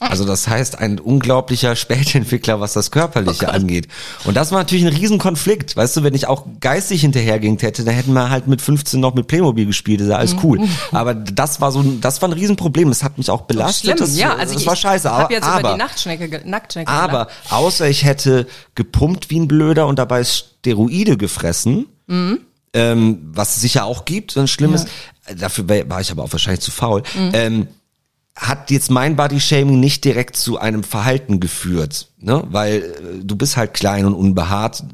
Also 0.01 0.25
das 0.25 0.47
heißt 0.49 0.79
ein 0.79 0.99
unglaublicher 1.01 1.75
Spätentwickler, 1.77 2.61
was 2.61 2.73
das 2.73 2.91
Körperliche 2.91 3.53
angeht. 3.53 3.89
Und 4.25 4.37
das 4.37 4.53
war 4.53 4.59
natürlich 4.59 4.85
ein 4.87 4.93
Riesenkonflikt. 4.95 5.77
Weißt 5.77 5.97
du, 5.97 6.03
wenn 6.03 6.15
ich 6.15 6.27
auch 6.27 6.47
geistig 6.61 7.01
hinterherging 7.03 7.59
hätte, 7.59 7.85
dann 7.85 7.95
hätten 7.95 8.13
wir 8.13 8.31
halt 8.31 8.47
mit 8.47 8.63
15 8.63 9.01
noch 9.01 9.15
mit 9.15 9.27
Playmobil 9.27 9.67
gespielt, 9.67 10.01
das 10.01 10.07
ist 10.07 10.11
ja 10.13 10.19
alles 10.19 10.37
cool. 10.43 10.61
Aber 10.93 11.15
das 11.15 11.61
war 11.61 11.73
so, 11.73 11.81
ein- 11.81 12.01
das 12.01 12.23
war 12.23 12.29
ein 12.29 12.33
Riesenproblem. 12.33 12.89
Das 12.89 13.03
hat 13.03 13.19
mich 13.19 13.29
auch 13.31 13.43
belastet. 13.43 14.01
das, 14.01 14.17
ja. 14.17 14.35
Also 14.37 14.55
das 14.55 14.63
ich, 14.63 14.69
war 14.69 14.77
scheiße. 14.77 15.09
Ich 15.09 15.13
Aber, 15.13 15.23
habe 15.25 15.35
jetzt 15.35 15.45
über 15.45 15.55
aber 15.55 15.73
die 15.73 15.79
Nachtschnecke, 15.79 16.29
ge- 16.29 16.41
Nacktschnecke 16.45 16.91
aber 16.91 17.29
außer 17.51 17.89
ich 17.89 18.05
hätte 18.05 18.47
gepumpt 18.75 19.31
wie 19.31 19.41
ein 19.41 19.49
Blöder 19.49 19.87
und 19.87 19.99
dabei 19.99 20.23
Steroide 20.39 21.17
gefressen, 21.17 21.87
ähm, 22.73 23.19
was 23.33 23.57
es 23.57 23.63
sicher 23.63 23.85
auch 23.85 24.05
gibt, 24.05 24.31
so 24.33 24.41
ein 24.41 24.49
schlimmes, 24.49 24.87
dafür 25.37 25.69
wär- 25.69 25.89
war 25.91 26.01
ich 26.01 26.11
aber 26.11 26.23
auch 26.25 26.33
wahrscheinlich 26.33 26.61
zu 26.63 26.71
faul, 26.71 27.03
ähm, 27.33 27.67
hat 28.37 28.71
jetzt 28.71 28.91
mein 28.91 29.17
Body-Shaming 29.17 29.81
nicht 29.81 30.05
direkt 30.05 30.37
zu 30.37 30.59
einem 30.59 30.85
Verhalten 30.85 31.41
geführt, 31.41 32.09
ne? 32.19 32.45
Weil 32.51 32.77
äh, 32.83 33.25
du 33.25 33.35
bist 33.37 33.57
halt 33.57 33.75
klein 33.75 34.05
und 34.07 34.15
unbehaart. 34.15 34.85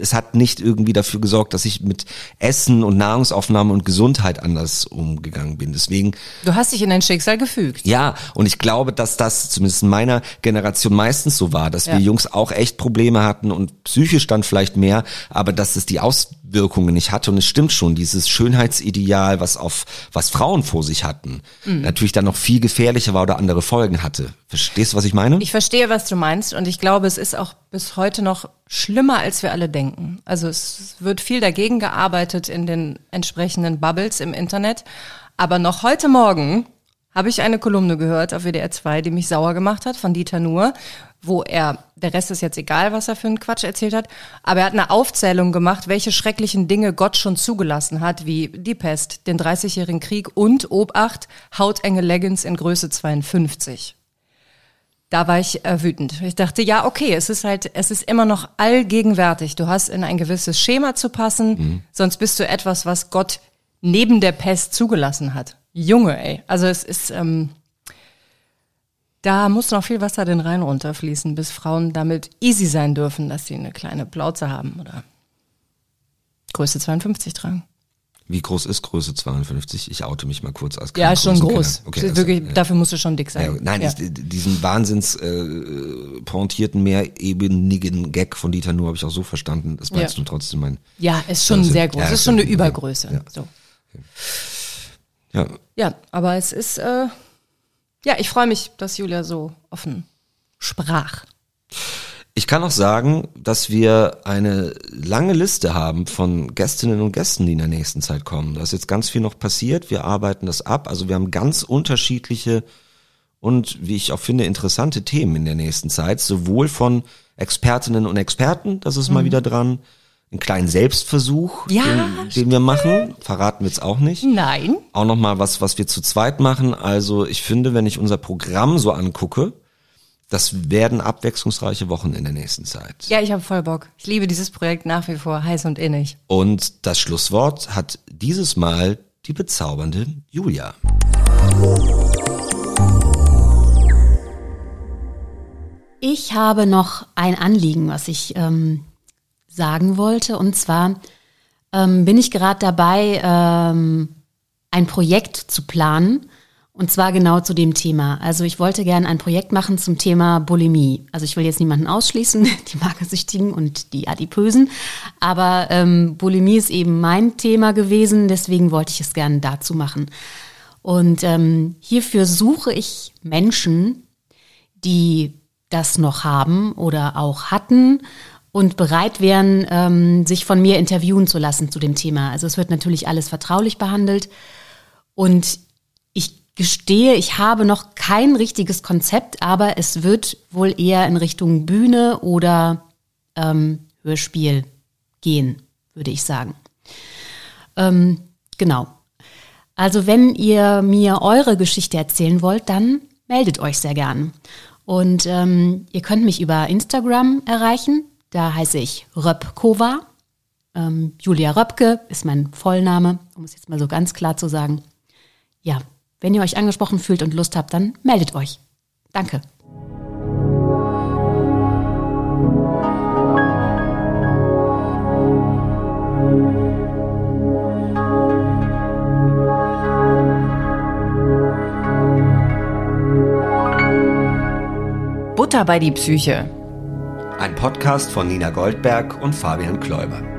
Es 0.00 0.14
hat 0.14 0.34
nicht 0.34 0.60
irgendwie 0.60 0.92
dafür 0.92 1.20
gesorgt, 1.20 1.54
dass 1.54 1.64
ich 1.64 1.80
mit 1.80 2.04
Essen 2.38 2.84
und 2.84 2.96
Nahrungsaufnahme 2.96 3.72
und 3.72 3.84
Gesundheit 3.84 4.42
anders 4.42 4.84
umgegangen 4.86 5.58
bin. 5.58 5.72
Deswegen 5.72 6.12
Du 6.44 6.54
hast 6.54 6.72
dich 6.72 6.82
in 6.82 6.90
dein 6.90 7.02
Schicksal 7.02 7.38
gefügt. 7.38 7.86
ja, 7.86 8.14
und 8.34 8.46
ich 8.46 8.58
glaube, 8.58 8.92
dass 8.92 9.16
das 9.16 9.50
zumindest 9.50 9.82
in 9.82 9.88
meiner 9.88 10.22
Generation 10.42 10.94
meistens 10.94 11.36
so 11.36 11.52
war, 11.52 11.70
dass 11.70 11.86
Ja. 11.86 11.94
wir 11.94 12.00
Jungs 12.00 12.26
auch 12.32 12.52
echt 12.52 12.76
Probleme 12.78 13.22
hatten 13.24 13.50
und 13.50 13.84
psychisch 13.84 14.26
dann 14.26 14.42
vielleicht 14.42 14.76
mehr, 14.76 15.04
aber 15.30 15.52
dass 15.52 15.76
es 15.76 15.86
die 15.86 16.00
Auswirkungen 16.48 16.94
nicht 16.94 17.10
hatte. 17.12 17.30
Und 17.30 17.38
es 17.38 17.46
stimmt 17.46 17.72
schon, 17.72 17.94
dieses 17.94 18.28
Schönheitsideal, 18.28 19.40
was 19.40 19.56
auf 19.56 19.84
was 20.12 20.30
Frauen 20.30 20.62
vor 20.62 20.82
sich 20.82 21.04
hatten, 21.04 21.42
Mhm. 21.64 21.82
natürlich 21.82 22.12
dann 22.12 22.24
noch 22.24 22.36
viel 22.36 22.60
gefährlicher 22.60 23.14
war 23.14 23.22
oder 23.22 23.38
andere 23.38 23.62
Folgen 23.62 24.02
hatte. 24.02 24.32
Verstehst 24.48 24.92
du, 24.92 24.96
was 24.96 25.04
ich 25.04 25.14
meine? 25.14 25.38
Ich 25.40 25.50
verstehe, 25.50 25.88
was 25.88 26.06
du 26.06 26.16
meinst 26.16 26.54
und 26.54 26.66
ich 26.66 26.78
glaube, 26.78 27.06
es 27.06 27.18
ist 27.18 27.36
auch 27.36 27.54
bis 27.70 27.96
heute 27.96 28.22
noch 28.22 28.48
schlimmer, 28.66 29.18
als 29.18 29.42
wir 29.42 29.52
alle 29.52 29.68
denken. 29.68 30.20
Also 30.24 30.48
es 30.48 30.96
wird 31.00 31.20
viel 31.20 31.40
dagegen 31.40 31.78
gearbeitet 31.78 32.48
in 32.48 32.66
den 32.66 32.98
entsprechenden 33.10 33.80
Bubbles 33.80 34.20
im 34.20 34.32
Internet. 34.32 34.84
Aber 35.36 35.58
noch 35.58 35.82
heute 35.82 36.08
Morgen 36.08 36.66
habe 37.14 37.28
ich 37.28 37.42
eine 37.42 37.58
Kolumne 37.58 37.96
gehört 37.96 38.32
auf 38.34 38.44
WDR 38.44 38.70
2, 38.70 39.02
die 39.02 39.10
mich 39.10 39.28
sauer 39.28 39.54
gemacht 39.54 39.86
hat, 39.86 39.96
von 39.96 40.12
Dieter 40.14 40.40
Nuhr, 40.40 40.72
wo 41.22 41.42
er, 41.42 41.78
der 41.96 42.14
Rest 42.14 42.30
ist 42.30 42.42
jetzt 42.42 42.58
egal, 42.58 42.92
was 42.92 43.08
er 43.08 43.16
für 43.16 43.26
einen 43.26 43.40
Quatsch 43.40 43.64
erzählt 43.64 43.94
hat, 43.94 44.08
aber 44.42 44.60
er 44.60 44.66
hat 44.66 44.72
eine 44.72 44.90
Aufzählung 44.90 45.52
gemacht, 45.52 45.88
welche 45.88 46.12
schrecklichen 46.12 46.68
Dinge 46.68 46.92
Gott 46.92 47.16
schon 47.16 47.36
zugelassen 47.36 48.00
hat, 48.00 48.24
wie 48.24 48.48
die 48.48 48.74
Pest, 48.74 49.26
den 49.26 49.38
30-jährigen 49.38 50.00
Krieg 50.00 50.36
und, 50.36 50.70
Obacht, 50.70 51.28
hautenge 51.56 52.00
Leggings 52.00 52.44
in 52.44 52.56
Größe 52.56 52.90
52 52.90 53.96
da 55.10 55.26
war 55.26 55.38
ich 55.38 55.64
äh, 55.64 55.82
wütend. 55.82 56.20
Ich 56.22 56.34
dachte, 56.34 56.62
ja, 56.62 56.84
okay, 56.84 57.14
es 57.14 57.30
ist 57.30 57.44
halt, 57.44 57.70
es 57.74 57.90
ist 57.90 58.02
immer 58.02 58.24
noch 58.24 58.48
allgegenwärtig. 58.58 59.56
Du 59.56 59.66
hast 59.66 59.88
in 59.88 60.04
ein 60.04 60.18
gewisses 60.18 60.60
Schema 60.60 60.94
zu 60.94 61.08
passen, 61.08 61.82
sonst 61.92 62.18
bist 62.18 62.38
du 62.38 62.46
etwas, 62.46 62.84
was 62.84 63.10
Gott 63.10 63.40
neben 63.80 64.20
der 64.20 64.32
Pest 64.32 64.74
zugelassen 64.74 65.34
hat. 65.34 65.56
Junge, 65.72 66.18
ey. 66.18 66.42
Also 66.46 66.66
es 66.66 66.84
ist, 66.84 67.10
ähm, 67.10 67.50
da 69.22 69.48
muss 69.48 69.70
noch 69.70 69.84
viel 69.84 70.00
Wasser 70.00 70.24
den 70.24 70.40
Rhein 70.40 70.62
runterfließen, 70.62 71.34
bis 71.34 71.50
Frauen 71.50 71.92
damit 71.92 72.30
easy 72.40 72.66
sein 72.66 72.94
dürfen, 72.94 73.28
dass 73.28 73.46
sie 73.46 73.54
eine 73.54 73.72
kleine 73.72 74.06
Plauze 74.06 74.50
haben 74.50 74.78
oder 74.80 75.04
Größe 76.52 76.78
52 76.78 77.34
tragen. 77.34 77.64
Wie 78.30 78.42
groß 78.42 78.66
ist 78.66 78.82
Größe 78.82 79.14
52? 79.14 79.90
Ich 79.90 80.04
oute 80.04 80.26
mich 80.26 80.42
mal 80.42 80.52
kurz 80.52 80.76
als 80.76 80.92
Ja, 80.98 81.12
ist 81.12 81.22
schon 81.22 81.40
groß. 81.40 81.84
Okay, 81.86 82.02
also, 82.02 82.16
wirklich, 82.16 82.44
ja. 82.44 82.52
Dafür 82.52 82.76
musst 82.76 82.92
du 82.92 82.98
schon 82.98 83.16
dick 83.16 83.30
sein. 83.30 83.54
Ja, 83.54 83.60
nein, 83.62 83.80
ja. 83.80 83.88
ich, 83.88 83.94
diesen 83.98 84.62
wahnsinns 84.62 85.14
äh, 85.16 86.20
pointierten, 86.26 86.82
mehrebenigen 86.82 88.12
Gag 88.12 88.36
von 88.36 88.52
Dieter 88.52 88.74
Nuhr 88.74 88.88
habe 88.88 88.98
ich 88.98 89.04
auch 89.04 89.10
so 89.10 89.22
verstanden. 89.22 89.78
Ja. 89.92 90.00
jetzt 90.00 90.18
nur 90.18 90.26
trotzdem 90.26 90.60
mein. 90.60 90.78
ja, 90.98 91.24
ist 91.26 91.46
schon 91.46 91.60
Also, 91.60 91.72
sehr 91.72 91.88
groß. 91.88 92.10
ist 92.10 92.24
schon 92.24 92.34
eine 92.34 92.42
Übergröße. 92.42 93.08
ja. 93.10 93.20
So. 93.32 93.48
Ja, 95.32 95.46
Ja, 95.76 95.94
aber 96.10 96.34
es 96.36 96.52
ist, 96.52 96.76
äh, 96.78 97.06
ja, 98.04 98.16
ich 98.18 98.28
freue 98.28 98.46
mich, 98.46 98.70
dass 98.76 98.96
Julia 98.98 99.24
so 99.24 99.52
offen 99.70 100.04
sprach. 100.58 101.24
Ich 102.34 102.46
kann 102.46 102.62
auch 102.62 102.70
sagen, 102.70 103.28
dass 103.36 103.68
wir 103.68 104.20
eine 104.22 104.72
lange 104.90 105.32
Liste 105.32 105.74
haben 105.74 106.06
von 106.06 106.54
Gästinnen 106.54 107.00
und 107.00 107.10
Gästen, 107.10 107.46
die 107.46 107.52
in 107.52 107.58
der 107.58 107.66
nächsten 107.66 108.00
Zeit 108.00 108.24
kommen. 108.24 108.54
Da 108.54 108.62
ist 108.62 108.72
jetzt 108.72 108.86
ganz 108.86 109.10
viel 109.10 109.20
noch 109.20 109.38
passiert. 109.38 109.90
Wir 109.90 110.04
arbeiten 110.04 110.46
das 110.46 110.62
ab. 110.62 110.86
Also 110.86 111.08
wir 111.08 111.16
haben 111.16 111.32
ganz 111.32 111.64
unterschiedliche 111.64 112.62
und, 113.40 113.78
wie 113.80 113.96
ich 113.96 114.12
auch 114.12 114.20
finde, 114.20 114.44
interessante 114.44 115.02
Themen 115.02 115.34
in 115.34 115.44
der 115.46 115.56
nächsten 115.56 115.90
Zeit. 115.90 116.20
Sowohl 116.20 116.68
von 116.68 117.02
Expertinnen 117.36 118.06
und 118.06 118.16
Experten, 118.16 118.78
das 118.80 118.96
ist 118.96 119.10
mal 119.10 119.24
wieder 119.24 119.40
dran. 119.40 119.80
Einen 120.30 120.40
kleinen 120.40 120.68
Selbstversuch, 120.68 121.70
Ja, 121.70 121.84
den, 121.84 122.28
den 122.36 122.50
wir 122.50 122.60
machen. 122.60 123.14
Verraten 123.20 123.64
wir 123.64 123.68
jetzt 123.68 123.80
auch 123.80 123.98
nicht. 123.98 124.24
Nein. 124.24 124.76
Auch 124.92 125.06
nochmal 125.06 125.38
was, 125.38 125.62
was 125.62 125.78
wir 125.78 125.86
zu 125.86 126.02
zweit 126.02 126.38
machen. 126.38 126.74
Also 126.74 127.24
ich 127.26 127.42
finde, 127.42 127.72
wenn 127.72 127.86
ich 127.86 127.98
unser 127.98 128.18
Programm 128.18 128.78
so 128.78 128.92
angucke, 128.92 129.54
das 130.28 130.70
werden 130.70 131.00
abwechslungsreiche 131.00 131.88
Wochen 131.88 132.12
in 132.12 132.24
der 132.24 132.34
nächsten 132.34 132.66
Zeit. 132.66 133.06
Ja, 133.08 133.22
ich 133.22 133.32
habe 133.32 133.40
voll 133.40 133.62
Bock. 133.62 133.88
Ich 133.96 134.06
liebe 134.06 134.26
dieses 134.26 134.50
Projekt 134.50 134.84
nach 134.84 135.08
wie 135.08 135.16
vor 135.16 135.42
heiß 135.42 135.64
und 135.64 135.78
innig. 135.78 136.18
Und 136.26 136.84
das 136.84 136.98
Schlusswort 136.98 137.74
hat 137.74 137.98
dieses 138.10 138.56
Mal 138.56 138.98
die 139.24 139.32
bezaubernde 139.32 140.06
Julia. 140.30 140.74
Ich 146.00 146.34
habe 146.34 146.66
noch 146.66 147.06
ein 147.14 147.34
Anliegen, 147.34 147.88
was 147.88 148.08
ich 148.08 148.34
ähm, 148.36 148.84
sagen 149.58 149.98
wollte. 149.98 150.38
Und 150.38 150.56
zwar 150.56 150.94
ähm, 151.74 152.06
bin 152.06 152.16
ich 152.16 152.30
gerade 152.30 152.60
dabei, 152.60 153.20
ähm, 153.22 154.08
ein 154.70 154.86
Projekt 154.86 155.36
zu 155.36 155.66
planen. 155.66 156.30
Und 156.72 156.92
zwar 156.92 157.10
genau 157.10 157.40
zu 157.40 157.54
dem 157.54 157.74
Thema. 157.74 158.20
Also 158.22 158.44
ich 158.44 158.60
wollte 158.60 158.84
gerne 158.84 159.08
ein 159.08 159.18
Projekt 159.18 159.50
machen 159.50 159.78
zum 159.78 159.98
Thema 159.98 160.38
Bulimie. 160.38 161.06
Also 161.10 161.24
ich 161.24 161.36
will 161.36 161.44
jetzt 161.44 161.58
niemanden 161.58 161.88
ausschließen, 161.88 162.44
die 162.72 162.76
Magersüchtigen 162.78 163.52
und 163.52 163.92
die 163.92 164.06
Adipösen. 164.06 164.70
Aber 165.18 165.66
ähm, 165.70 166.16
Bulimie 166.16 166.56
ist 166.56 166.70
eben 166.70 167.00
mein 167.00 167.36
Thema 167.36 167.72
gewesen, 167.72 168.28
deswegen 168.28 168.70
wollte 168.70 168.92
ich 168.92 169.00
es 169.00 169.12
gerne 169.12 169.40
dazu 169.40 169.74
machen. 169.74 170.06
Und 170.80 171.24
ähm, 171.24 171.74
hierfür 171.80 172.24
suche 172.24 172.72
ich 172.72 173.12
Menschen, 173.22 174.04
die 174.84 175.34
das 175.70 175.98
noch 175.98 176.22
haben 176.22 176.72
oder 176.72 177.16
auch 177.16 177.46
hatten 177.46 178.02
und 178.52 178.76
bereit 178.76 179.20
wären, 179.20 179.66
ähm, 179.70 180.26
sich 180.26 180.44
von 180.44 180.60
mir 180.60 180.78
interviewen 180.78 181.26
zu 181.26 181.38
lassen 181.38 181.70
zu 181.70 181.78
dem 181.78 181.94
Thema. 181.94 182.30
Also 182.30 182.46
es 182.46 182.56
wird 182.56 182.70
natürlich 182.70 183.08
alles 183.08 183.28
vertraulich 183.28 183.78
behandelt 183.78 184.28
und 185.14 185.60
ich 186.12 186.54
gestehe, 186.54 187.14
ich 187.14 187.38
habe 187.38 187.64
noch 187.64 187.94
kein 187.94 188.36
richtiges 188.36 188.82
Konzept, 188.82 189.42
aber 189.42 189.78
es 189.78 190.02
wird 190.02 190.36
wohl 190.50 190.74
eher 190.80 191.06
in 191.06 191.16
Richtung 191.16 191.66
Bühne 191.66 192.20
oder 192.20 192.84
ähm, 193.36 193.86
Hörspiel 194.02 194.64
gehen, 195.20 195.62
würde 195.94 196.10
ich 196.10 196.22
sagen. 196.22 196.54
Ähm, 197.76 198.20
genau. 198.56 198.88
Also 199.74 200.06
wenn 200.06 200.34
ihr 200.34 200.82
mir 200.82 201.22
eure 201.22 201.56
Geschichte 201.56 201.96
erzählen 201.96 202.42
wollt, 202.42 202.68
dann 202.68 203.00
meldet 203.28 203.60
euch 203.60 203.78
sehr 203.78 203.94
gern. 203.94 204.32
Und 204.84 205.26
ähm, 205.26 205.86
ihr 205.92 206.00
könnt 206.00 206.24
mich 206.24 206.40
über 206.40 206.66
Instagram 206.66 207.42
erreichen. 207.46 208.04
Da 208.30 208.54
heiße 208.54 208.78
ich 208.78 209.06
Röpkova. 209.16 210.00
Ähm, 210.74 211.14
Julia 211.20 211.52
Röpke 211.52 212.00
ist 212.08 212.24
mein 212.24 212.52
Vollname, 212.52 213.18
um 213.34 213.44
es 213.44 213.54
jetzt 213.54 213.68
mal 213.68 213.78
so 213.78 213.88
ganz 213.88 214.12
klar 214.12 214.36
zu 214.36 214.48
sagen. 214.48 214.82
Ja, 215.62 215.78
wenn 216.20 216.34
ihr 216.34 216.42
euch 216.42 216.56
angesprochen 216.56 216.98
fühlt 216.98 217.22
und 217.22 217.34
Lust 217.34 217.56
habt, 217.56 217.72
dann 217.72 217.94
meldet 218.02 218.34
euch. 218.34 218.60
Danke. 219.12 219.40
Butter 235.34 235.64
bei 235.64 235.78
die 235.78 235.92
Psyche. 235.92 236.57
Ein 237.38 237.54
Podcast 237.54 238.10
von 238.10 238.26
Nina 238.26 238.50
Goldberg 238.50 239.22
und 239.22 239.32
Fabian 239.32 239.78
Kläuber. 239.78 240.37